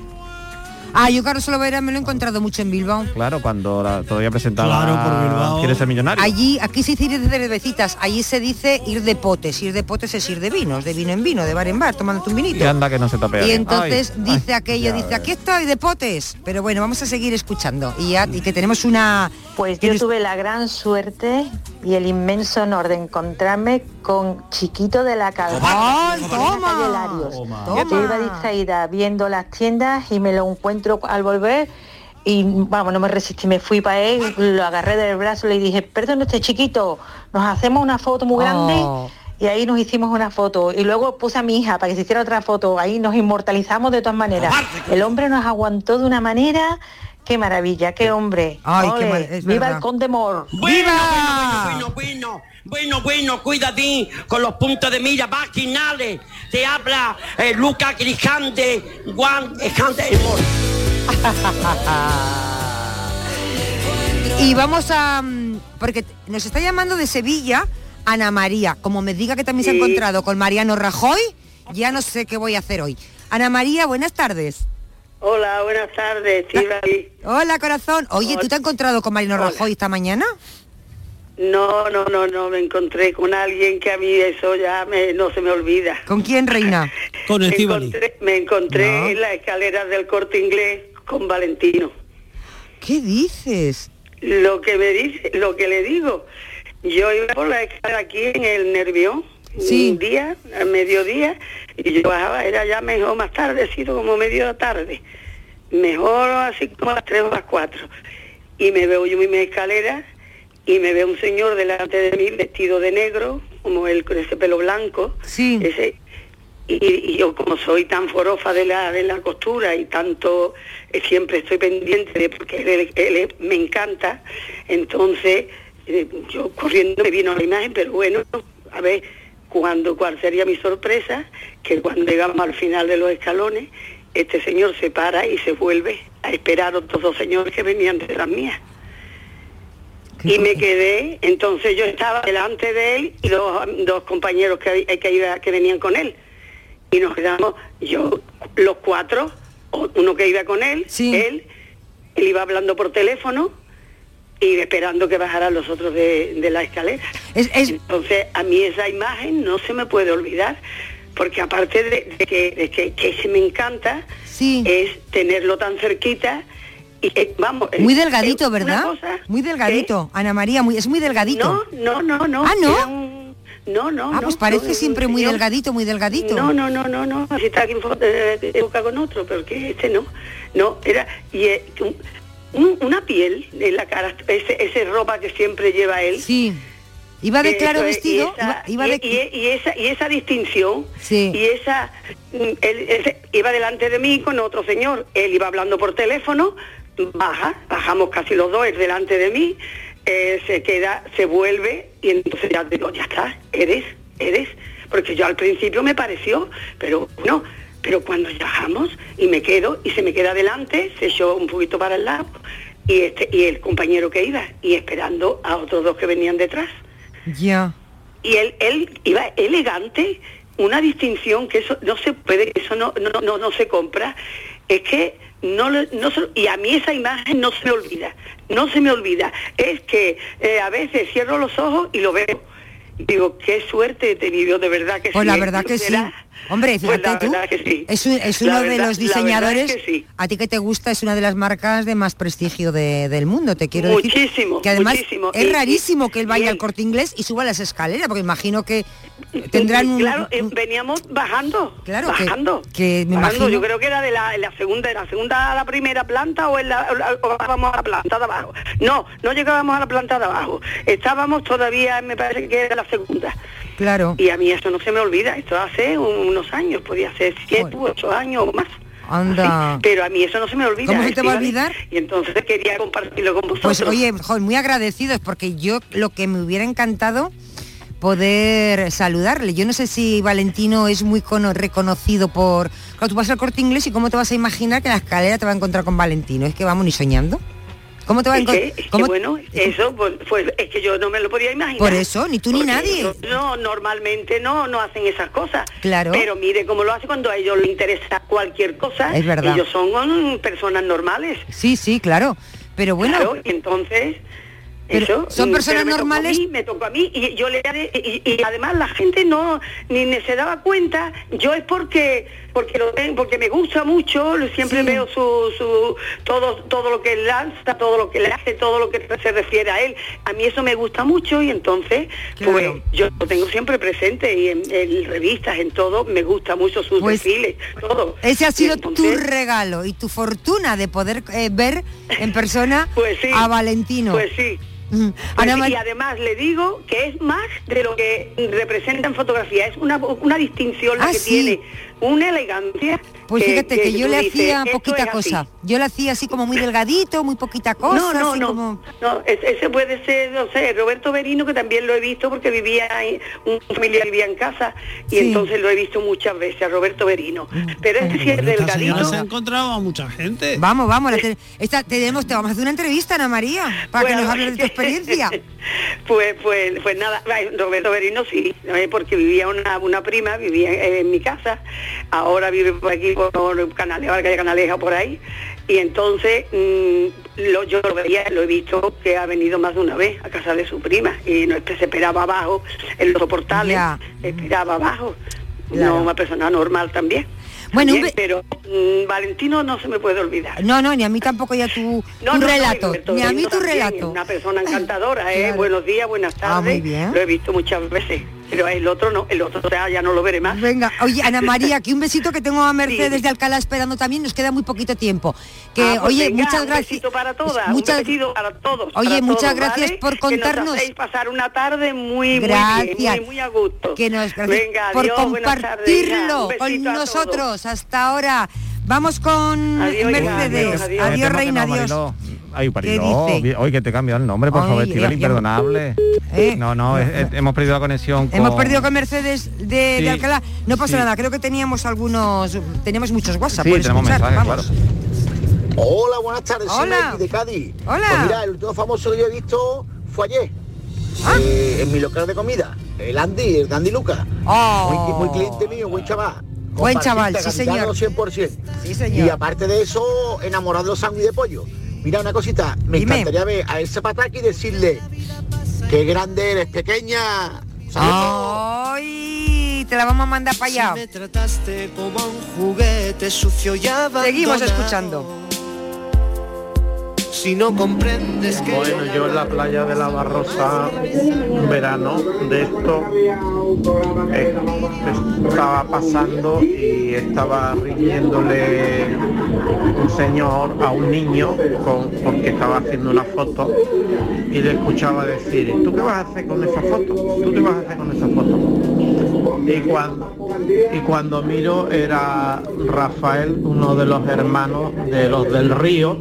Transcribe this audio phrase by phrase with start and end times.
[0.92, 3.04] Ah, yo Carlos Lovera me lo he encontrado mucho en Bilbao.
[3.14, 5.58] Claro, cuando la- todavía presentaba Claro, por Bilbao.
[5.60, 6.22] ¿Quieres ser millonario?
[6.22, 9.82] Allí, aquí se dice ir de cervecitas, allí se dice ir de potes, ir de
[9.84, 12.36] potes es ir de vinos, de vino en vino, de bar en bar, tomándote un
[12.36, 12.58] vinito.
[12.58, 13.46] Y anda que no se tapea.
[13.46, 15.16] Y entonces Ay, dice ay, aquello, dice, ves.
[15.18, 16.36] aquí estoy de potes.
[16.44, 17.94] Pero bueno, vamos a seguir escuchando.
[17.98, 19.30] Y, ya, y que tenemos una...
[19.56, 21.46] Pues yo tuve la gran suerte
[21.82, 25.60] y el inmenso honor de encontrarme con Chiquito de la Calva.
[25.62, 26.22] ¡Ay.
[26.28, 27.84] Toma.
[27.90, 31.68] Yo iba distraída viendo las tiendas y me lo encuentro al volver
[32.24, 35.58] y vamos, no me resistí, me fui para él, lo agarré del brazo y le
[35.58, 36.98] dije, perdón, este chiquito,
[37.32, 38.74] nos hacemos una foto muy grande.
[38.76, 39.10] Oh.
[39.38, 42.02] Y ahí nos hicimos una foto y luego puse a mi hija para que se
[42.02, 42.78] hiciera otra foto.
[42.78, 44.52] Ahí nos inmortalizamos de todas maneras.
[44.90, 46.78] El hombre nos aguantó de una manera,
[47.24, 48.60] qué maravilla, qué hombre.
[48.64, 49.76] Ay, qué Ole, mal- es ¡Viva verdad.
[49.76, 50.46] el Conde Mor!
[50.52, 50.90] Bueno,
[51.64, 56.20] bueno, bueno, bueno, bueno, cuídate con los puntos de mira vaginales.
[56.50, 60.10] Te habla eh, Luca Grijante, Juan Ejante
[64.40, 65.22] Y vamos a...
[65.22, 67.66] mm, Porque nos está llamando de Sevilla
[68.04, 68.76] Ana María.
[68.80, 71.20] Como me diga que también se ha encontrado con Mariano Rajoy,
[71.72, 72.96] ya no sé qué voy a hacer hoy.
[73.30, 74.66] Ana María, buenas tardes.
[75.20, 76.46] Hola, buenas tardes.
[77.24, 78.06] Hola, corazón.
[78.10, 80.24] Oye, ¿tú te has encontrado con Mariano Rajoy esta mañana?
[81.36, 85.32] No, no, no, no, me encontré con alguien que a mí eso ya me- no
[85.32, 85.98] se me olvida.
[86.06, 86.92] ¿Con quién, reina?
[87.26, 89.08] Con encontré, me encontré No.
[89.08, 91.92] en las escaleras del corte inglés con Valentino.
[92.84, 93.90] ¿Qué dices?
[94.20, 96.26] Lo que me dice, lo que le digo,
[96.82, 99.24] yo iba por la escalera aquí en el Nervión,
[99.58, 99.90] Sí.
[99.90, 101.36] un día, a mediodía,
[101.76, 105.00] y yo bajaba, era ya mejor más tardecito, como medio tarde,
[105.70, 107.88] mejor así como a las tres o las cuatro.
[108.58, 110.04] Y me veo yo en mi escalera
[110.66, 114.36] y me ve un señor delante de mí vestido de negro, como él con ese
[114.36, 115.14] pelo blanco,
[115.62, 115.96] ese,
[116.68, 120.54] y, y yo como soy tan forofa de la, de la costura y tanto
[120.92, 124.22] eh, siempre estoy pendiente de porque él, él- él me encanta,
[124.68, 125.46] entonces
[125.86, 128.22] eh, yo corriendo me vino la imagen, pero bueno,
[128.70, 129.02] a ver
[129.50, 131.24] cuando cuál sería mi sorpresa,
[131.62, 133.68] que cuando llegamos al final de los escalones,
[134.14, 137.98] este señor se para y se vuelve a esperar a otros dos señores que venían
[137.98, 138.58] detrás mía.
[140.22, 145.12] Y me quedé, entonces yo estaba delante de él y dos, dos compañeros que, que,
[145.12, 146.14] iba- que venían con él.
[146.90, 148.20] Y nos quedamos, yo,
[148.56, 149.30] los cuatro,
[149.94, 150.84] uno que iba con él,
[151.14, 151.44] él,
[152.16, 153.50] él iba hablando por teléfono
[154.40, 157.02] y esperando que bajaran los otros de, de la escalera.
[157.34, 160.56] Entonces, a mí esa imagen no se me puede olvidar,
[161.14, 164.02] porque aparte de, de que, de que, que se me encanta,
[164.66, 166.42] es tenerlo tan cerquita
[167.02, 167.68] y eh, vamos...
[167.72, 168.86] es- Muy es delgadito, ¿verdad?
[169.28, 170.10] Muy delgadito.
[170.14, 171.66] Ana María, muy, es muy delgadito.
[171.72, 172.44] No, no, no, no.
[172.46, 172.88] Ah, ¿no?
[172.88, 173.36] un-
[173.66, 176.34] No, no, Ah, no, pues parece no, siempre muy señor- delgadito, muy delgadito.
[176.34, 177.26] No, no, no, no, no.
[177.28, 180.06] Así está aquí en eh, boca con otro, pero que este no.
[180.54, 181.64] No, era y eh,
[182.52, 186.20] un- un- una piel en la cara, ese, ese ropa que siempre lleva él.
[186.20, 186.52] Sí.
[187.22, 189.06] Iba de Eso claro es, y vestido, esa- iba, iba y, de...
[189.32, 191.30] y- y esa y esa distinción Sí.
[191.34, 191.92] y esa
[192.32, 196.56] mm, él, iba delante de mí con otro señor él iba hablando por teléfono
[197.12, 199.56] baja bajamos casi los dos él delante de mí
[200.06, 203.84] eh, se queda se vuelve y entonces ya digo ya está eres
[204.18, 204.48] eres
[204.90, 206.48] porque yo al principio me pareció
[206.78, 207.42] pero no
[207.82, 211.46] pero cuando ya bajamos y me quedo y se me queda delante se echó un
[211.46, 212.26] poquito para el lado
[212.86, 216.68] y este y el compañero que iba y esperando a otros dos que venían detrás
[217.38, 217.72] Ya.
[218.22, 220.20] y él, él iba elegante,
[220.58, 224.14] una distinción que eso no se puede, eso no, no, no, no se compra,
[224.68, 228.14] es que no, no se- y a mí esa imagen no se me olvida,
[228.50, 232.42] no se me olvida, es que eh, a veces cierro los ojos y lo veo.
[232.98, 235.26] Digo, qué suerte he tenido, de verdad que Pues sí.
[235.28, 235.40] la ¿eh?
[235.40, 235.94] verdad ¿No que sí.
[236.48, 237.30] Hombre, Pues fíjate la tú.
[237.30, 237.84] verdad que sí.
[237.88, 240.06] Es, La uno de los diseñadores, que sí.
[240.16, 243.26] a ti que te gusta, es una de las marcas de más prestigio de- del
[243.26, 244.04] mundo, te quiero decir.
[244.12, 245.30] Muchísimo, Que además muchísimo.
[245.32, 248.62] es Y- rarísimo que él vaya al corte inglés y suba las escaleras, porque imagino
[248.64, 248.84] que
[249.52, 250.00] tendrán un...
[250.00, 252.62] Claro, eh, veníamos bajando, Claro, bajando.
[252.72, 253.36] que me bajando.
[253.36, 256.48] imagino- Yo creo que era de la, segunda, de la segunda a la primera planta
[256.48, 258.52] o, en la, o la- o bajábamos a la planta de abajo.
[258.80, 260.60] No, no llegábamos a la planta de abajo.
[260.86, 263.34] Estábamos todavía, me parece que era la segunda.
[263.76, 264.14] Claro.
[264.18, 265.38] Y a mí eso no se me olvida.
[265.38, 268.66] Esto hace un, unos años, podía ser siete u ocho años o más.
[269.08, 269.78] Anda.
[269.82, 270.86] Pero a mí eso no se me olvida.
[270.86, 271.72] ¿Cómo se te va a Estíbaliz, olvidar?
[271.90, 273.62] Y entonces quería compartirlo con vosotros.
[273.62, 277.32] Pues oye, muy agradecidos porque yo lo que me hubiera encantado
[277.98, 279.52] poder saludarle.
[279.54, 282.70] Yo no sé si Valentino es muy cono- reconocido por...
[282.96, 284.98] Claro, tú vas al corte inglés y cómo te vas a imaginar que en la
[284.98, 286.46] escalera te va a encontrar con Valentino.
[286.46, 287.40] Es que vamos ni soñando.
[288.10, 288.72] ¿Cómo te va a encontrar?
[288.76, 291.78] es que bueno, eso pues, pues, es que yo no me lo podía imaginar.
[291.78, 293.04] Por eso, ni tú ni nadie.
[293.04, 295.64] No, no, normalmente no, no hacen esas cosas.
[295.80, 296.10] Claro.
[296.10, 299.16] Pero mire cómo lo hace cuando a ellos les interesa cualquier cosa.
[299.16, 299.54] Es verdad.
[299.54, 301.38] Ellos son mm, personas normales.
[301.50, 302.36] Sí, sí, claro.
[302.74, 304.16] Pero bueno, Claro, entonces...
[304.90, 306.38] Pero eso, son personas pero me tocó a normales.
[306.38, 307.62] mí, me tocó a mí y yo le
[307.94, 311.12] y, y además la gente no ni me se daba cuenta.
[311.32, 314.36] Yo es porque porque lo porque me gusta mucho.
[314.36, 318.28] lo- Siempre veo su, su todo todo lo que él lanza, todo lo que le
[318.32, 319.94] hace, todo lo que se refiere a él.
[320.24, 322.08] A mí eso me gusta mucho y entonces
[322.44, 326.82] pues yo lo tengo siempre presente y en, en revistas, en todo me gusta mucho
[326.82, 328.16] sus Pues, desfiles, todo.
[328.22, 331.84] ese ha sido tu regalo y tu fortuna de poder eh, ver
[332.18, 333.30] en persona Pues sí.
[333.32, 334.12] a Valentino.
[334.12, 334.58] Pues sí.
[334.90, 335.10] Mm.
[335.10, 339.06] Pues Ana sí, Mar- y además le digo que es más de lo que representa
[339.08, 341.30] en fotografía, es una, una distinción la Ah, que sí.
[341.30, 341.60] tiene,
[342.00, 343.00] una elegancia.
[343.28, 345.10] Pues fíjate que, yo le dices, hacía "Esto poquita es así".
[345.30, 345.46] cosa.
[345.62, 347.96] Yo le hacía así como muy delgadito, muy poquita cosa.
[347.96, 351.54] No, no, así no, como- no, es- ese puede ser, no sé, Roberto Berino, que
[351.54, 354.74] también lo he visto porque vivía, en- un familiar vivía en casa
[355.06, 355.18] y Sí.
[355.18, 357.46] entonces lo he visto muchas veces, a Roberto Berino.
[357.80, 359.04] Pero ese sí es delgadito.
[359.04, 360.56] se ha encontrado a mucha gente.
[360.58, 364.08] Vamos, vamos, la te- esta- tenemos, te vamos a hacer una entrevista, Ana María, para
[364.08, 365.30] que nos hables de tu experiencia.
[366.06, 367.22] Pues, pues, pues nada,
[367.58, 371.60] Roberto Berino sí, eh, porque vivía una, una prima, vivía eh, en mi casa,
[372.10, 375.20] ahora vive por aquí por Canaleja, la calle Canaleja por ahí,
[375.68, 379.80] y entonces mm, lo, yo lo veía, lo he visto que ha venido más de
[379.80, 382.62] una vez a casa de su prima, y no es que se esperaba abajo
[382.98, 383.78] en los portales,
[384.22, 385.14] esperaba abajo,
[385.70, 387.26] no una persona normal también.
[387.72, 390.62] Bueno, pero mm, Valentino no se me puede olvidar.
[390.64, 393.22] No, no, ni a mí tampoco ya tu, No, tu no, no, relato, Roberto ni
[393.22, 394.10] a mí tu también, relato.
[394.10, 395.38] Una persona encantadora, ¿eh?
[395.38, 395.56] Claro.
[395.56, 396.56] Buenos días, buenas tardes.
[396.56, 397.12] Ah, muy bien.
[397.14, 398.22] Lo he visto muchas veces.
[398.50, 400.60] Pero el otro no, el otro ya, ya no lo veré más.
[400.60, 404.22] Venga, oye, Ana María, aquí un besito que tengo a Mercedes de Alcalá esperando también,
[404.22, 405.34] nos queda muy poquito tiempo.
[405.74, 406.88] Que, Ah, pues oye, venga, muchas un gracias.
[406.90, 408.92] besito para todas, muchas- un besito para todos.
[408.96, 409.98] Oye, para muchas todos, gracias ¿vale?
[409.98, 412.86] por Que contarnos- nos hacéis pasar una tarde muy, Gracias.
[412.86, 413.94] muy bien, muy, muy a gusto.
[413.94, 418.48] que nos gracias Venga, por adiós, tardes, compartirlo Un besito con nosotros hasta ahora.
[418.86, 420.80] Vamos con Adiós, Mercedes.
[420.80, 421.90] adiós, que reina, adiós.
[422.52, 425.94] Ay, bien- Oye, que te he cambiado el nombre, por Ay, favor, ya- imperdonable.
[426.32, 426.54] ¿Eh?
[426.56, 428.38] No, no, es- es- hemos perdido la conexión con...
[428.38, 430.42] Hemos perdido con Mercedes de, Sí, de Alcalá.
[430.66, 430.98] No pasa sí.
[430.98, 434.20] nada, creo que teníamos algunos, teníamos muchos WhatsApp Sí, por tenemos escuchar.
[434.32, 434.72] mensajes, Vamos.
[435.76, 436.96] Hola, buenas tardes, soy Hola.
[437.12, 437.74] Mikey de Cádiz.
[437.86, 438.06] Hola.
[438.08, 440.50] Pues mira, el último famoso que yo he visto fue ayer.
[441.24, 441.34] Ah.
[441.40, 442.76] eh, en mi local de comida.
[442.98, 444.20] El Andy, el Andy Lucas.
[444.46, 445.14] Oh.
[445.18, 446.42] Muy, muy cliente mío, buen chaval.
[446.72, 447.76] Buen chaval, sí, señor.
[447.88, 448.50] gaditano 100%.
[448.84, 449.26] Sí, señor.
[449.26, 450.02] Y aparte de eso,
[450.42, 451.64] enamorado de los sándwiches de pollo.
[452.02, 453.20] Mira una cosita, me Dime.
[453.20, 455.00] encantaría ver a ese pataki y decirle,
[455.90, 457.60] qué grande eres, pequeña.
[457.90, 458.94] Saludos.
[458.94, 460.94] Ay, te la vamos a mandar para allá.
[460.94, 464.24] Me trataste como a un juguete sucio y abandonado.
[464.24, 465.49] Seguimos escuchando.
[467.30, 470.90] Si no comprendes que Bueno, yo en la playa de la Barrosa,
[471.70, 472.16] verano,
[472.48, 473.04] de esto
[474.32, 474.54] eh,
[475.48, 479.16] estaba pasando y estaba riñéndole
[480.02, 483.72] un señor a un niño con- porque estaba haciendo una foto
[484.50, 487.14] y le escuchaba decir, ¿tú qué vas a hacer con esa foto?
[487.44, 488.58] ¿Tú qué vas a hacer con esa foto?
[489.66, 490.34] Y cuando,
[490.92, 496.16] y cuando miro era Rafael, uno de los hermanos de los del río,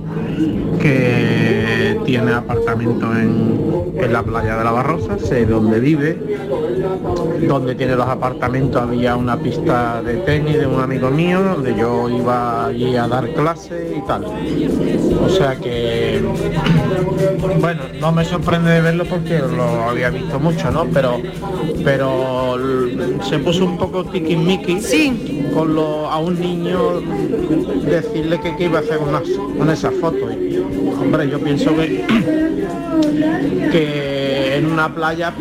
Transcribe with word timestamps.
que 0.80 2.00
tiene 2.06 2.34
apartamento 2.34 3.12
en, 3.14 3.94
en 3.98 4.14
la 4.14 4.24
playa 4.24 4.58
de 4.58 4.64
la 4.64 4.72
Barrosa, 4.72 5.18
sé 5.20 5.46
dónde 5.46 5.80
vive, 5.80 6.18
donde 7.48 7.76
tiene 7.76 7.96
los 7.96 8.08
apartamentos 8.08 8.82
había 8.82 9.16
una 9.16 9.38
pista 9.38 10.02
de 10.02 10.16
tenis 10.18 10.58
de 10.58 10.68
un 10.68 10.82
amigo 10.82 11.10
mío, 11.10 11.42
donde 11.42 11.76
yo 11.76 12.10
iba 12.10 12.66
allí 12.68 12.96
a 12.96 13.08
dar 13.08 13.28
clase 13.34 13.96
y 13.98 14.06
tal. 14.08 14.26
O 15.24 15.30
sea 15.30 15.56
que, 15.56 16.22
bueno, 17.60 17.82
no 18.00 18.12
me 18.12 18.26
sorprende 18.26 18.72
de 18.72 18.82
verlo 18.82 19.06
porque 19.06 19.40
lo 19.40 19.90
había 19.90 20.10
visto 20.10 20.40
mucho, 20.40 20.72
¿no? 20.72 20.86
Pero, 20.94 21.18
pero 21.84 22.58
se 23.22 23.40
puso 23.40 23.66
un 23.66 23.78
poco 23.78 24.06
tiquismiqui 24.06 24.80
con 25.54 25.76
lo, 25.76 26.08
a 26.08 26.20
un 26.20 26.40
niño 26.40 27.02
decirle 27.86 28.40
que 28.42 28.56
qué 28.56 28.66
iba 28.66 28.80
a 28.80 28.82
hacer 28.82 28.98
con, 28.98 29.12
las- 29.14 29.24
con 29.58 29.70
esa 29.70 29.92
foto. 29.92 30.32
Y, 30.32 30.58
hombre, 31.02 31.30
yo 31.30 31.40
pienso 31.40 31.76
que, 31.76 32.04
que 33.72 34.56
en 34.58 34.66
una 34.72 34.94
playa 34.94 35.34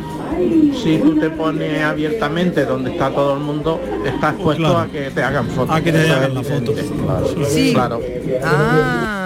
si 0.82 0.99
tú 0.99 1.18
te 1.18 1.30
pones 1.30 1.82
abiertamente 1.82 2.64
donde 2.64 2.93
está 2.93 3.11
todo 3.11 3.34
el 3.34 3.41
mundo, 3.41 3.80
estás 4.07 4.34
expuesto 4.34 4.62
Claro. 4.62 4.78
a 4.78 4.86
que 4.86 5.11
te 5.11 5.22
hagan 5.22 5.47
fotos. 5.49 5.74
A 5.76 5.80
que 5.82 5.91
te 5.93 5.99
hagan 6.11 6.34
la 6.34 6.43
foto. 6.43 6.55
evidente. 6.72 6.95
Claro. 7.05 7.26
Sí. 7.49 7.72
claro. 7.74 8.01
Ah, 8.45 9.18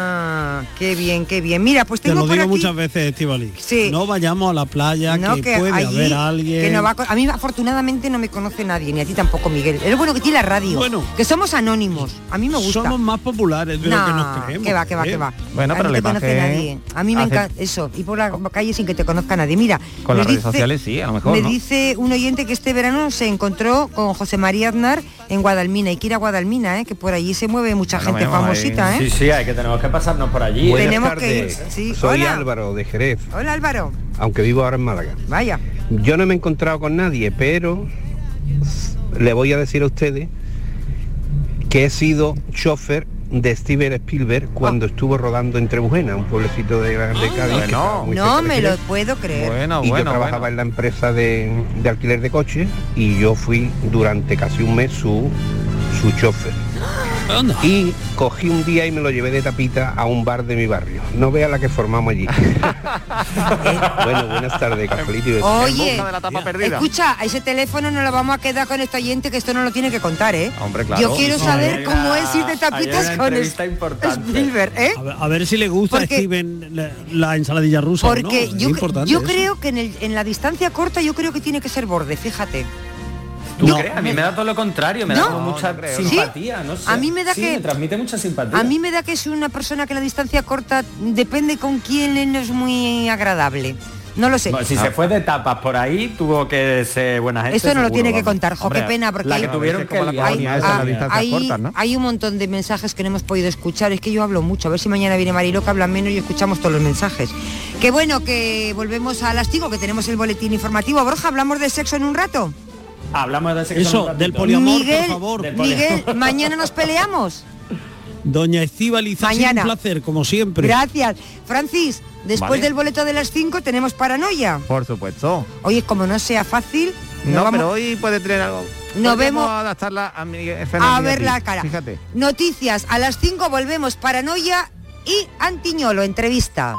Qué 0.82 0.96
bien, 0.96 1.26
qué 1.26 1.40
bien. 1.40 1.62
Mira, 1.62 1.84
pues 1.84 2.00
Te 2.00 2.08
tengo 2.08 2.22
lo 2.22 2.26
por 2.26 2.32
digo 2.32 2.42
aquí... 2.42 2.50
muchas 2.50 2.74
veces, 2.74 3.10
Estivali. 3.12 3.52
Sí. 3.56 3.88
No 3.92 4.04
vayamos 4.04 4.50
a 4.50 4.52
la 4.52 4.66
playa, 4.66 5.16
No, 5.16 5.36
que, 5.36 5.56
puede 5.56 5.70
allí- 5.72 5.86
haber 5.94 6.12
alguien. 6.12 6.60
que 6.60 6.70
no 6.70 6.82
va 6.82 6.96
a, 6.98 7.12
a 7.12 7.14
mí 7.14 7.24
afortunadamente 7.28 8.10
no 8.10 8.18
me 8.18 8.28
conoce 8.28 8.64
nadie, 8.64 8.92
ni 8.92 9.00
a 9.00 9.04
ti 9.04 9.14
tampoco, 9.14 9.48
Miguel. 9.48 9.76
Es 9.76 9.88
lo 9.92 9.96
bueno 9.96 10.12
que 10.12 10.20
tiene 10.20 10.38
la 10.38 10.42
radio. 10.42 10.76
Bueno. 10.78 11.04
que 11.16 11.24
somos 11.24 11.54
anónimos. 11.54 12.10
A 12.32 12.36
mí 12.38 12.48
me 12.48 12.56
gusta. 12.56 12.82
Somos 12.82 12.98
más 12.98 13.20
populares 13.20 13.80
de 13.80 13.86
lo 13.88 14.06
que 14.06 14.12
nos 14.12 14.38
creemos. 14.44 14.66
Que 14.66 14.72
va, 14.72 14.84
que 14.84 14.96
va, 14.96 15.06
¿eh? 15.06 15.10
que 15.10 15.16
va. 15.18 15.32
Bueno, 15.54 15.74
A 15.74 15.76
pero 15.76 15.88
mí 15.90 15.92
no 15.92 15.98
te 15.98 16.02
conoce 16.02 16.36
nadie. 16.36 16.78
A 16.96 17.04
mí 17.04 17.14
me 17.14 17.22
hace- 17.22 17.32
encanta 17.32 17.54
eso. 17.62 17.88
Y 17.96 18.02
por 18.02 18.18
la 18.18 18.32
calle 18.50 18.74
sin 18.74 18.84
que 18.84 18.96
te 18.96 19.04
conozca 19.04 19.36
nadie. 19.36 19.56
Mira, 19.56 19.80
Con 20.02 20.16
las 20.16 20.26
redes 20.26 20.38
dice- 20.40 20.48
sociales 20.50 20.82
sí, 20.84 21.00
a 21.00 21.06
lo 21.06 21.12
mejor, 21.12 21.30
Me 21.32 21.42
¿no? 21.42 21.48
dice 21.48 21.94
un 21.96 22.10
oyente 22.10 22.44
que 22.44 22.52
este 22.54 22.72
verano 22.72 23.12
se 23.12 23.28
encontró 23.28 23.86
con 23.94 24.14
José 24.14 24.36
María 24.36 24.70
Aznar 24.70 25.00
en 25.28 25.42
Guadalmina. 25.42 25.92
Y 25.92 25.96
que 25.96 26.08
ir 26.08 26.14
a 26.14 26.16
Guadalmina, 26.16 26.80
¿eh? 26.80 26.84
que 26.84 26.96
por 26.96 27.14
allí 27.14 27.34
se 27.34 27.46
mueve 27.46 27.76
mucha 27.76 27.98
Bueno, 27.98 28.18
gente 28.18 28.28
famosita. 28.28 28.88
ahí- 28.88 29.04
¿eh? 29.06 29.10
Sí, 29.10 29.16
sí, 29.16 29.30
hay 29.30 29.44
que 29.44 29.54
tenemos 29.54 29.80
que 29.80 29.88
pasarnos 29.88 30.28
por 30.30 30.42
allí. 30.42 30.71
Buenas 30.72 30.88
Tenemos 30.88 31.14
que 31.14 31.36
ir, 31.38 31.40
tardes. 31.54 31.62
sí. 31.68 31.94
Soy 31.94 32.20
Hola. 32.22 32.34
Álvaro 32.34 32.74
de 32.74 32.84
Jerez, 32.84 33.18
Hola 33.34 33.52
Álvaro. 33.52 33.92
aunque 34.18 34.42
vivo 34.42 34.64
ahora 34.64 34.76
en 34.76 34.82
Málaga. 34.82 35.14
Vaya. 35.28 35.58
Yo 35.90 36.16
no 36.16 36.26
me 36.26 36.34
he 36.34 36.36
encontrado 36.36 36.80
con 36.80 36.96
nadie, 36.96 37.30
pero 37.30 37.86
le 39.18 39.32
voy 39.32 39.52
a 39.52 39.56
decir 39.58 39.82
a 39.82 39.86
ustedes 39.86 40.28
que 41.68 41.84
he 41.84 41.90
sido 41.90 42.34
chofer 42.52 43.06
de 43.30 43.56
Steven 43.56 43.94
Spielberg 43.94 44.48
cuando 44.52 44.84
estuvo 44.84 45.16
rodando 45.16 45.56
en 45.56 45.66
Trebujena, 45.68 46.16
un 46.16 46.24
pueblecito 46.24 46.82
de, 46.82 46.98
de 46.98 47.30
Cádiz. 47.34 47.56
que 47.56 47.64
estaba 47.64 48.04
muy 48.04 48.14
No 48.14 48.42
me 48.42 48.60
lo 48.60 48.76
puedo 48.88 49.16
creer. 49.16 49.48
Bueno, 49.50 49.82
y 49.82 49.88
bueno, 49.88 50.04
yo 50.04 50.10
trabajaba 50.10 50.48
en 50.48 50.56
la 50.56 50.62
empresa 50.62 51.14
de, 51.14 51.50
de 51.82 51.88
alquiler 51.88 52.20
de 52.20 52.28
coches 52.30 52.68
y 52.94 53.18
yo 53.18 53.34
fui 53.34 53.70
durante 53.90 54.36
casi 54.36 54.62
un 54.62 54.74
mes 54.76 54.92
su, 54.92 55.30
su 56.02 56.10
chofer. 56.18 56.52
Y 57.62 57.92
cogí 58.16 58.48
un 58.48 58.64
día 58.64 58.86
y 58.86 58.90
me 58.92 59.00
lo 59.00 59.10
llevé 59.10 59.30
de 59.30 59.42
tapita 59.42 59.94
a 59.96 60.06
un 60.06 60.24
bar 60.24 60.44
de 60.44 60.56
mi 60.56 60.66
barrio. 60.66 61.02
No 61.16 61.30
vea 61.30 61.48
la 61.48 61.58
que 61.58 61.68
formamos 61.68 62.10
allí. 62.12 62.26
bueno, 64.04 64.26
buenas 64.28 64.58
tardes, 64.58 64.88
Cafelito. 64.88 65.46
Oye, 65.46 65.96
escucha, 66.76 67.16
a 67.18 67.24
ese 67.24 67.40
teléfono 67.40 67.90
no 67.90 68.02
lo 68.02 68.12
vamos 68.12 68.34
a 68.36 68.38
quedar 68.38 68.66
con 68.66 68.80
este 68.80 68.96
oyente 68.98 69.30
que 69.30 69.36
esto 69.36 69.54
no 69.54 69.62
lo 69.64 69.70
tiene 69.72 69.90
que 69.90 70.00
contar, 70.00 70.34
¿eh? 70.34 70.52
Hombre, 70.60 70.84
claro. 70.84 71.02
Yo 71.02 71.14
quiero 71.16 71.38
saber 71.38 71.84
cómo 71.84 72.14
es 72.14 72.34
ir 72.34 72.44
de 72.44 72.56
tapitas 72.56 73.16
con. 73.16 73.34
Spielberg, 73.34 74.72
¿eh? 74.76 74.92
A 74.96 75.02
ver, 75.02 75.16
a 75.20 75.28
ver 75.28 75.46
si 75.46 75.56
le 75.56 75.68
gusta 75.68 75.98
Porque- 75.98 76.14
a 76.14 76.18
Steven 76.18 76.68
la, 76.76 76.90
la 77.12 77.36
ensaladilla 77.36 77.80
rusa. 77.80 78.06
no. 78.06 78.12
Porque 78.14 78.50
yo, 79.06 79.22
creo 79.22 79.58
que 79.60 79.68
en, 79.68 79.78
el- 79.78 79.94
en 80.00 80.14
la 80.14 80.24
distancia 80.24 80.70
corta 80.70 81.00
yo 81.00 81.14
creo 81.14 81.32
que 81.32 81.40
tiene 81.40 81.60
que 81.60 81.68
ser 81.68 81.86
borde, 81.86 82.16
fíjate. 82.16 82.66
¿Tú 83.62 83.68
No. 83.68 83.78
crees? 83.78 83.96
A 83.96 84.02
mí 84.02 84.12
me 84.12 84.22
da 84.22 84.32
todo 84.34 84.44
lo 84.44 84.56
contrario, 84.56 85.06
me 85.06 85.14
da 85.14 85.20
No. 85.20 85.26
como 85.28 85.52
mucha 85.52 85.72
No 85.72 85.80
¿no? 85.82 86.08
simpatía, 86.08 86.64
no 86.64 86.76
sé. 86.76 86.82
A 86.90 86.96
mí 86.96 87.12
me 87.12 87.22
da 87.22 87.32
Sí, 87.32 87.42
que- 87.42 87.52
me 87.52 87.60
transmite 87.60 87.96
mucha 87.96 88.18
simpatía. 88.18 88.58
A 88.58 88.64
mí 88.64 88.80
me 88.80 88.90
da 88.90 89.04
que 89.04 89.12
es 89.12 89.28
una 89.28 89.48
persona 89.50 89.86
que 89.86 89.94
la 89.94 90.00
distancia 90.00 90.42
corta 90.42 90.82
depende 91.00 91.56
con 91.58 91.78
quién 91.78 92.32
no 92.32 92.40
es 92.40 92.50
muy 92.50 93.08
agradable. 93.08 93.76
No 94.16 94.28
lo 94.28 94.38
sé. 94.38 94.50
Bueno, 94.50 94.66
si 94.66 94.76
se 94.76 94.90
fue 94.90 95.06
de 95.08 95.20
tapas 95.20 95.60
por 95.60 95.74
ahí, 95.76 96.08
tuvo 96.18 96.46
que 96.48 96.84
ser 96.84 97.20
buena 97.22 97.42
gente. 97.44 97.56
Eso 97.56 97.72
no 97.72 97.80
lo 97.82 97.90
tiene 97.90 98.12
que 98.12 98.22
contar, 98.24 98.56
jo, 98.56 98.68
qué 98.68 98.82
pena, 98.82 99.10
porque 99.12 99.28
la 99.28 99.36
que 99.38 99.46
hay- 99.46 99.50
tuvieron 99.52 99.86
que 99.86 99.98
hay, 100.20 100.46
hay- 101.08 101.62
hay 101.74 101.96
un 101.96 102.02
montón 102.02 102.38
de 102.38 102.48
mensajes 102.48 102.94
que 102.94 103.02
no 103.04 103.06
hemos 103.06 103.22
podido 103.22 103.48
escuchar. 103.48 103.92
Es 103.92 104.00
que 104.02 104.12
yo 104.12 104.22
hablo 104.24 104.42
mucho. 104.42 104.68
A 104.68 104.70
ver 104.72 104.80
si 104.80 104.88
mañana 104.90 105.16
viene 105.16 105.32
Mariló 105.32 105.62
que 105.64 105.70
habla 105.70 105.86
menos 105.86 106.10
y 106.12 106.18
escuchamos 106.18 106.58
todos 106.58 106.72
los 106.72 106.82
mensajes. 106.82 107.30
Qué 107.80 107.90
bueno 107.90 108.20
que 108.24 108.72
volvemos 108.76 109.22
al 109.22 109.36
Lastigo, 109.36 109.70
que 109.70 109.78
tenemos 109.78 110.06
el 110.08 110.16
boletín 110.16 110.52
informativo. 110.52 111.02
Borja, 111.04 111.28
¿hablamos 111.28 111.58
de 111.60 111.70
sexo 111.70 111.96
en 111.96 112.04
un 112.04 112.14
rato? 112.14 112.52
Hablamos 113.12 113.54
de 113.54 113.64
sexo 113.64 113.80
Eso, 113.80 114.14
del 114.14 114.32
poliamor, 114.32 114.78
Miguel, 114.80 114.98
por 115.00 115.08
favor. 115.08 115.42
Del 115.42 115.54
poliamor. 115.54 115.90
Miguel, 115.98 116.16
mañana 116.16 116.56
nos 116.56 116.70
peleamos. 116.70 117.44
Doña 118.24 118.62
Estíbaliz, 118.62 119.20
Mañana. 119.20 119.62
un 119.62 119.66
placer, 119.66 120.00
como 120.02 120.24
siempre. 120.24 120.68
Gracias. 120.68 121.16
Francis, 121.44 122.02
después 122.24 122.50
Vale. 122.50 122.62
del 122.62 122.74
boleto 122.74 123.04
de 123.04 123.12
las 123.12 123.30
5 123.32 123.62
tenemos 123.62 123.94
paranoia. 123.94 124.60
Por 124.68 124.84
supuesto. 124.84 125.44
Oye, 125.62 125.82
como 125.82 126.06
no 126.06 126.18
sea 126.20 126.44
fácil, 126.44 126.92
No, 127.24 127.42
vamos 127.42 127.58
pero 127.58 127.70
hoy 127.70 127.96
puede 127.96 128.20
tener 128.20 128.40
algo. 128.42 128.64
Nos 128.94 129.16
vemos- 129.16 129.48
adaptarla 129.48 130.12
a, 130.14 130.24
mi, 130.24 130.48
a 130.50 131.00
ver 131.00 131.20
la 131.22 131.40
cara. 131.40 131.62
Fíjate. 131.62 131.98
Noticias, 132.14 132.86
a 132.90 132.98
las 133.00 133.18
5 133.18 133.48
volvemos 133.50 133.96
paranoia 133.96 134.70
y 135.04 135.26
Antiñolo, 135.40 136.02
entrevista. 136.04 136.76